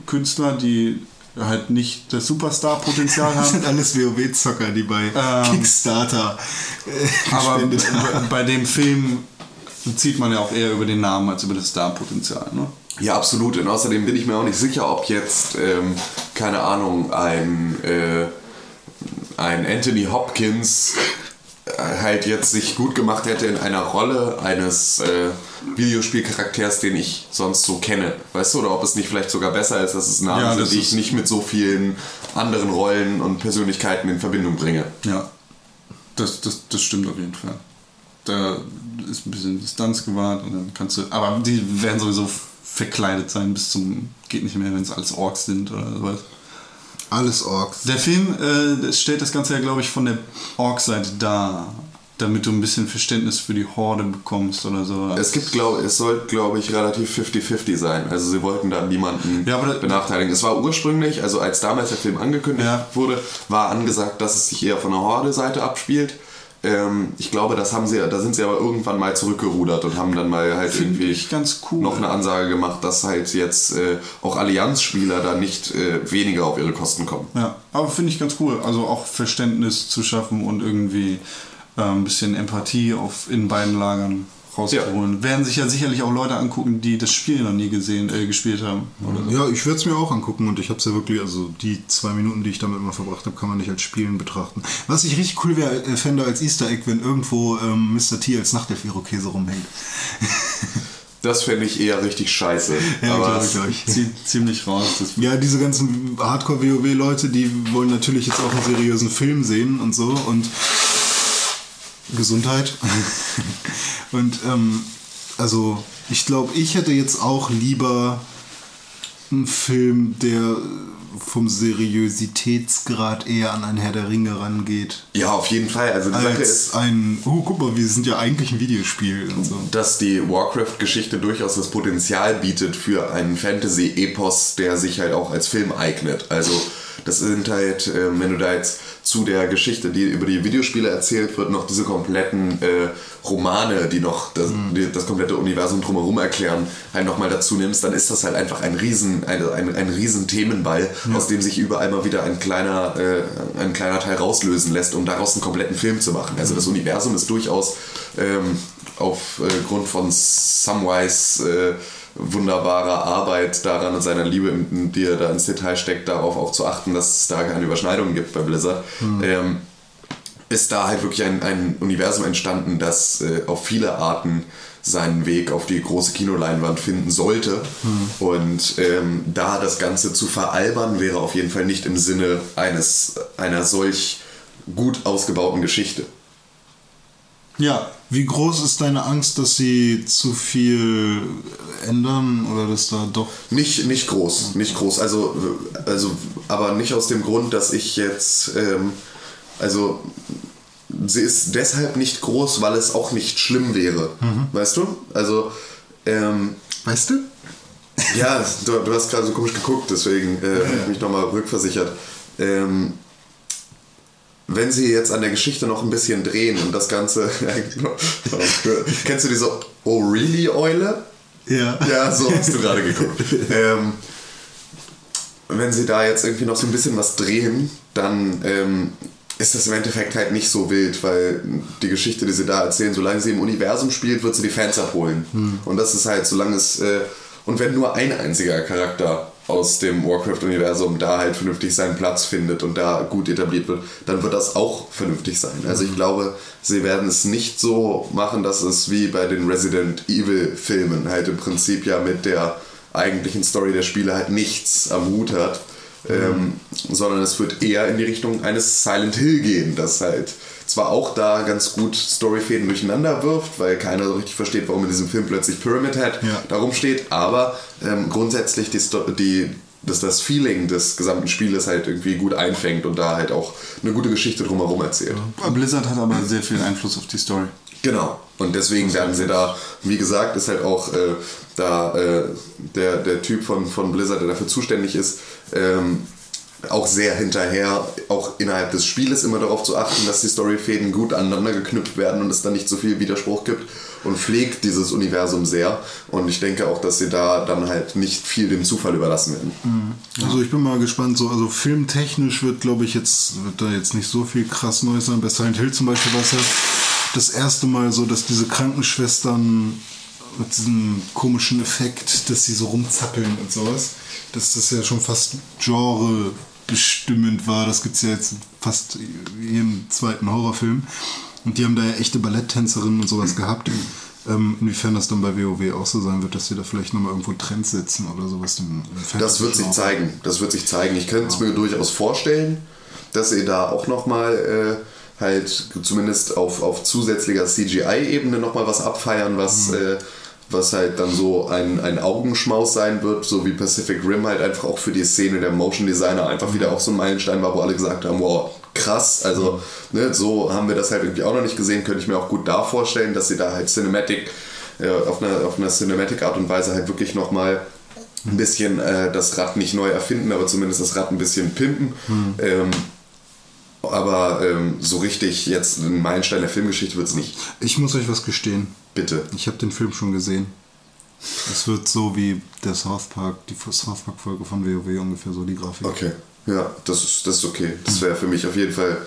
[0.08, 1.06] Künstler, die
[1.40, 3.52] halt nicht das Superstar-Potenzial Das haben.
[3.62, 6.38] sind alles WoW-Zocker, die bei Ähm, Kickstarter
[6.88, 8.30] äh, Aber haben.
[8.30, 9.20] bei dem Film
[9.96, 12.48] zieht man ja auch eher über den Namen als über das Star-Potenzial.
[12.54, 12.66] Ne?
[13.00, 13.58] Ja, absolut.
[13.58, 15.94] Und außerdem bin ich mir auch nicht sicher, ob jetzt, ähm,
[16.34, 18.26] keine Ahnung, ein, äh,
[19.38, 20.94] ein Anthony Hopkins
[21.66, 21.72] äh,
[22.02, 25.30] halt jetzt sich gut gemacht hätte in einer Rolle eines äh,
[25.76, 28.14] Videospielcharakters, den ich sonst so kenne.
[28.34, 30.62] Weißt du, oder ob es nicht vielleicht sogar besser ist, dass es Namen Ja, sind,
[30.62, 31.96] das die ich nicht mit so vielen
[32.36, 34.86] anderen Rollen und Persönlichkeiten in Verbindung bringe.
[35.04, 35.30] Ja,
[36.16, 37.56] das, das, das stimmt auf jeden Fall.
[38.26, 38.58] Da
[39.10, 41.04] ist ein bisschen Distanz gewahrt und dann kannst du.
[41.10, 42.30] Aber die werden sowieso
[42.64, 44.10] verkleidet sein bis zum.
[44.30, 46.20] Geht nicht mehr, wenn es alles Orks sind oder sowas.
[47.10, 47.84] Alles Orks.
[47.84, 50.18] Der Film äh, das stellt das Ganze ja, glaube ich, von der
[50.58, 51.68] Ork-Seite dar.
[52.18, 55.10] Damit du ein bisschen Verständnis für die Horde bekommst oder so.
[55.20, 58.06] Es gibt, glaube es soll, glaube ich, relativ 50-50 sein.
[58.10, 60.32] Also sie wollten da niemanden Ja, aber da- benachteiligen.
[60.32, 62.88] Es war ursprünglich, also als damals der Film angekündigt Ja.
[62.94, 66.14] wurde, war angesagt, dass es sich eher von der Horde-Seite abspielt.
[66.66, 70.16] Ähm, ich glaube, das haben sie, da sind sie aber irgendwann mal zurückgerudert und haben
[70.16, 71.28] dann mal halt Finde irgendwie
[71.72, 71.80] cool.
[71.80, 76.58] noch eine Ansage gemacht, dass halt jetzt äh, auch Allianzspieler da nicht äh, weniger auf
[76.58, 77.28] ihre Kosten kommen.
[77.36, 78.60] Ja, aber finde ich ganz cool.
[78.64, 81.20] Also auch Verständnis zu schaffen und irgendwie
[81.78, 84.26] äh, ein bisschen Empathie auf, in beiden Lagern
[84.58, 85.24] rauszuholen.
[85.24, 88.62] Werden sich ja sicherlich auch Leute angucken, die das Spiel noch nie gesehen, äh, gespielt
[88.62, 88.88] haben.
[89.08, 89.32] Oder so.
[89.32, 91.86] Ja, ich werde es mir auch angucken und ich habe es ja wirklich, also die
[91.88, 94.62] zwei Minuten, die ich damit mal verbracht habe, kann man nicht als Spielen betrachten.
[94.88, 98.20] Was ich richtig cool wär, äh, fände als Easter Egg, wenn irgendwo ähm, Mr.
[98.20, 99.66] T als Nachtelf-Irokese rumhängt.
[101.26, 102.76] Das fände ich eher richtig scheiße.
[103.02, 103.84] Ja, aber glaub ich.
[103.88, 104.98] Zieht ziemlich raus.
[105.00, 109.96] Das Ja, diese ganzen Hardcore-WoW-Leute, die wollen natürlich jetzt auch einen seriösen Film sehen und
[109.96, 110.48] so und
[112.16, 112.74] Gesundheit.
[114.12, 114.82] und ähm,
[115.38, 118.22] also ich glaube, ich hätte jetzt auch lieber
[119.32, 120.58] einen Film, der
[121.20, 125.04] vom Seriositätsgrad eher an ein Herr der Ringe rangeht.
[125.14, 125.92] Ja, auf jeden Fall.
[125.94, 129.32] Also die Sache ist, Als ein, oh guck mal, wir sind ja eigentlich ein Videospiel
[129.36, 129.58] und so.
[129.72, 135.48] dass die Warcraft-Geschichte durchaus das Potenzial bietet für einen Fantasy-Epos, der sich halt auch als
[135.48, 136.26] Film eignet.
[136.30, 136.52] Also
[137.06, 138.80] das sind halt, ähm, wenn du da jetzt
[139.16, 142.90] zu der Geschichte, die über die Videospiele erzählt wird, noch diese kompletten äh,
[143.24, 147.94] Romane, die noch das, die, das komplette Universum drumherum erklären, halt nochmal dazu nimmst, dann
[147.94, 151.90] ist das halt einfach ein riesen, ein, ein, ein riesen Themenball, aus dem sich überall
[151.90, 153.24] mal wieder ein kleiner, äh,
[153.58, 156.36] ein kleiner Teil rauslösen lässt, um daraus einen kompletten Film zu machen.
[156.38, 157.78] Also das Universum ist durchaus
[158.18, 158.58] ähm,
[158.98, 161.74] aufgrund von Samwise äh,
[162.16, 166.66] wunderbarer Arbeit daran und seiner Liebe, die er da ins Detail steckt, darauf auch zu
[166.66, 168.84] achten, dass es da keine Überschneidungen gibt bei Blizzard.
[169.24, 169.58] Ähm,
[170.48, 174.44] ist da halt wirklich ein, ein Universum entstanden, das äh, auf viele Arten
[174.82, 177.62] seinen Weg auf die große Kinoleinwand finden sollte.
[178.20, 183.16] Und ähm, da das Ganze zu veralbern, wäre auf jeden Fall nicht im Sinne eines,
[183.38, 184.22] einer solch
[184.76, 186.06] gut ausgebauten Geschichte.
[187.58, 191.22] Ja, wie groß ist deine Angst, dass sie zu viel
[191.88, 193.28] ändern oder dass da doch.
[193.50, 195.00] Nicht, nicht groß, nicht groß.
[195.00, 195.36] Also,
[195.86, 196.12] also,
[196.48, 198.94] aber nicht aus dem Grund, dass ich jetzt, ähm,
[199.60, 200.04] also,
[201.08, 204.12] sie ist deshalb nicht groß, weil es auch nicht schlimm wäre.
[204.52, 204.88] Weißt du?
[205.14, 205.52] Also,
[206.06, 206.56] ähm,
[206.86, 207.14] Weißt du?
[208.18, 211.92] ja, du, du hast gerade so komisch geguckt, deswegen äh, habe ich mich nochmal rückversichert.
[212.38, 212.94] Ähm,
[214.48, 217.30] wenn sie jetzt an der Geschichte noch ein bisschen drehen und das Ganze.
[219.06, 219.50] Kennst du diese
[219.84, 221.04] Oh really Eule?
[221.48, 221.80] Ja.
[221.90, 223.22] Ja, so hast du gerade geguckt.
[223.52, 223.94] ähm,
[225.48, 228.94] wenn sie da jetzt irgendwie noch so ein bisschen was drehen, dann ähm,
[229.38, 231.42] ist das im Endeffekt halt nicht so wild, weil
[231.82, 234.80] die Geschichte, die sie da erzählen, solange sie im Universum spielt, wird sie die Fans
[234.80, 235.26] abholen.
[235.66, 236.80] Und das ist halt, solange es.
[236.80, 237.02] Äh,
[237.46, 242.64] und wenn nur ein einziger Charakter aus dem Warcraft-Universum da halt vernünftig seinen Platz findet
[242.64, 245.64] und da gut etabliert wird, dann wird das auch vernünftig sein.
[245.68, 250.04] Also ich glaube, sie werden es nicht so machen, dass es wie bei den Resident
[250.10, 252.60] Evil-Filmen halt im Prinzip ja mit der
[252.94, 255.62] eigentlichen Story der Spiele halt nichts am Hut hat,
[256.10, 256.54] ähm,
[256.90, 260.32] sondern es wird eher in die Richtung eines Silent Hill gehen, das halt
[260.68, 264.90] zwar auch da ganz gut Storyfäden durcheinander wirft, weil keiner so richtig versteht, warum in
[264.90, 266.42] diesem Film plötzlich Pyramid Head Ja.
[266.50, 269.50] da rumsteht, aber ähm, grundsätzlich die, Sto- die,
[269.84, 273.94] dass das Feeling des gesamten Spieles halt irgendwie gut einfängt und da halt auch eine
[273.94, 275.16] gute Geschichte drumherum erzählt.
[275.54, 277.46] Blizzard hat aber sehr viel Einfluss auf die Story.
[277.84, 278.20] Genau.
[278.40, 281.14] Und deswegen werden sie da, wie gesagt, ist halt auch äh,
[281.56, 282.24] da äh,
[282.74, 285.20] der, der Typ von, von Blizzard, der dafür zuständig ist,
[285.54, 286.02] ähm,
[286.72, 291.14] auch sehr hinterher, auch innerhalb des Spieles immer darauf zu achten, dass die Storyfäden gut
[291.14, 293.70] aneinander geknüpft werden und es da nicht so viel Widerspruch gibt
[294.04, 295.82] und pflegt dieses Universum sehr.
[296.10, 299.52] Und ich denke auch, dass sie da dann halt nicht viel dem Zufall überlassen werden.
[300.24, 303.94] Also ich bin mal gespannt, so, also filmtechnisch wird, glaube ich, jetzt, wird da jetzt
[303.94, 305.22] nicht so viel krass Neues sein.
[305.22, 306.40] Bei Silent Hill zum Beispiel war es ja
[307.16, 309.74] das erste Mal so, dass diese Krankenschwestern
[310.38, 313.92] mit diesem komischen Effekt, dass sie so rumzappeln und sowas,
[314.34, 316.32] dass das ja schon fast Genre
[316.68, 317.66] bestimmend war.
[317.66, 318.98] Das gibt es ja jetzt fast
[319.42, 320.84] jedem zweiten Horrorfilm.
[321.46, 323.70] Und die haben da ja echte Balletttänzerinnen und sowas gehabt.
[324.28, 327.12] Ähm, inwiefern das dann bei WoW auch so sein wird, dass sie da vielleicht nochmal
[327.12, 328.58] irgendwo Trends setzen oder sowas.
[328.58, 328.82] im-
[329.14, 330.14] im Das wird sich zeigen.
[330.24, 330.96] Das wird sich zeigen.
[330.96, 332.58] Ich könnte es mir durchaus vorstellen,
[333.14, 339.38] dass sie da auch nochmal äh, halt zumindest auf, auf zusätzlicher CGI-Ebene nochmal was abfeiern,
[339.38, 339.98] was, äh,
[340.50, 344.66] was halt dann so ein, ein Augenschmaus sein wird, so wie Pacific Rim halt einfach
[344.66, 347.62] auch für die Szene der Motion Designer einfach wieder auch so ein Meilenstein war, wo
[347.62, 349.60] alle gesagt haben, wow, krass, also
[349.92, 352.30] ne, so haben wir das halt irgendwie auch noch nicht gesehen, könnte ich mir auch
[352.30, 354.30] gut da vorstellen, dass sie da halt Cinematic
[354.80, 357.66] äh, auf einer auf einer Cinematic Art und Weise halt wirklich nochmal
[358.26, 361.94] ein bisschen äh, das Rad nicht neu erfinden, aber zumindest das Rad ein bisschen pimpen.
[362.40, 362.72] Ähm,
[363.82, 367.36] aber ähm, so richtig jetzt ein Meilenstein der Filmgeschichte wird es nicht.
[367.60, 368.68] Ich muss euch was gestehen.
[368.96, 369.24] Bitte.
[369.36, 370.48] Ich habe den Film schon gesehen.
[371.22, 375.44] Es wird so wie der South Park, die South Park Folge von WoW ungefähr so
[375.44, 375.86] die Grafik.
[375.88, 376.12] Okay.
[376.48, 377.74] Ja, das ist, das ist okay.
[377.84, 378.98] Das wäre für mich auf jeden Fall,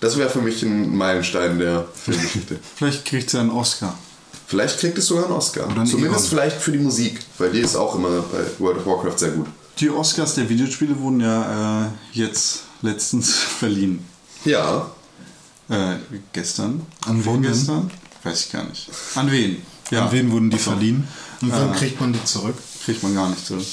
[0.00, 2.58] das wäre für mich ein Meilenstein der Filmgeschichte.
[2.76, 3.96] Vielleicht kriegt sie einen Oscar.
[4.46, 5.66] vielleicht kriegt es sogar einen Oscar.
[5.66, 6.30] Oder einen Zumindest Egon.
[6.38, 9.46] vielleicht für die Musik, weil die ist auch immer bei World of Warcraft sehr gut.
[9.78, 14.04] Die Oscars der Videospiele wurden ja äh, jetzt letztens verliehen.
[14.44, 14.90] Ja,
[15.68, 15.96] Äh,
[16.32, 16.86] gestern?
[17.06, 17.90] An wen Vorgestern?
[18.24, 18.88] Weiß ich gar nicht.
[19.14, 19.62] An wen?
[19.90, 20.06] Ja.
[20.06, 20.70] An wen wurden die Ach so.
[20.72, 21.06] verliehen?
[21.42, 22.56] Und wann Äh, kriegt man die zurück?
[22.84, 23.64] kriegt man gar nicht zurück.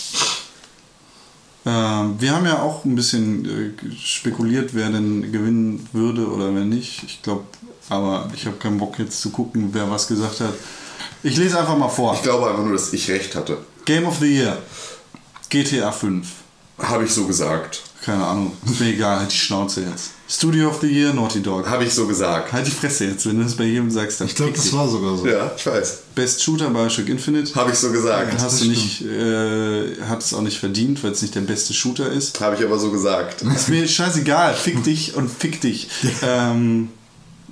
[1.65, 6.65] Ähm, wir haben ja auch ein bisschen äh, spekuliert, wer denn gewinnen würde oder wer
[6.65, 7.03] nicht.
[7.03, 7.43] Ich glaube,
[7.89, 10.53] aber ich habe keinen Bock jetzt zu gucken, wer was gesagt hat.
[11.23, 12.15] Ich lese einfach mal vor.
[12.15, 13.59] ich glaube einfach nur, dass ich recht hatte.
[13.85, 14.57] Game of the Year.
[15.49, 16.27] GTA 5.
[16.79, 17.83] Habe ich so gesagt.
[18.03, 18.53] Keine Ahnung.
[18.65, 20.11] Ist mir egal, halt die Schnauze jetzt.
[20.27, 21.69] Studio of the Year, Naughty Dog.
[21.69, 22.53] Habe ich so gesagt.
[22.53, 24.87] Halt die Fresse jetzt, wenn du das bei jedem sagst, dann Ich glaube, das war
[24.87, 25.27] sogar so.
[25.27, 26.03] Ja, ich weiß.
[26.15, 27.53] Best Shooter Bioshock Infinite.
[27.53, 28.41] Habe ich so gesagt.
[28.41, 32.09] Hast du nicht, äh, hat es auch nicht verdient, weil es nicht der beste Shooter
[32.09, 32.39] ist.
[32.39, 33.41] Habe ich aber so gesagt.
[33.41, 35.89] Ist mir scheißegal, fick dich und fick dich.
[36.23, 36.89] Ähm,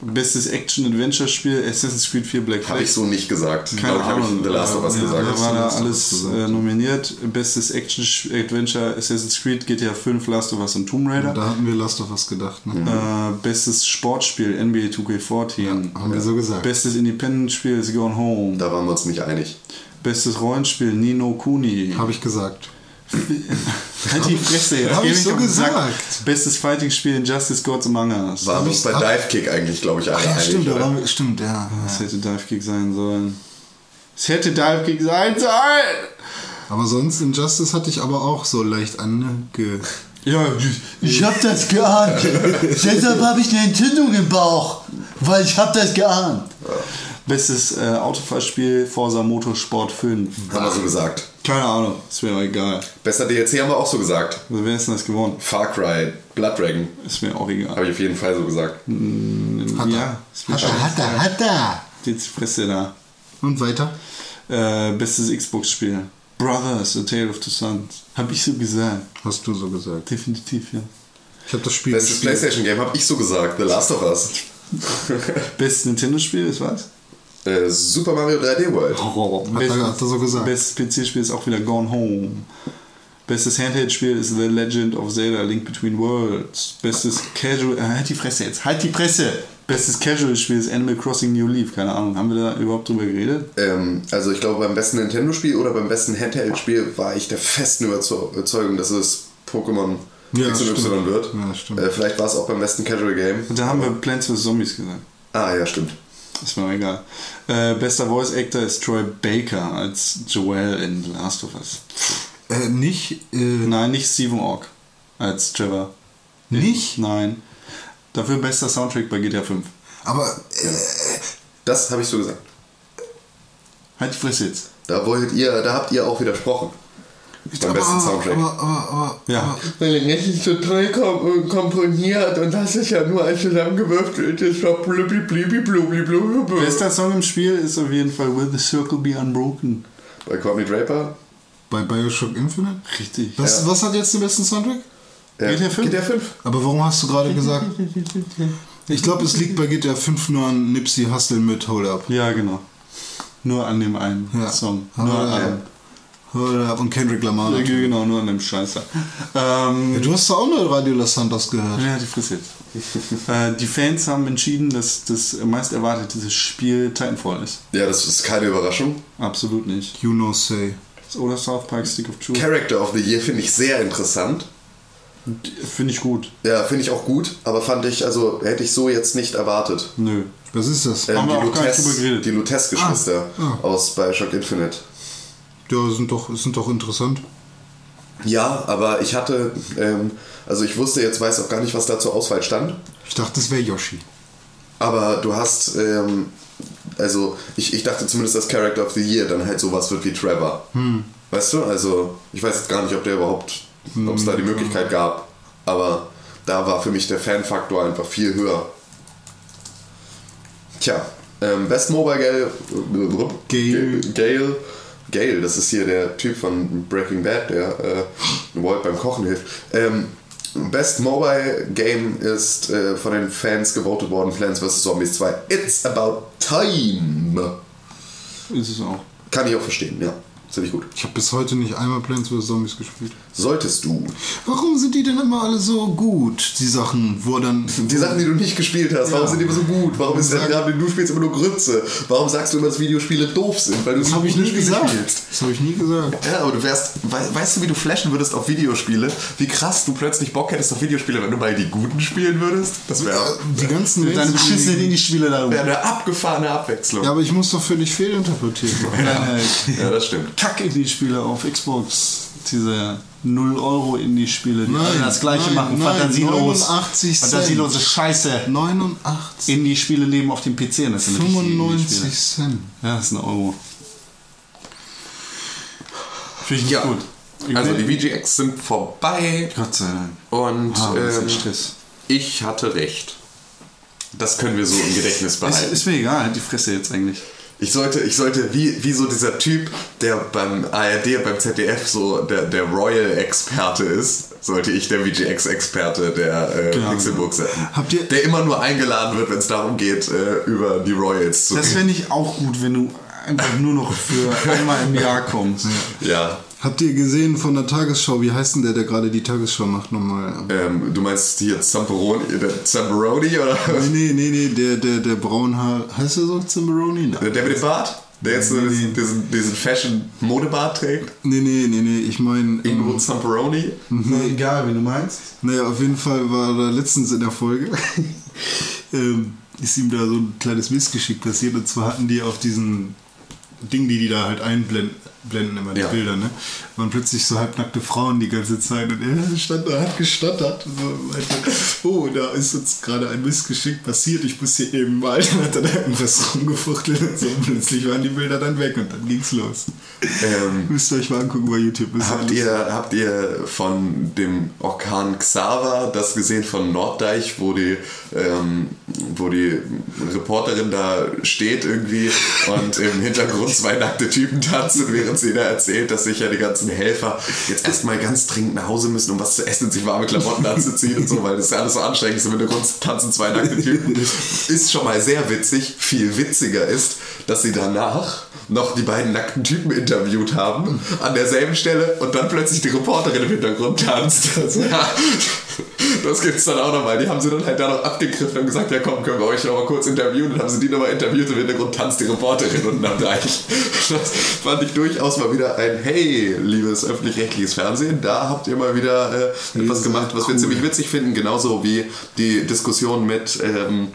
[0.01, 2.75] bestes Action-Adventure-Spiel, Assassin's Creed 4 Black Flag.
[2.75, 3.75] Habe ich so nicht gesagt.
[3.77, 4.37] Keine Glaube ich, habe Ahnung.
[4.37, 5.27] ich The Last of Us ja, gesagt.
[5.27, 7.15] Da war da alles äh, nominiert.
[7.33, 11.33] Bestes Action-Adventure, Assassin's Creed, GTA 5, Last of Us und Tomb Raider.
[11.33, 12.65] Da hatten wir Last of Us gedacht.
[12.65, 12.81] Ne?
[12.81, 15.93] Äh, bestes Sportspiel, NBA 2K14.
[15.95, 16.63] Haben wir so gesagt.
[16.63, 18.57] Bestes Independent-Spiel ist Gone Home.
[18.57, 19.57] Da waren wir uns nicht einig.
[20.03, 21.93] Bestes Rollenspiel, Nino Kuni.
[21.97, 22.69] Habe ich gesagt.
[23.11, 24.95] Halt die Fresse jetzt.
[24.95, 25.67] Hab ich so den Sack.
[25.73, 26.25] gesagt.
[26.25, 28.45] Bestes Fighting-Spiel, Injustice Gods Among Us.
[28.45, 30.81] Wir uns bei Dive Kick eigentlich, glaube ich, alle Ach ja, stimmt, da oder?
[30.81, 31.69] waren wir, stimmt, ja.
[31.85, 33.39] Das hätte Dive Kick sein sollen.
[34.15, 36.07] Es hätte Dive Kick sein sollen!
[36.69, 39.25] Aber sonst Injustice hatte ich aber auch so leicht ange...
[40.25, 40.45] Ja,
[41.01, 42.19] Ich hab das geahnt.
[42.61, 44.81] Deshalb habe ich eine Entzündung im Bauch.
[45.21, 46.43] Weil ich hab das geahnt.
[47.25, 50.29] bestes äh, Autofahrspiel, Forza Motorsport 5.
[50.53, 51.23] Haben wir so gesagt.
[51.49, 52.79] Keine Ahnung, ist mir auch egal.
[53.03, 54.39] Bester DLC haben wir auch so gesagt.
[54.51, 55.37] Also, wer ist denn das gewonnen?
[55.39, 56.87] Far Cry, Blood Dragon.
[57.03, 57.75] Ist mir auch egal.
[57.75, 58.81] Habe ich auf jeden Fall so gesagt.
[58.87, 61.81] ja, ist mir Hat er, hat er, hat er.
[62.05, 62.93] Jetzt die Fresse da.
[63.41, 63.91] Und weiter?
[64.47, 66.05] Äh, bestes Xbox-Spiel.
[66.37, 68.03] Brothers, A Tale of Two Sons.
[68.13, 69.07] Hab ich so gesagt.
[69.23, 70.07] Hast du so gesagt.
[70.11, 70.81] Definitiv, ja.
[71.47, 72.31] Ich habe das Spiel Bestes gespielt.
[72.31, 73.57] PlayStation Game habe ich so gesagt.
[73.57, 74.29] The Last of Us.
[75.57, 76.89] Bestes Nintendo-Spiel ist was?
[77.45, 78.97] Äh, Super Mario 3D World.
[78.99, 80.45] Oh, Hat er, hat er so gesagt.
[80.45, 82.29] Bestes PC-Spiel ist auch wieder Gone Home.
[83.27, 86.75] Bestes Handheld-Spiel ist The Legend of Zelda Link Between Worlds.
[86.81, 87.77] Bestes Casual.
[87.77, 88.65] Äh, halt die Fresse jetzt.
[88.65, 89.31] Halt die Fresse!
[89.67, 91.75] Bestes Casual-Spiel ist Animal Crossing New Leaf.
[91.75, 92.17] Keine Ahnung.
[92.17, 93.51] Haben wir da überhaupt drüber geredet?
[93.57, 97.85] Ähm, also ich glaube beim besten Nintendo-Spiel oder beim besten Handheld-Spiel war ich der festen
[97.85, 99.97] Überzeu- Überzeugung, dass es Pokémon
[100.33, 101.05] Ja, XY stimmt.
[101.05, 101.29] wird.
[101.35, 101.79] Ja, stimmt.
[101.81, 103.45] Äh, vielleicht war es auch beim besten Casual Game.
[103.47, 104.41] Und da haben wir Plants vs.
[104.41, 105.01] Zombies gesagt.
[105.33, 105.91] Ah ja, stimmt.
[106.43, 107.03] Ist mir egal.
[107.47, 111.79] Äh, bester Voice Actor ist Troy Baker als Joel in The Last of Us.
[112.49, 114.67] Äh, nicht, äh, Nein, nicht Stephen Ork
[115.17, 115.93] als Trevor.
[116.49, 116.97] nicht?
[116.97, 117.41] Nein.
[118.13, 119.65] Dafür bester Soundtrack bei GTA 5.
[120.05, 120.25] Aber
[120.63, 120.69] äh,
[121.65, 122.41] Das habe ich so gesagt.
[123.99, 124.69] Halt die Fresse jetzt.
[124.87, 126.71] Da wollt ihr, da habt ihr auch widersprochen.
[127.61, 128.37] Beim aber, besten Soundtrack.
[128.37, 129.57] aber, aber, aber, Ja.
[129.79, 136.59] Weil er nicht so toll kom komponiert und das ist ja nur ein zusammengewürfeltes Blubbi
[136.59, 139.85] Bester Song im Spiel ist auf jeden Fall Will the Circle Be Unbroken.
[140.27, 141.15] Bei Courtney Draper.
[141.69, 142.81] bei Bioshock Infinite?
[142.99, 143.33] Richtig.
[143.37, 144.77] Was, was hat jetzt den besten Soundtrack?
[145.37, 145.89] Äh, GTA 5?
[145.89, 146.23] GTA 5.
[146.43, 147.65] Aber warum hast du gerade gesagt?
[148.87, 152.03] Ich glaube, es liegt bei GTA 5 nur an Nipsey Hussle mit Hold Up.
[152.09, 152.59] Ja, genau.
[153.43, 154.51] Nur an dem einen Ja.
[154.51, 154.87] Song.
[154.97, 155.57] Nur Ah, an ja.
[156.33, 157.51] Up und Kendrick Lamar.
[157.57, 158.83] Ja, genau, nur an dem Scheißer.
[159.35, 161.81] Ähm, Du hast doch auch nur Radio Los Santos gehört.
[161.81, 163.29] ja, die Fresse jetzt.
[163.29, 167.59] äh, die Fans haben entschieden, dass das meist erwartete Spiel Titanfall ist.
[167.71, 169.01] Ja, das ist keine Überraschung.
[169.17, 170.01] Absolut nicht.
[170.03, 170.75] You know say.
[171.17, 172.37] Oder South Park Stick of Truth.
[172.39, 174.45] Character of the Year finde ich sehr interessant.
[175.75, 176.31] Finde ich gut.
[176.43, 179.89] Ja, finde ich auch gut, aber fand ich, also hätte ich so jetzt nicht erwartet.
[179.97, 180.23] Nö.
[180.53, 181.09] Was ist das?
[181.09, 182.25] Ähm, Haben wir die auch gar nicht drüber Lutes- geredet.
[182.25, 183.65] die Lutes-Geschwister Ah, ah.
[183.67, 184.77] aus Bioshock Infinite.
[185.71, 187.21] Ja, sind doch, sind doch interessant.
[188.25, 190.11] Ja, aber ich hatte, ähm,
[190.45, 192.75] also ich wusste jetzt, weiß auch gar nicht, was da zur Auswahl stand.
[193.07, 193.99] Ich dachte, es wäre Yoshi.
[194.79, 196.27] Aber du hast, ähm,
[196.97, 200.13] also ich, ich dachte zumindest, dass Character of the Year dann halt sowas wird wie
[200.13, 200.67] Trevor.
[201.31, 201.63] Weißt du?
[201.63, 203.61] Also ich weiß jetzt gar nicht, ob der überhaupt,
[204.07, 205.27] ob es da die Möglichkeit gab.
[205.65, 206.07] Aber
[206.45, 208.65] da war für mich der Fanfaktor einfach viel höher.
[210.79, 211.05] Tja,
[211.41, 212.51] ähm, Best Mobile Gale,
[213.49, 214.01] Gale.
[214.13, 214.55] Gale,
[215.11, 218.03] Gale, das ist hier der Typ von Breaking Bad, der äh,
[218.55, 219.45] Walt beim Kochen hilft.
[219.73, 220.05] Ähm,
[220.71, 224.81] Best Mobile Game ist äh, von den Fans gewotet worden, Plants vs.
[224.81, 225.33] Zombies 2.
[225.49, 227.57] It's about time.
[228.49, 228.99] Ist es auch.
[229.29, 230.13] Kann ich auch verstehen, ja.
[230.51, 230.83] Ziemlich gut.
[230.95, 232.47] Ich habe bis heute nicht einmal Plants vs.
[232.47, 233.11] Zombies gespielt.
[233.33, 234.03] Solltest du.
[234.47, 237.67] Warum sind die denn immer alle so gut, die Sachen, wo dann...
[237.77, 239.29] Die Sachen, die du nicht gespielt hast, warum Ja.
[239.29, 239.93] sind die immer so gut?
[239.97, 241.83] Warum ist der den du spielst, immer nur Grütze?
[242.07, 243.85] Warum sagst du immer, dass Videospiele doof sind?
[243.85, 244.89] Weil du Das sie habe ich nie Spiele gesagt.
[244.89, 245.21] spielst.
[245.29, 246.25] Das habe ich nie gesagt.
[246.25, 249.11] Ja, aber du wärst, wei- weißt du, wie du flashen würdest auf Videospiele?
[249.37, 252.73] Wie krass du plötzlich Bock hättest auf Videospiele, wenn du mal die guten spielen würdest?
[252.87, 257.03] Das wäre Die ganzen Deine Rätsel- beschissenen Indie-Spiele da wär eine abgefahrene Abwechslung.
[257.03, 259.05] Ja, aber ich muss doch völlig fehlinterpretiert machen.
[259.79, 260.38] Ja, das stimmt.
[260.39, 262.27] Kack-Indie-Spiele auf Xbox.
[262.51, 265.79] Diese 0-Euro-Indie-Spiele, die Nein, alle das gleiche nein, machen.
[265.79, 266.59] nein, Fantasielos.
[266.69, 267.31] 89 Cent.
[267.31, 268.41] Fantasielose Scheiße.
[268.47, 270.85] 89, Indie-Spiele leben auf dem PC.
[270.87, 272.11] und Das sind richtige 95 Indie-Spiele.
[272.13, 272.59] Cent.
[272.81, 273.53] Ja, das ist ein Euro.
[276.45, 276.81] Finde ich nicht Ja.
[276.83, 276.99] gut.
[277.55, 280.09] Also die VGX sind vorbei Gott sei Dank.
[280.29, 281.73] und Ah, ist ähm, Stress.
[282.09, 283.15] ich hatte recht.
[284.13, 285.71] Das können wir so im Gedächtnis Ist, behalten.
[285.71, 287.19] ist mir egal, halt die Fresse jetzt eigentlich.
[287.61, 289.69] Ich sollte, ich sollte wie, wie so dieser Typ,
[289.99, 296.55] der beim ARD beim ZDF so der, der Royal-Experte ist, sollte ich der VGX-Experte der
[296.55, 296.91] äh, Genau.
[296.91, 297.47] Pixelburg sein.
[297.73, 301.47] Habt ihr- der immer nur eingeladen wird, wenn es darum geht, äh, über die Royals
[301.47, 302.91] zu Das fände ich auch gut, wenn du
[303.27, 305.65] einfach nur noch für einmal im Jahr kommst.
[305.99, 306.39] Ja.
[306.61, 309.93] Habt ihr gesehen von der Tagesschau, wie heißt denn der, der gerade die Tagesschau macht
[309.93, 310.33] nochmal?
[310.49, 313.87] Ähm, du meinst hier Zamperoni, der Zamperoni oder was?
[313.87, 317.11] Nee, nee, nee, der, der, der Braunhaar, heißt er so Zimmeroni?
[317.11, 318.03] Der mit dem Bart?
[318.19, 318.93] Der jetzt so Nee, diesen, nee.
[318.93, 321.13] diesen, diesen Fashion-Modebart trägt?
[321.23, 323.71] Nee, nee, nee, nee, ich meine, Ingo ähm, Zamperoni?
[324.27, 325.21] egal, wie du meinst.
[325.41, 327.71] naja, auf jeden Fall war da letztens in der Folge,
[328.93, 332.95] ähm, ist ihm da so ein kleines Missgeschick passiert und zwar hatten die auf diesen
[333.71, 335.87] Ding, die die da halt einblenden, blenden immer die Ja.
[335.87, 336.29] Bilder, ne?
[336.75, 340.65] Waren plötzlich so halbnackte Frauen die ganze Zeit und er stand da, hat gestottert.
[340.65, 341.51] und So, meinte,
[341.83, 345.19] oh, da ist uns gerade ein Missgeschick passiert, ich muss hier eben mal.
[345.29, 347.27] Dann hat er da irgendwas rumgefuchtelt und so.
[347.27, 349.65] Und plötzlich waren die Bilder dann weg und dann ging's los.
[350.01, 351.95] Ähm, Müsst ihr euch mal angucken bei YouTube.
[351.97, 357.77] ist Habt ihr, habt ihr von dem Orkan Xaver das gesehen von Norddeich, wo die,
[358.15, 358.67] ähm,
[359.15, 359.59] wo die
[360.13, 362.09] Reporterin da steht irgendwie
[362.47, 366.37] und im Hintergrund zwei nackte Typen tanzen, während sie da erzählt, dass sich ja die
[366.37, 369.85] ganzen Helfer jetzt erstmal ganz dringend nach Hause müssen, um was zu essen und sich
[369.85, 372.25] warme Klamotten anzuziehen und so, weil das ist ja alles so anstrengend ist.
[372.25, 373.95] Im Hintergrund tanzen zwei nackte Typen.
[374.49, 375.75] Ist schon mal sehr witzig.
[375.77, 381.55] Viel witziger ist, dass sie danach noch die beiden nackten Typen interviewt haben, an derselben
[381.55, 384.29] Stelle und dann plötzlich die Reporterin im Hintergrund tanzt.
[384.55, 384.89] Ja,
[386.03, 386.97] das gibt's dann auch nochmal.
[386.97, 389.43] Die haben sie dann halt da noch abgegriffen und gesagt, ja komm, können wir euch
[389.43, 390.31] nochmal kurz interviewen.
[390.31, 393.43] Dann haben sie die nochmal interviewt und im Hintergrund tanzt die Reporterin unten am Deich.
[393.89, 394.11] Das
[394.43, 399.33] fand ich durchaus mal wieder ein Hey, liebes öffentlich-rechtliches Fernsehen, da habt ihr mal wieder
[399.55, 401.85] äh, etwas gemacht, was wir ziemlich witzig finden, genauso wie
[402.17, 403.89] die Diskussion mit ähm,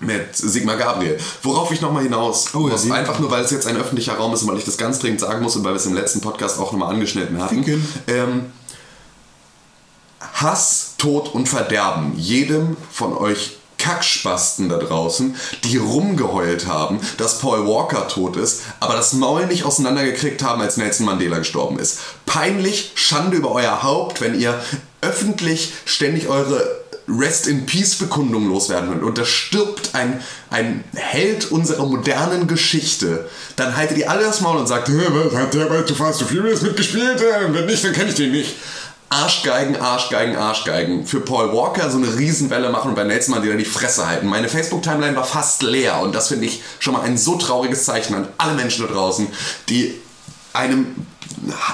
[0.00, 1.18] mit Sigmar Gabriel.
[1.42, 4.42] Worauf ich nochmal hinaus Oh muss, einfach nur, weil es jetzt ein öffentlicher Raum ist
[4.42, 6.58] und weil ich das ganz dringend sagen muss und weil wir es im letzten Podcast
[6.58, 7.64] auch nochmal angeschnitten hatten.
[8.06, 8.52] Ähm,
[10.34, 17.66] Hass, Tod und Verderben jedem von euch Kackspasten da draußen, die rumgeheult haben, dass Paul
[17.66, 22.00] Walker tot ist, aber das Maul nicht auseinandergekriegt haben, als Nelson Mandela gestorben ist.
[22.24, 24.60] Peinlich, Schande über euer Haupt, wenn ihr
[25.02, 30.20] öffentlich ständig eure Rest in Peace Bekundung loswerden wollt und da stirbt ein,
[30.50, 35.34] ein Held unserer modernen Geschichte, dann haltet ihr alle das Maul und sagt, "Hä, was,
[35.34, 37.20] hat der bei Too Fast to Furious mitgespielt?
[37.20, 38.56] Äh, Wenn nicht, dann kenne ich den nicht.
[39.08, 41.06] Arschgeigen, Arschgeigen, Arschgeigen.
[41.06, 44.26] Für Paul Walker so eine Riesenwelle machen und bei Nelson Mandela die Fresse halten.
[44.26, 48.14] Meine Facebook-Timeline war fast leer und das finde ich schon mal ein so trauriges Zeichen
[48.14, 49.28] an alle Menschen da draußen,
[49.68, 49.94] die
[50.52, 51.06] einem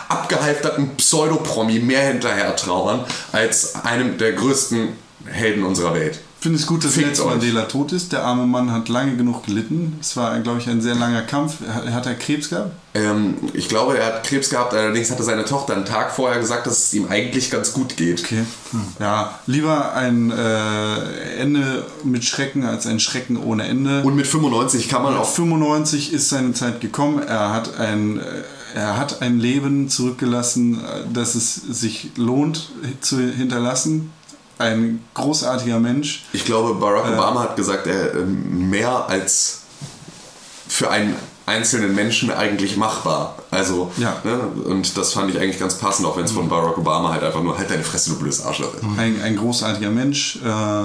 [0.08, 4.88] abgehalfterten Pseudopromi mehr hinterher trauern als einem der größten
[5.32, 6.20] Helden unserer Welt.
[6.42, 7.30] Ich finde es gut, dass Nelson.
[7.30, 8.12] Mandela tot ist.
[8.12, 9.96] Der arme Mann hat lange genug gelitten.
[10.00, 11.58] Es war, glaube ich, ein sehr langer Kampf.
[11.68, 12.72] Hat, er Krebs gehabt?
[12.94, 16.66] Ähm, ich glaube, er hat Krebs gehabt, allerdings hatte seine Tochter einen Tag vorher gesagt,
[16.66, 18.24] dass es ihm eigentlich ganz gut geht.
[18.24, 18.42] Okay.
[18.98, 24.02] Ja, lieber ein äh, Ende mit Schrecken als ein Schrecken ohne Ende.
[24.02, 27.22] Und mit 95 kann man Mit auch 95 ist seine Zeit gekommen.
[27.22, 28.24] Er hat ein, äh,
[28.74, 34.10] er hat ein Leben zurückgelassen, äh, das es sich lohnt zu hinterlassen.
[34.62, 36.24] Ein großartiger Mensch.
[36.32, 39.62] Ich glaube, Barack Obama hat gesagt, er ähm, mehr als
[40.68, 41.16] für einen
[41.46, 43.34] einzelnen Menschen eigentlich machbar.
[43.50, 44.16] Also, Ja.
[44.24, 44.38] ne?
[44.66, 47.42] und das fand ich eigentlich ganz passend, auch wenn es von Barack Obama halt einfach
[47.42, 48.84] nur halt deine Fresse, du blödes Arschloch ist.
[48.96, 50.38] Ein, ein großartiger Mensch.
[50.44, 50.84] Äh,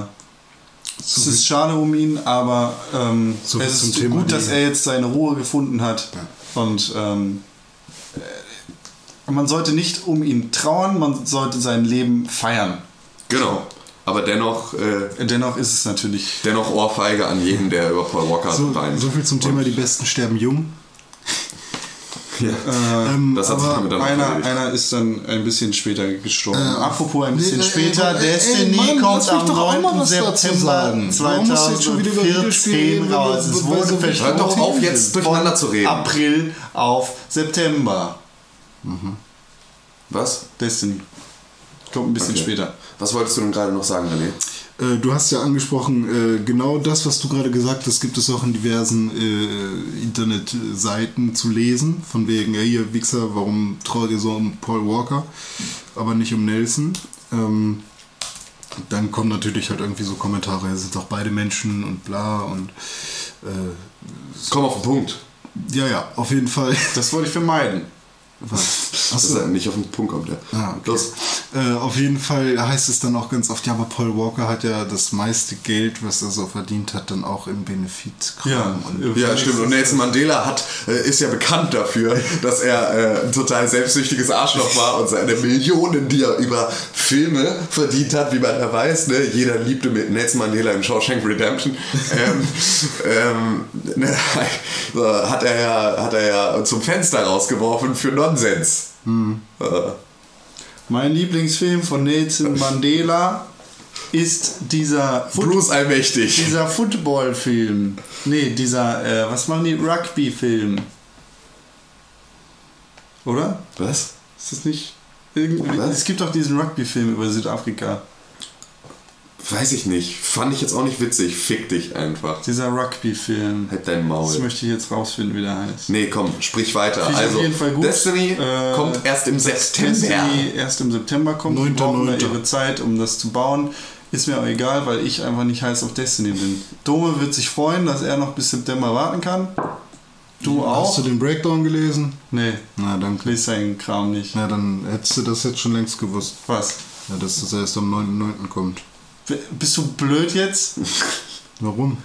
[1.00, 4.62] es ist schade um ihn, aber ähm, So es zum ist Thema gut, dass er
[4.64, 6.10] jetzt seine Ruhe gefunden hat.
[6.56, 7.44] Und ähm,
[8.16, 12.80] äh, man sollte nicht um ihn trauern, man sollte sein Leben feiern.
[13.30, 13.66] Genau.
[14.06, 18.54] Aber dennoch, äh, Dennoch ist es natürlich dennoch Ohrfeige an jeden, der über Paul Walker
[18.54, 19.00] So, weint.
[19.02, 20.72] so viel zum Thema, die Besten sterben jung.
[22.40, 22.50] Ja.
[23.16, 24.46] Ähm, Das hat sich damit dann auch Einer, erledigt.
[24.48, 26.60] einer ist dann ein bisschen später gestorben.
[26.62, 29.82] Äh, Apropos ein bisschen nee, äh, später, äh, äh, Destiny Mann, kommt am doch auch
[29.82, 30.00] mal 9.
[30.02, 31.16] was dazu September sagen.
[31.18, 33.46] Warum musst du jetzt schon wieder über Videospiele 2014 reden, raus.
[33.48, 34.28] Es wurde so verschoben.
[34.30, 35.88] Hört doch auf, jetzt durcheinander zu reden.
[35.88, 38.20] April auf September.
[40.12, 40.46] Was?
[40.60, 41.02] Destiny.
[41.92, 42.44] Kommt ein bisschen Okay.
[42.44, 42.74] später.
[43.00, 44.30] Was wolltest du denn gerade noch sagen, René?
[44.84, 48.30] Äh, Du hast ja angesprochen, äh, genau das, was du gerade gesagt hast, gibt es
[48.30, 52.02] auch in diversen äh, Internetseiten zu lesen.
[52.10, 55.26] Von wegen, ja, ihr Wichser, warum traut ihr so um Paul Walker,
[55.96, 56.94] aber nicht um Nelson?
[57.32, 57.84] Ähm,
[58.90, 62.70] dann kommen natürlich halt irgendwie so Kommentare, es sind doch beide Menschen und bla und
[63.44, 63.74] äh,
[64.52, 65.18] Komm auf den Punkt.
[65.72, 66.76] ja, ja, auf jeden Fall.
[66.96, 67.82] Das wollte ich vermeiden.
[68.40, 69.10] Was?
[69.12, 70.36] Dass er nicht auf den Punkt kommt, ja.
[70.52, 71.00] Ah, okay.
[71.56, 74.64] Äh, auf jeden Fall heißt es dann auch ganz oft, ja, aber Paul Walker hat
[74.64, 78.36] ja das meiste Geld, was er so verdient hat, dann auch im Benefit.
[78.46, 79.60] Ja, und Ja, stimmt.
[79.60, 84.30] Und Nelson Mandela hat, äh, ist ja bekannt dafür, dass er äh, ein total selbstsüchtiges
[84.30, 89.08] Arschloch war und seine Millionen, die er über Filme verdient hat, wie man ja weiß,
[89.08, 89.24] ne?
[89.34, 91.76] jeder liebte mit Nelson Mandela im Shawshank Redemption,
[92.12, 92.48] ähm,
[93.06, 93.66] ähm,
[93.96, 94.16] ne,
[95.30, 98.88] hat, er ja, hat er ja zum Fenster rausgeworfen für Nonsens.
[99.60, 99.64] Äh,
[100.90, 103.46] Mein Lieblingsfilm von Nelson Mandela
[104.12, 106.36] ist dieser Foot- Allmächtig.
[106.36, 107.98] dieser Football-Film.
[108.26, 109.74] Nee, dieser, äh, was machen die?
[109.74, 110.78] Rugby-Film.
[113.26, 113.60] Oder?
[113.78, 114.12] Was?
[114.38, 114.94] Ist das nicht.
[115.36, 115.90] Irgendwie, Was?
[115.98, 118.02] es gibt doch diesen Rugby-Film über Südafrika.
[119.50, 120.18] Weiß ich nicht.
[120.18, 121.36] Fand ich jetzt auch nicht witzig.
[121.36, 122.42] Fick dich einfach.
[122.42, 123.70] Dieser Rugby-Film.
[123.72, 124.28] Halt dein Maul.
[124.34, 125.90] Das möchte ich jetzt rausfinden, wie der heißt.
[125.90, 127.06] Nee, komm, sprich weiter.
[127.06, 127.84] Finde also, auf jeden Fall gut.
[127.86, 129.92] Destiny Äh, kommt erst im September.
[129.92, 131.58] Destiny erst im September kommt.
[131.60, 131.74] Die 9.9..
[131.76, 133.70] brauchen da ihre Zeit, um das zu bauen.
[134.12, 136.62] Ist mir auch egal, weil ich einfach nicht heiß auf Destiny bin.
[136.84, 139.48] Dome wird sich freuen, dass er noch bis September warten kann.
[140.42, 140.88] Du auch?
[140.90, 142.14] Hast du den Breakdown gelesen?
[142.32, 144.36] Nee, Na, dann, lese seinen Kram nicht.
[144.36, 146.36] na, dann hättest du das jetzt schon längst gewusst.
[146.48, 146.76] Was?
[147.10, 148.48] Ja, dass das erst am 9.9.
[148.50, 148.82] kommt.
[149.52, 150.76] Bist du blöd jetzt?
[151.60, 151.98] Warum?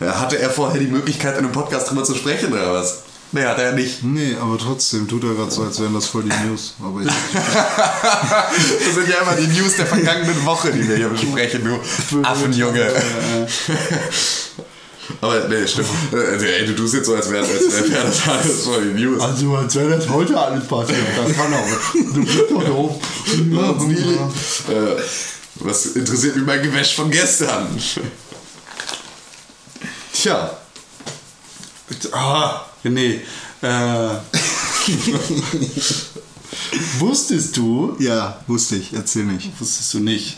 [0.00, 3.02] Ja, hatte er vorher die Möglichkeit, in einem Podcast drüber zu sprechen, oder was?
[3.32, 4.02] Nee, hat er nicht.
[4.04, 6.74] Nee, aber trotzdem tut er gerade so, als wären das voll die News.
[6.80, 7.06] Aber ich,
[8.84, 12.92] Das sind ja immer die News der vergangenen Woche, die wir hier besprechen, du Affenjunge.
[15.20, 15.88] Aber nee, stimmt.
[16.12, 19.20] Also, ey, du tust jetzt so, als wäre als wär das alles voll die News.
[19.20, 20.98] Also, als wäre das heute alles passiert.
[21.16, 21.68] Das kann auch.
[21.92, 22.96] Du bist doch doof.
[24.68, 25.02] Äh,
[25.56, 27.68] was interessiert mich mein Gewäsch von gestern?
[30.12, 30.58] Tja,
[32.12, 33.20] Ah, nee.
[33.62, 33.66] Äh,
[36.98, 38.92] wusstest du, ja, wusste ich.
[38.92, 39.50] Erzähl nicht.
[39.60, 40.36] wusstest du nicht,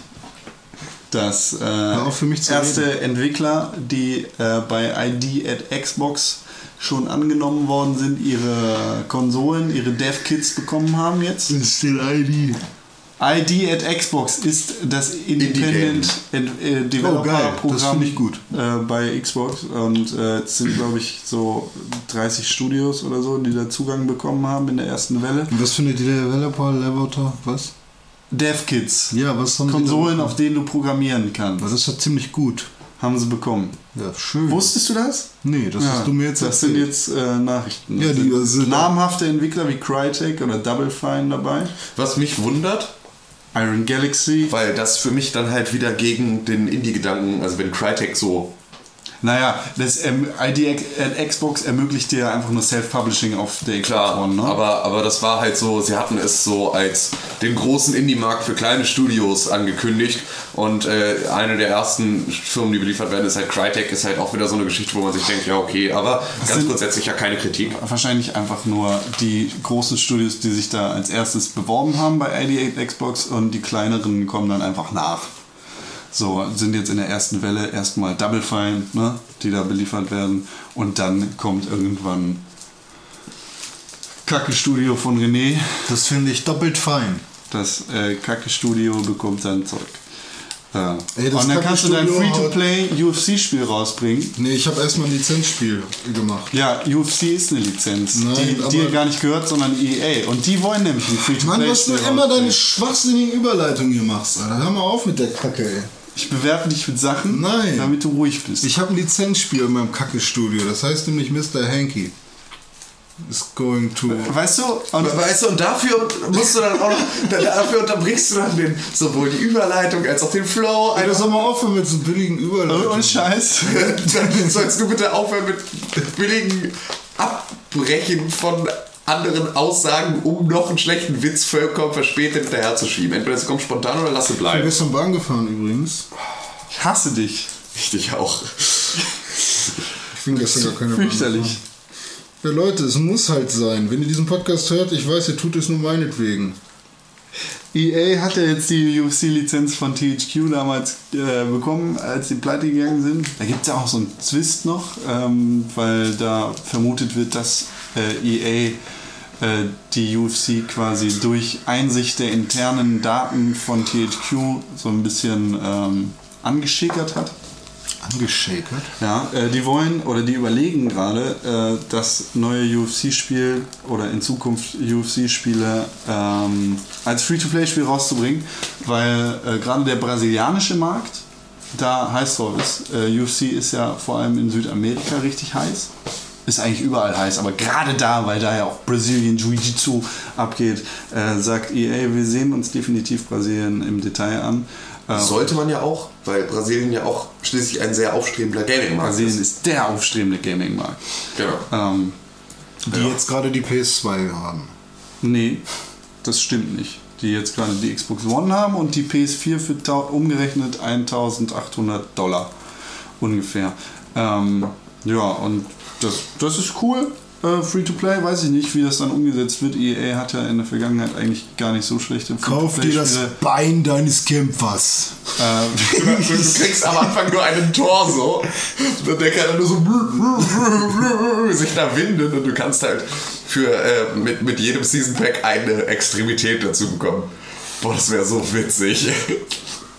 [1.11, 6.41] dass äh, mich erste Entwickler, die äh, bei ID at Xbox
[6.79, 11.51] schon angenommen worden sind, ihre Konsolen, ihre Dev-Kits bekommen haben jetzt?
[11.51, 12.55] ist still ID.
[13.21, 17.49] ID at Xbox ist das Independent Ent- äh, Developer Oh, geil.
[17.53, 18.35] Das Programm finde ich gut.
[18.53, 21.71] Äh, bei Xbox und äh, es sind glaube ich so
[22.09, 25.47] 30 Studios oder so, die da Zugang bekommen haben in der ersten Welle.
[25.51, 27.33] Und was findet die Developer, Levoter?
[27.47, 27.73] Was?
[28.31, 32.67] DevKits, Ja, was haben Konsolen, auf denen du programmieren kannst, Das ist ja ziemlich gut.
[33.01, 33.71] haben sie bekommen.
[33.95, 34.51] Ja, schön.
[34.51, 35.31] Wusstest du das?
[35.43, 36.87] Nee, das hast du mir jetzt Das sind erzählt.
[36.89, 38.01] jetzt äh, Nachrichten.
[38.03, 41.63] Ja, die sind sind- namhafte Entwickler wie Crytek oder Double Fine dabei.
[41.97, 42.93] was mich wundert,
[43.57, 44.49] Iron Galaxy.
[44.51, 48.53] weil das für mich dann halt wieder gegen den Indie-Gedanken, also wenn Crytek so
[49.23, 54.43] Naja, das ähm, ID at Xbox ermöglicht dir einfach nur Self-Publishing auf der Klar, ne?
[54.43, 57.11] aber, aber das war halt so, sie hatten es so als
[57.43, 60.21] den großen Indie-Markt für kleine Studios angekündigt
[60.55, 64.33] und äh, eine der ersten Firmen, die beliefert werden, ist halt Crytek, ist halt auch
[64.35, 67.13] wieder so eine Geschichte, wo man sich denkt, ja okay, aber ganz sind- grundsätzlich ja
[67.13, 67.73] keine Kritik.
[67.81, 72.77] Wahrscheinlich einfach nur die großen Studios, die sich da als erstes beworben haben bei ID
[72.79, 75.21] at Xbox und die kleineren kommen dann einfach nach.
[76.17, 80.49] So, sind jetzt in der ersten Welle erstmal Double Fine, ne, die da beliefert werden
[80.75, 82.39] und dann kommt irgendwann
[84.25, 85.59] Kacke-Studio von René.
[85.91, 87.21] Das finde ich doppelt fein.
[87.51, 89.81] Das äh, Kacke-Studio bekommt dann Zeug.
[90.73, 90.97] Ja.
[91.17, 94.35] Ey, das und dann kannst du dein Kacke-Studio Free-to-Play UFC-Spiel rausbringen.
[94.39, 95.83] Nee, ich habe erstmal ein Lizenzspiel
[96.15, 96.55] gemacht.
[96.55, 100.27] Ja, UFC ist eine Lizenz, Nein, die dir gar nicht gehört, sondern EA.
[100.31, 101.59] Und die wollen nämlich ein Free-to-Play.
[101.59, 104.57] Mann, was du immer deine schwachsinnigen Überleitungen hier machst, Alter.
[104.57, 105.83] Hör mal auf mit der Kacke, ey.
[106.17, 107.77] Ich bewerte dich mit Sachen, Nein.
[107.77, 108.65] damit du ruhig bist.
[108.65, 110.63] Ich habe ein Lizenzspiel in meinem Kacke-Studio.
[110.67, 111.69] Das heißt nämlich Mr.
[111.69, 112.11] Hanky.
[113.31, 114.11] Is going to.
[114.29, 116.99] weißt du, und Weißt du, und dafür musst du dann auch noch,
[117.31, 120.95] dafür unterbrichst du dann den, sowohl die Überleitung als auch den Flow.
[120.99, 122.89] Ey, das soll mal aufhören mit so billigen Überleitungen.
[122.89, 123.61] und Scheiß.
[124.15, 126.73] Dann sollst du bitte aufhören mit billigen
[127.17, 128.69] Abbrechen von
[129.07, 133.17] anderen Aussagen, um noch einen schlechten Witz vollkommen verspätet hinterherzuschieben.
[133.17, 134.65] Entweder es kommt spontan oder lass es Ich bin bleiben.
[134.65, 136.07] gestern Bahn gefahren übrigens.
[136.71, 137.47] Ich hasse dich.
[137.75, 138.43] Ich dich auch.
[140.19, 141.43] Ich bin gestern gar keine Bahn Fürchterlich.
[141.43, 141.57] gefahren.
[142.43, 143.91] Ja, Leute, es muss halt sein.
[143.91, 146.55] Wenn ihr diesen Podcast hört, ich weiß, ihr tut es nur meinetwegen.
[147.75, 153.03] EA hat ja jetzt die UFC-Lizenz von THQ damals äh, bekommen, als sie pleite gegangen
[153.03, 153.27] sind.
[153.39, 157.67] Da gibt es ja auch so einen Twist noch, ähm, weil da vermutet wird, dass
[157.95, 158.73] äh, EA
[159.95, 167.17] die UFC quasi durch Einsicht der internen Daten von THQ so ein bisschen ähm, angeschickert
[167.17, 167.31] hat.
[168.13, 168.83] Angeschakert.
[169.01, 174.77] Ja, äh, die wollen oder die überlegen gerade, äh, das neue UFC-Spiel oder in Zukunft
[174.77, 178.45] UFC-Spiele ähm, als Free-to-Play-Spiel rauszubringen,
[178.85, 181.21] weil äh, gerade der brasilianische Markt
[181.77, 182.95] da heiß drauf ist.
[182.95, 185.89] Äh, UFC ist ja vor allem in Südamerika richtig heiß.
[186.47, 190.01] Ist eigentlich überall heiß, aber gerade da, weil da ja auch Brazilian Jiu-Jitsu
[190.37, 194.67] abgeht, äh, sagt EA, wir sehen uns definitiv Brasilien im Detail an.
[195.09, 199.35] Äh, Sollte man ja auch, weil Brasilien ja auch schließlich ein sehr aufstrebender Gaming-Markt Brasilien
[199.35, 199.41] ist.
[199.41, 201.01] ist der aufstrebende Gaming-Markt.
[201.37, 201.59] Genau.
[201.73, 202.13] Ähm,
[202.87, 204.69] Die jetzt gerade die PS2 haben.
[205.23, 205.59] Nee,
[206.23, 207.01] das stimmt nicht.
[207.23, 212.51] Die jetzt gerade die Xbox One haben und die PS4 für umgerechnet 1800 Dollar
[213.21, 213.73] ungefähr.
[214.15, 214.67] Ähm,
[215.05, 215.65] ja, und
[216.01, 217.09] das, das ist cool.
[217.43, 219.77] Äh, Free-to-Play, weiß ich nicht, wie das dann umgesetzt wird.
[219.77, 223.19] EA hat ja in der Vergangenheit eigentlich gar nicht so schlechte Kauf dir das.
[223.41, 225.11] Bein deines Kämpfers.
[225.39, 225.67] Äh,
[225.99, 226.23] Du, du
[226.55, 228.43] kriegst am Anfang nur einen Torso
[229.07, 233.05] der kann dann nur so sich da winden und du kannst halt
[233.47, 237.25] für äh, mit, mit jedem Season Pack eine Extremität dazu bekommen.
[237.83, 239.09] Boah, das wäre so witzig.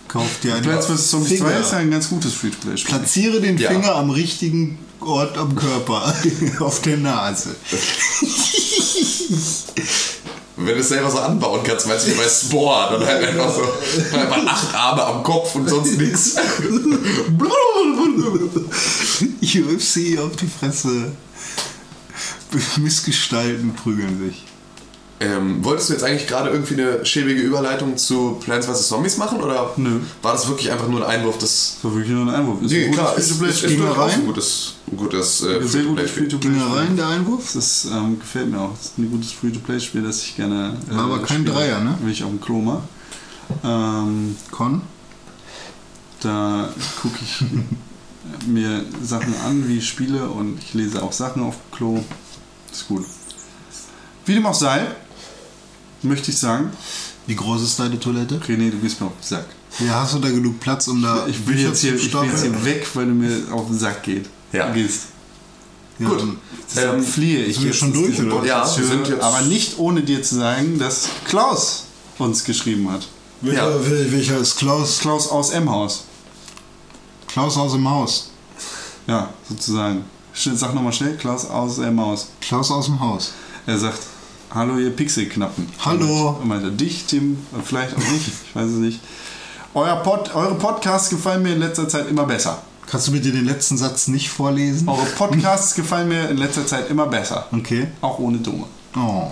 [0.07, 1.10] Kauf dir ein Plants vs.
[1.11, 1.60] Zombies 2 Finger.
[1.60, 2.95] ist ja ein ganz gutes Free-to-Play-Spiel.
[2.95, 3.69] Platziere den Ja.
[3.69, 6.14] Finger am richtigen Ort am Körper.
[6.60, 7.56] Auf der Nase.
[10.56, 13.53] Wenn du es selber so anbauen kannst, weißt du, wie bei Spore, dann halt einfach
[13.53, 13.61] so
[14.18, 16.36] einfach acht Arme am Kopf und sonst nichts.
[19.41, 21.11] UFC auf die Fresse.
[22.78, 24.47] Missgestalten prügeln sich.
[25.19, 28.88] Ähm, wolltest du jetzt eigentlich gerade irgendwie eine schäbige Überleitung zu Plants vs.
[28.88, 29.99] Zombies machen oder Nö.
[30.22, 31.39] war das wirklich einfach nur ein Einwurf.
[31.39, 32.61] Das war wirklich nur ein Einwurf.
[32.61, 34.11] Ist Nee, ein gutes klar, ist, ist, ist rein?
[34.11, 36.27] ein gutes, ein gutes äh, Sehr gutes Free-to-Play-Spiel.
[36.27, 36.77] Ging Free-to-Play-Spiel.
[36.77, 37.52] rein, der Einwurf?
[37.56, 38.72] Das ähm, gefällt mir auch.
[38.77, 40.77] Das ist ein gutes Free-to-Play-Spiel, das ich gerne.
[40.91, 41.98] äh, War aber kein spiele, Dreier, ne?
[41.99, 42.84] Wenn ich auf dem Klo mache.
[43.64, 44.81] Ähm, Con?
[46.22, 46.69] da
[47.02, 47.44] gucke ich
[48.48, 52.03] mir Sachen an, wie ich spiele und ich lese auch Sachen auf dem Klo.
[52.72, 53.06] Ist gut.
[54.26, 54.81] Wie dem auch sei,
[56.03, 56.72] möchte ich sagen,
[57.26, 58.36] Wie groß ist deine Toilette?
[58.48, 59.45] René, du gehst mir auf den Sack.
[59.80, 62.24] Ja, hast du da genug Platz, um da Ich will, Bücher jetzt hier, ich will
[62.30, 64.28] jetzt hier weg, weil du mir auf den Sack geht.
[64.53, 64.72] Ja.
[64.72, 65.02] gehst.
[65.99, 66.19] Ja, Gut.
[66.22, 66.38] dann-
[66.69, 68.45] Deshalb Ähm, fliehe ich sind wir schon durch, oder?
[68.45, 71.84] Ja, wir sind jetzt- aber nicht ohne dir zu sagen, dass Klaus
[72.18, 73.06] uns geschrieben hat.
[73.41, 73.76] Welcher, Ja.
[73.86, 74.99] wel- welcher ist Klaus?
[74.99, 76.06] Klaus aus M-Haus.
[77.28, 78.30] Klaus aus dem Haus.
[79.06, 80.03] Ja, sozusagen.
[80.34, 82.28] Schnell- Sag nochmal schnell, Klaus aus M-Haus.
[82.41, 83.32] Klaus aus dem Haus.
[83.65, 83.99] Er sagt,
[84.53, 85.68] hallo ihr Pixelknappen.
[85.84, 86.38] Hallo.
[86.40, 88.99] Er meinte dich, Tim, und vielleicht auch nicht, ich weiß es nicht.
[89.74, 92.61] Euer Pod, eure Podcasts gefallen mir in letzter Zeit immer besser.
[92.88, 94.88] Kannst du bitte den letzten Satz nicht vorlesen?
[94.88, 97.48] Eure Podcasts gefallen mir in letzter Zeit immer besser.
[97.52, 97.88] Okay.
[98.02, 98.65] Auch ohne Dumme.
[98.95, 99.30] Oh,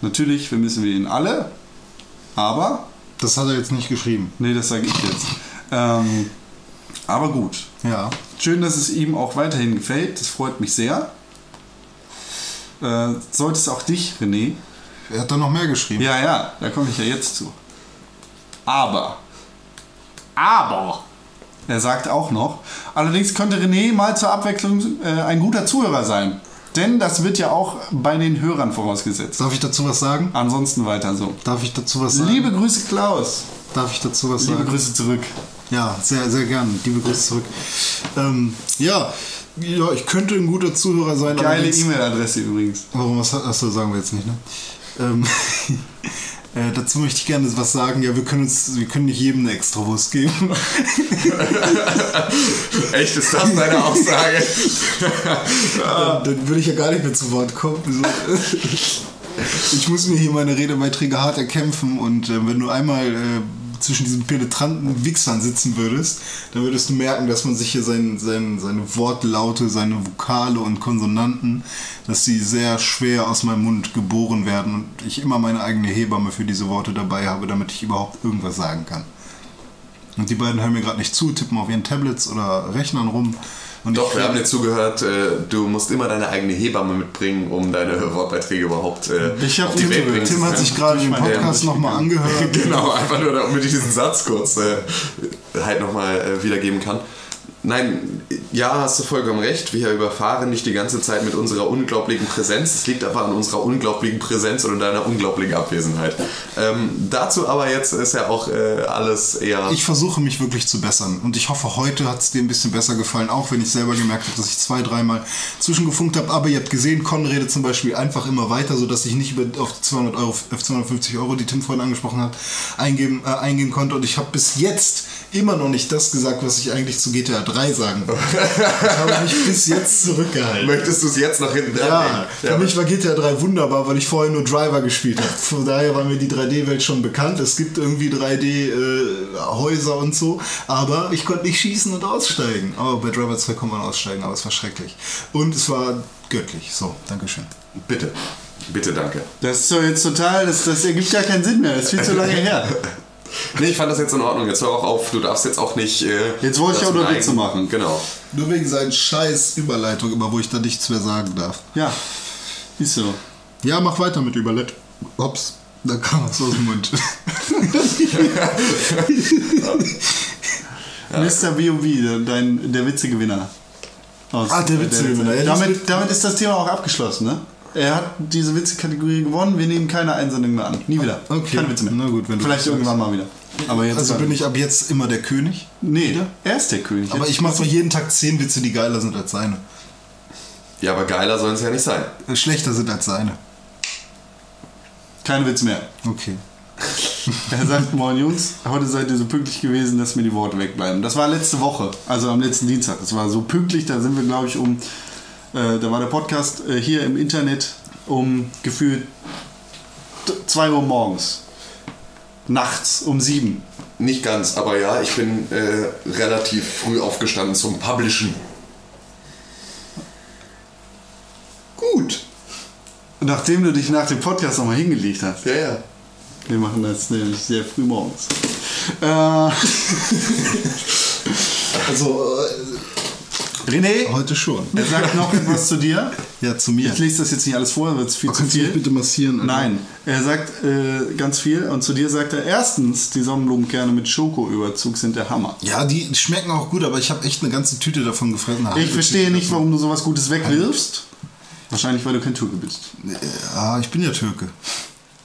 [0.00, 1.50] Natürlich vermissen wir ihn alle,
[2.36, 2.84] aber,
[3.20, 4.32] das hat er jetzt nicht geschrieben.
[4.38, 5.26] nee, das sage ich jetzt.
[5.72, 6.30] Ähm,
[7.06, 7.64] aber gut.
[7.82, 8.10] Ja.
[8.38, 10.20] Schön, dass es ihm auch weiterhin gefällt.
[10.20, 11.10] Das freut mich sehr.
[12.80, 14.52] Äh, sollte es auch dich, René?
[15.10, 16.02] Er hat da noch mehr geschrieben.
[16.02, 17.52] Ja, ja, da komme ich ja jetzt zu.
[18.64, 19.16] Aber,
[20.34, 21.04] aber,
[21.66, 22.58] er sagt auch noch,
[22.94, 26.40] allerdings könnte René mal zur Abwechslung äh, ein guter Zuhörer sein.
[26.76, 29.40] Denn das wird ja auch bei den Hörern vorausgesetzt.
[29.40, 30.30] Darf ich dazu was sagen?
[30.34, 31.34] Ansonsten weiter so.
[31.44, 32.30] Darf ich dazu was sagen?
[32.30, 33.44] Liebe Grüße, Klaus.
[33.74, 34.70] Darf ich dazu was Liebe sagen?
[34.70, 35.22] Grüße zurück.
[35.70, 36.78] Ja, sehr, sehr gern.
[36.84, 37.44] Liebe Grüße zurück.
[38.16, 39.12] Ähm, ja,
[39.60, 41.36] ja, ich könnte ein guter Zuhörer sein.
[41.36, 42.84] Geile E-Mail-Adresse übrigens.
[42.92, 44.34] Warum, was Achso, sagen wir jetzt nicht, ne?
[45.00, 45.24] Ähm,
[46.54, 48.02] äh, dazu möchte ich gerne was sagen.
[48.02, 50.32] Ja, wir können uns, wir können nicht jedem eine extra Wurst geben.
[52.92, 54.42] Echt, ist das deine Aussage?
[55.00, 58.04] Dann, dann würde ich ja gar nicht mehr zu Wort kommen.
[59.72, 63.40] Ich muss mir hier meine Redebeiträge hart erkämpfen und äh, wenn du einmal äh,
[63.80, 66.20] zwischen diesen penetranten Wichsern sitzen würdest,
[66.52, 70.80] dann würdest du merken, dass man sich hier sein, sein, seine Wortlaute, seine Vokale und
[70.80, 71.62] Konsonanten,
[72.06, 76.32] dass sie sehr schwer aus meinem Mund geboren werden und ich immer meine eigene Hebamme
[76.32, 79.04] für diese Worte dabei habe, damit ich überhaupt irgendwas sagen kann.
[80.16, 83.34] Und die beiden hören mir gerade nicht zu, tippen auf ihren Tablets oder Rechnern rum.
[83.84, 85.06] Und Doch, wir haben dir zugehört, äh,
[85.48, 89.74] du musst immer deine eigene Hebamme mitbringen, um deine Wortbeiträge überhaupt äh, Ich hab auf
[89.76, 92.28] die Tim Welt bringen zu Tim hat sich gerade den Podcast nochmal angehört.
[92.52, 94.76] Genau, einfach nur damit ich diesen Satz kurz äh,
[95.62, 97.00] halt nochmal äh, wiedergeben kann.
[97.64, 98.22] Nein,
[98.52, 99.74] ja, hast du vollkommen recht.
[99.74, 102.74] Wir überfahren nicht die ganze Zeit mit unserer unglaublichen Präsenz.
[102.76, 106.16] Es liegt aber an unserer unglaublichen Präsenz und deiner unglaublichen Abwesenheit.
[106.56, 109.70] Ähm, dazu aber jetzt ist ja auch äh, alles eher.
[109.72, 112.70] Ich versuche mich wirklich zu bessern und ich hoffe, heute hat es dir ein bisschen
[112.70, 115.24] besser gefallen, auch wenn ich selber gemerkt habe, dass ich zwei, dreimal
[115.58, 116.30] zwischengefunkt habe.
[116.30, 119.60] Aber ihr habt gesehen, Con redet zum Beispiel einfach immer weiter, sodass ich nicht über
[119.60, 122.36] auf 200 Euro, auf 250 Euro, die Tim vorhin angesprochen hat,
[122.76, 123.96] eingeben, äh, eingehen konnte.
[123.96, 127.40] Und ich habe bis jetzt immer noch nicht das gesagt, was ich eigentlich zu GTA
[127.40, 128.20] 3 sagen wollte.
[128.82, 130.66] ich habe mich bis jetzt zurückgehalten.
[130.66, 132.26] Möchtest du es jetzt noch hinten dran Ja, hängen?
[132.40, 135.28] für mich war GTA 3 wunderbar, weil ich vorher nur Driver gespielt habe.
[135.28, 137.40] Von daher war mir die 3D-Welt schon bekannt.
[137.40, 142.72] Es gibt irgendwie 3D-Häuser und so, aber ich konnte nicht schießen und aussteigen.
[142.78, 144.96] Aber bei Driver 2 konnte man aussteigen, aber es war schrecklich.
[145.32, 146.70] Und es war göttlich.
[146.72, 147.46] So, Dankeschön.
[147.86, 148.10] Bitte.
[148.72, 149.22] Bitte, danke.
[149.40, 151.74] Das ist so jetzt total, das, das ergibt gar keinen Sinn mehr.
[151.76, 152.66] Das ist viel zu lange her.
[153.58, 154.46] Nee, ich fand das jetzt in Ordnung.
[154.48, 155.10] Jetzt hör auch auf.
[155.10, 156.02] Du darfst jetzt auch nicht.
[156.02, 157.68] Äh, Jetzt wollte ich auch nur Witze machen.
[157.68, 158.00] Genau.
[158.32, 161.60] Nur wegen seinen scheiß Überleitung, über wo ich da nichts mehr sagen darf.
[161.74, 161.92] Ja,
[162.78, 163.14] ist so.
[163.62, 164.72] Ja, mach weiter mit Überlet.
[165.18, 166.90] Hops, da kam was aus dem Mund.
[171.10, 171.52] Mr.
[171.52, 173.48] B.O.B., dein, der Witzegewinner.
[174.32, 175.34] Aus- Ah, der Witzegewinner.
[175.34, 177.40] Ja, damit, damit ist das Thema auch abgeschlossen, ne?
[177.74, 179.58] Er hat diese Witzekategorie gewonnen.
[179.58, 180.78] Wir nehmen keine Einsendung mehr an.
[180.86, 181.20] Nie wieder.
[181.28, 181.56] Okay.
[181.56, 181.92] Keine Witze mehr.
[181.94, 183.24] Na gut, wenn du Vielleicht irgendwann mal wieder.
[183.66, 185.66] Aber jetzt Also bin ich ab jetzt immer der König.
[185.80, 187.12] Nee, er ist der König.
[187.12, 189.56] Aber ich mache doch jeden Tag 10 Witze, die geiler sind als seine.
[190.80, 192.02] Ja, aber geiler sollen es ja nicht sein.
[192.28, 193.32] Äh, Schlechter sind als seine.
[195.24, 195.82] Keine Witze mehr.
[196.06, 196.36] Okay.
[197.50, 201.02] Er sagt, moin Jungs, heute seid ihr so pünktlich gewesen, dass mir die Worte wegbleiben.
[201.02, 203.00] Das war letzte Woche, also am letzten Dienstag.
[203.00, 204.78] Das war so pünktlich, da sind wir, glaube ich, um,
[205.54, 207.74] äh, da war der Podcast äh, hier im Internet
[208.06, 209.06] um gefühlt
[210.46, 211.42] 2 Uhr morgens.
[212.46, 213.62] Nachts um 7.
[213.98, 218.34] Nicht ganz, aber ja, ich bin äh, relativ früh aufgestanden zum Publishen.
[221.76, 222.20] Gut.
[223.20, 225.44] Nachdem du dich nach dem Podcast nochmal hingelegt hast.
[225.44, 225.78] Ja, ja.
[226.46, 228.28] Wir machen das nämlich sehr früh morgens.
[229.02, 229.50] Äh,
[231.88, 232.38] Also,
[233.68, 234.66] René, heute schon.
[234.74, 236.10] er sagt noch etwas zu dir.
[236.40, 236.92] Ja, zu mir.
[236.92, 238.68] Ich lese das jetzt nicht alles vor, wird es viel zu Kannst du viel.
[238.68, 239.40] bitte massieren?
[239.40, 239.52] Alter?
[239.52, 244.08] Nein, er sagt äh, ganz viel und zu dir sagt er erstens, die Sonnenblumenkerne mit
[244.08, 245.56] Schokoüberzug sind der Hammer.
[245.60, 248.62] Ja, die schmecken auch gut, aber ich habe echt eine ganze Tüte davon gefressen.
[248.62, 251.04] Ich halbe verstehe nicht, warum du sowas Gutes wegwirfst.
[251.70, 252.80] Wahrscheinlich, weil du kein Türke bist.
[253.54, 254.48] Ja, ich bin ja Türke.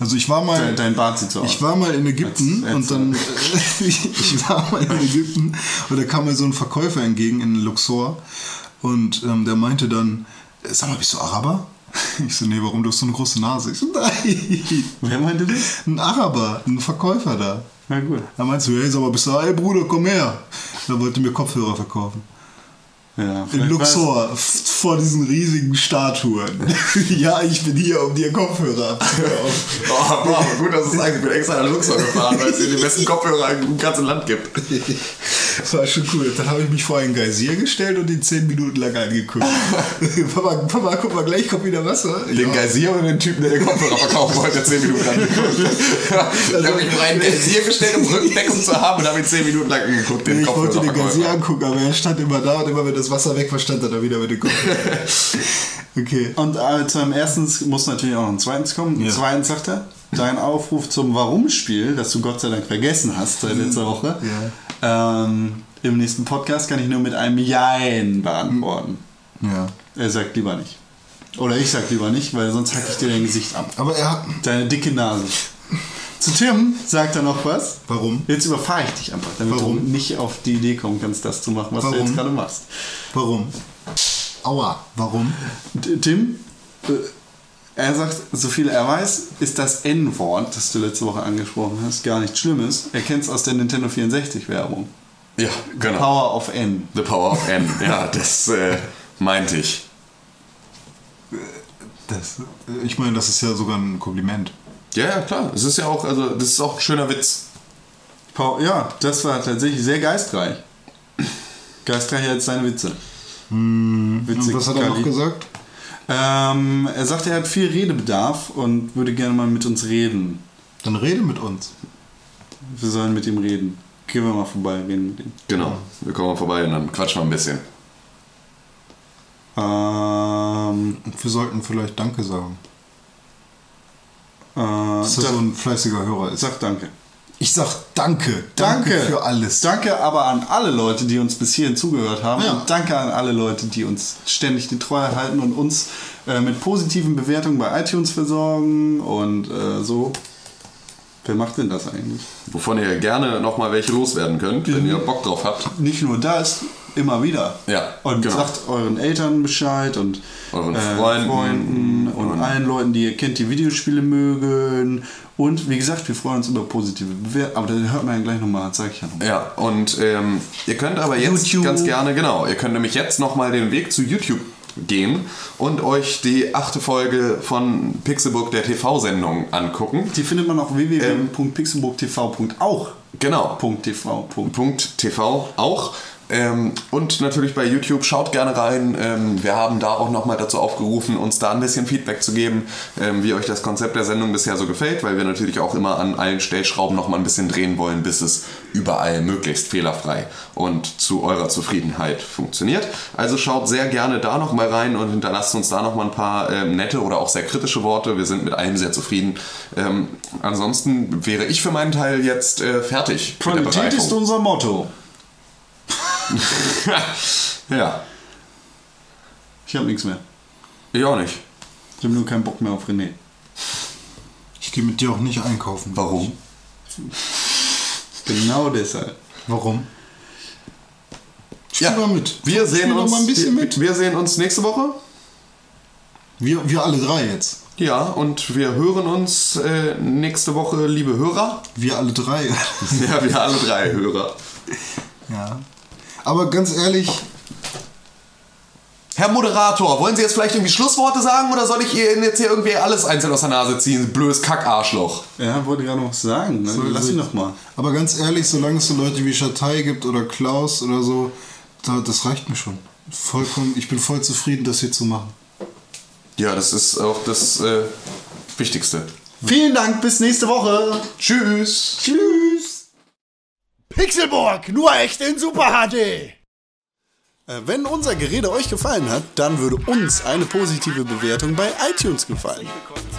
[0.04, 0.60] Also ich war mal...
[0.60, 1.50] Dein, dein Bart sieht so aus.
[1.54, 3.16] Ich war mal in Ägypten Als- als- und dann
[3.80, 5.54] ich war mal in Ägypten
[5.90, 8.18] und da kam mir so ein Verkäufer entgegen in Luxor
[8.82, 10.26] und ähm, der meinte dann,
[10.64, 11.68] "Äh, sag mal, bist du Araber?
[12.28, 13.72] Ich so, nee, warum du hast so eine große Nase?
[13.72, 15.88] Ich so, nein, Wer meinte das?
[15.88, 17.62] ein Araber, ein Verkäufer da.
[17.88, 18.24] Na gut.
[18.36, 20.38] Da meinst du, hey, sag mal, bist du, ey Bruder, komm her.
[20.88, 22.22] Da wollte mir Kopfhörer verkaufen.
[23.16, 26.50] Ja, In Luxor, vor diesen riesigen Statuen.
[27.10, 29.34] ja, ich bin hier, um dir Kopfhörer abzukaufen.
[29.96, 32.76] Oh, wow, gut, dass du sagst, ich bin extra nach Luxor gefahren, weil es hier
[32.76, 34.50] die besten Kopfhörer im ganzen Land gibt.
[35.60, 36.34] Das war schon cool.
[36.36, 39.46] Dann habe ich mich vor einen Geysir gestellt und ihn 10 Minuten lang angeguckt.
[40.34, 42.26] Papa, Papa, guck mal, gleich kommt wieder Wasser.
[42.28, 45.60] Den Geysir oder den Typen, der den Kopfhörer verkaufen wollte, 10 Minuten lang geguckt.
[46.10, 49.46] Ich habe mich vor einen Geysir gestellt, um Rückendeckung zu haben und habe ihn 10
[49.46, 52.72] Minuten lang angeguckt, den ich wollte den Geysir angucken, aber er stand immer da und
[52.72, 54.54] immer wenn das Wasser weg war, stand er da wieder mit dem Kopf.
[55.96, 56.34] Okay.
[56.36, 59.00] Und äh, zu einem erstens muss natürlich auch noch ein zweitens kommen.
[59.00, 59.12] Ja.
[59.12, 63.56] Zweitens sagt er, dein Aufruf zum Warum-Spiel, das du Gott sei Dank vergessen hast seit
[63.56, 64.18] letzter Woche,
[64.82, 68.98] ähm, im nächsten Podcast kann ich nur mit einem Jein beantworten.
[69.42, 69.68] Ja.
[69.96, 70.78] Er sagt lieber nicht.
[71.38, 73.70] Oder ich sag lieber nicht, weil sonst hack ich dir dein Gesicht ab.
[73.78, 74.26] Aber er hat.
[74.44, 75.26] Deine dicke Nase.
[76.24, 77.80] Zu Tim sagt er noch was.
[77.90, 78.22] Warum?
[78.28, 79.76] Jetzt überfahre ich dich einfach, damit Warum?
[79.76, 82.06] du nicht auf die Idee kommen kannst, das zu machen, was du Warum?
[82.06, 82.62] jetzt gerade machst.
[83.14, 83.48] Warum?
[84.44, 84.80] Aua.
[84.96, 85.34] Warum?
[86.00, 86.40] Tim,
[86.88, 86.92] äh,
[87.76, 92.04] er sagt, so viel er weiß, ist das N-Wort, das du letzte Woche angesprochen hast,
[92.04, 92.88] gar nichts Schlimmes.
[92.94, 94.88] Er kennt es aus der Nintendo 64-Werbung.
[95.36, 95.98] Ja, genau.
[95.98, 96.88] Power of N.
[96.94, 97.70] The Power of N.
[97.82, 98.78] Ja, das äh,
[99.20, 99.84] meinte ich.
[102.08, 102.38] Das,
[102.86, 104.54] ich meine, das ist ja sogar ein Kompliment.
[104.96, 105.52] Ja, ja, klar.
[105.54, 107.46] Es ist ja auch, also, das ist auch ein schöner Witz.
[108.34, 110.58] Power, ja, das war tatsächlich sehr geistreich.
[111.86, 112.92] Geistreicher als seine Witze.
[113.50, 115.46] Und Witzig, was hat er noch gesagt?
[116.10, 120.40] Ähm, er sagt, er hat viel Redebedarf und würde gerne mal mit uns reden.
[120.84, 121.72] Dann rede mit uns.
[122.76, 123.78] Wir sollen mit ihm reden.
[124.08, 125.32] Gehen wir mal vorbei, reden mit ihm.
[125.48, 125.78] Genau.
[126.02, 127.60] Wir kommen mal vorbei und dann quatschen wir ein bisschen.
[129.56, 132.58] Ähm, Und wir sollten vielleicht Danke sagen.
[134.56, 136.42] Äh, Dass er so ein fleißiger Hörer ist.
[136.42, 136.90] sag danke.
[137.40, 138.46] Ich sag danke.
[138.56, 139.60] Danke, für alles.
[139.62, 142.42] Danke aber an alle Leute, die uns bis hierhin zugehört haben.
[142.44, 142.54] Ja.
[142.54, 145.88] Und danke an alle Leute, die uns ständig die Treue halten und uns
[146.26, 150.14] äh, mit positiven Bewertungen bei iTunes versorgen und äh, so.
[151.26, 152.22] Wer macht denn das eigentlich?
[152.48, 155.80] Wovon ihr gerne nochmal welche loswerden könnt, wenn ihr Bock drauf habt.
[155.80, 156.62] Nicht nur das,
[156.96, 157.56] immer wieder.
[157.68, 158.36] Ja, Und genau.
[158.36, 160.22] sagt euren Eltern Bescheid und
[160.52, 161.30] Euren äh, Freunden.
[161.30, 165.04] Freunden und, allen Leuten, die ihr kennt, die Videospiele mögen.
[165.36, 167.58] Und wie gesagt, wir freuen uns über positive Bewertungen.
[167.58, 169.28] Aber das hört man ja gleich nochmal, das sag ich ja nochmal.
[169.28, 171.66] Ja, und ähm, ihr könnt aber jetzt YouTube.
[171.66, 174.42] ganz gerne, genau, ihr könnt nämlich jetzt nochmal den Weg zu YouTube
[174.78, 175.26] gehen
[175.58, 180.10] und euch die achte Folge von Pixelbook der TV-Sendung angucken.
[180.16, 182.92] Die findet man auf www.pixelburgtv.auch.
[183.20, 183.60] Genau.
[183.82, 184.28] .tv.
[184.98, 185.94] TV auch.
[186.30, 188.98] Ähm, und natürlich bei YouTube, schaut gerne rein.
[189.00, 192.66] Ähm, wir haben da auch nochmal dazu aufgerufen, uns da ein bisschen Feedback zu geben,
[193.00, 196.00] ähm, wie euch das Konzept der Sendung bisher so gefällt, weil wir natürlich auch immer
[196.00, 200.26] an allen Stellschrauben nochmal ein bisschen drehen wollen, bis es überall möglichst fehlerfrei
[200.56, 202.88] und zu eurer Zufriedenheit funktioniert.
[203.16, 206.76] Also schaut sehr gerne da nochmal rein und hinterlasst uns da nochmal ein paar ähm,
[206.76, 208.18] nette oder auch sehr kritische Worte.
[208.18, 209.36] Wir sind mit allem sehr zufrieden.
[209.76, 210.08] Ähm,
[210.42, 213.38] ansonsten wäre ich für meinen Teil jetzt äh, fertig.
[213.40, 214.88] Qualität ist unser Motto.
[217.70, 218.04] ja,
[219.68, 220.20] Ich habe nichts mehr.
[220.92, 221.34] ich auch nicht.
[221.98, 223.10] Ich habe nur keinen Bock mehr auf René.
[224.60, 225.92] Ich gehe mit dir auch nicht einkaufen.
[225.96, 226.34] Warum?
[228.26, 229.16] Genau deshalb.
[229.48, 229.86] Warum?
[231.72, 232.40] Spiel mal mit.
[232.46, 233.80] Wir Spiel sehen, uns, mal ein bisschen wir, mit.
[233.80, 234.94] wir sehen uns nächste Woche.
[236.40, 237.62] Wir, wir alle drei jetzt.
[237.78, 241.64] Ja, und wir hören uns äh, nächste Woche, liebe Hörer.
[241.76, 242.46] Wir alle drei.
[243.08, 244.36] Ja, wir alle drei Hörer.
[245.30, 245.60] ja.
[246.24, 247.10] Aber ganz ehrlich,
[249.16, 252.50] Herr Moderator, wollen Sie jetzt vielleicht irgendwie Schlussworte sagen oder soll ich Ihnen jetzt hier
[252.50, 254.12] irgendwie alles einzeln aus der Nase ziehen?
[254.12, 255.24] Blödes Kackarschloch.
[255.38, 256.64] Ja, wollte gerade noch was sagen.
[256.64, 256.72] Ne?
[256.90, 257.54] Lass ihn doch mal.
[257.76, 261.32] aber ganz ehrlich, solange es so Leute wie Schatei gibt oder Klaus oder so,
[261.86, 262.80] da, das reicht mir schon.
[263.12, 265.30] Vollkommen, ich bin voll zufrieden, das hier zu machen.
[266.38, 267.84] Ja, das ist auch das äh,
[268.58, 269.06] Wichtigste.
[269.46, 271.00] Vielen Dank, bis nächste Woche.
[271.20, 271.98] Tschüss.
[272.02, 272.73] Tschüss.
[273.96, 275.94] Pixelburg, nur echt in Super HD.
[277.46, 282.26] Äh, Wenn unser Gerede euch gefallen hat, dann würde uns eine positive Bewertung bei iTunes
[282.26, 282.68] gefallen.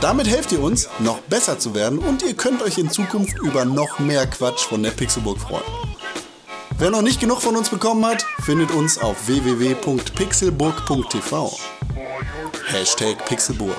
[0.00, 3.64] Damit helft ihr uns, noch besser zu werden und ihr könnt euch in Zukunft über
[3.64, 5.62] noch mehr Quatsch von der Pixelburg freuen.
[6.78, 11.56] Wer noch nicht genug von uns bekommen hat, findet uns auf www.pixelburg.tv.
[12.66, 13.76] Hashtag Pixelburg.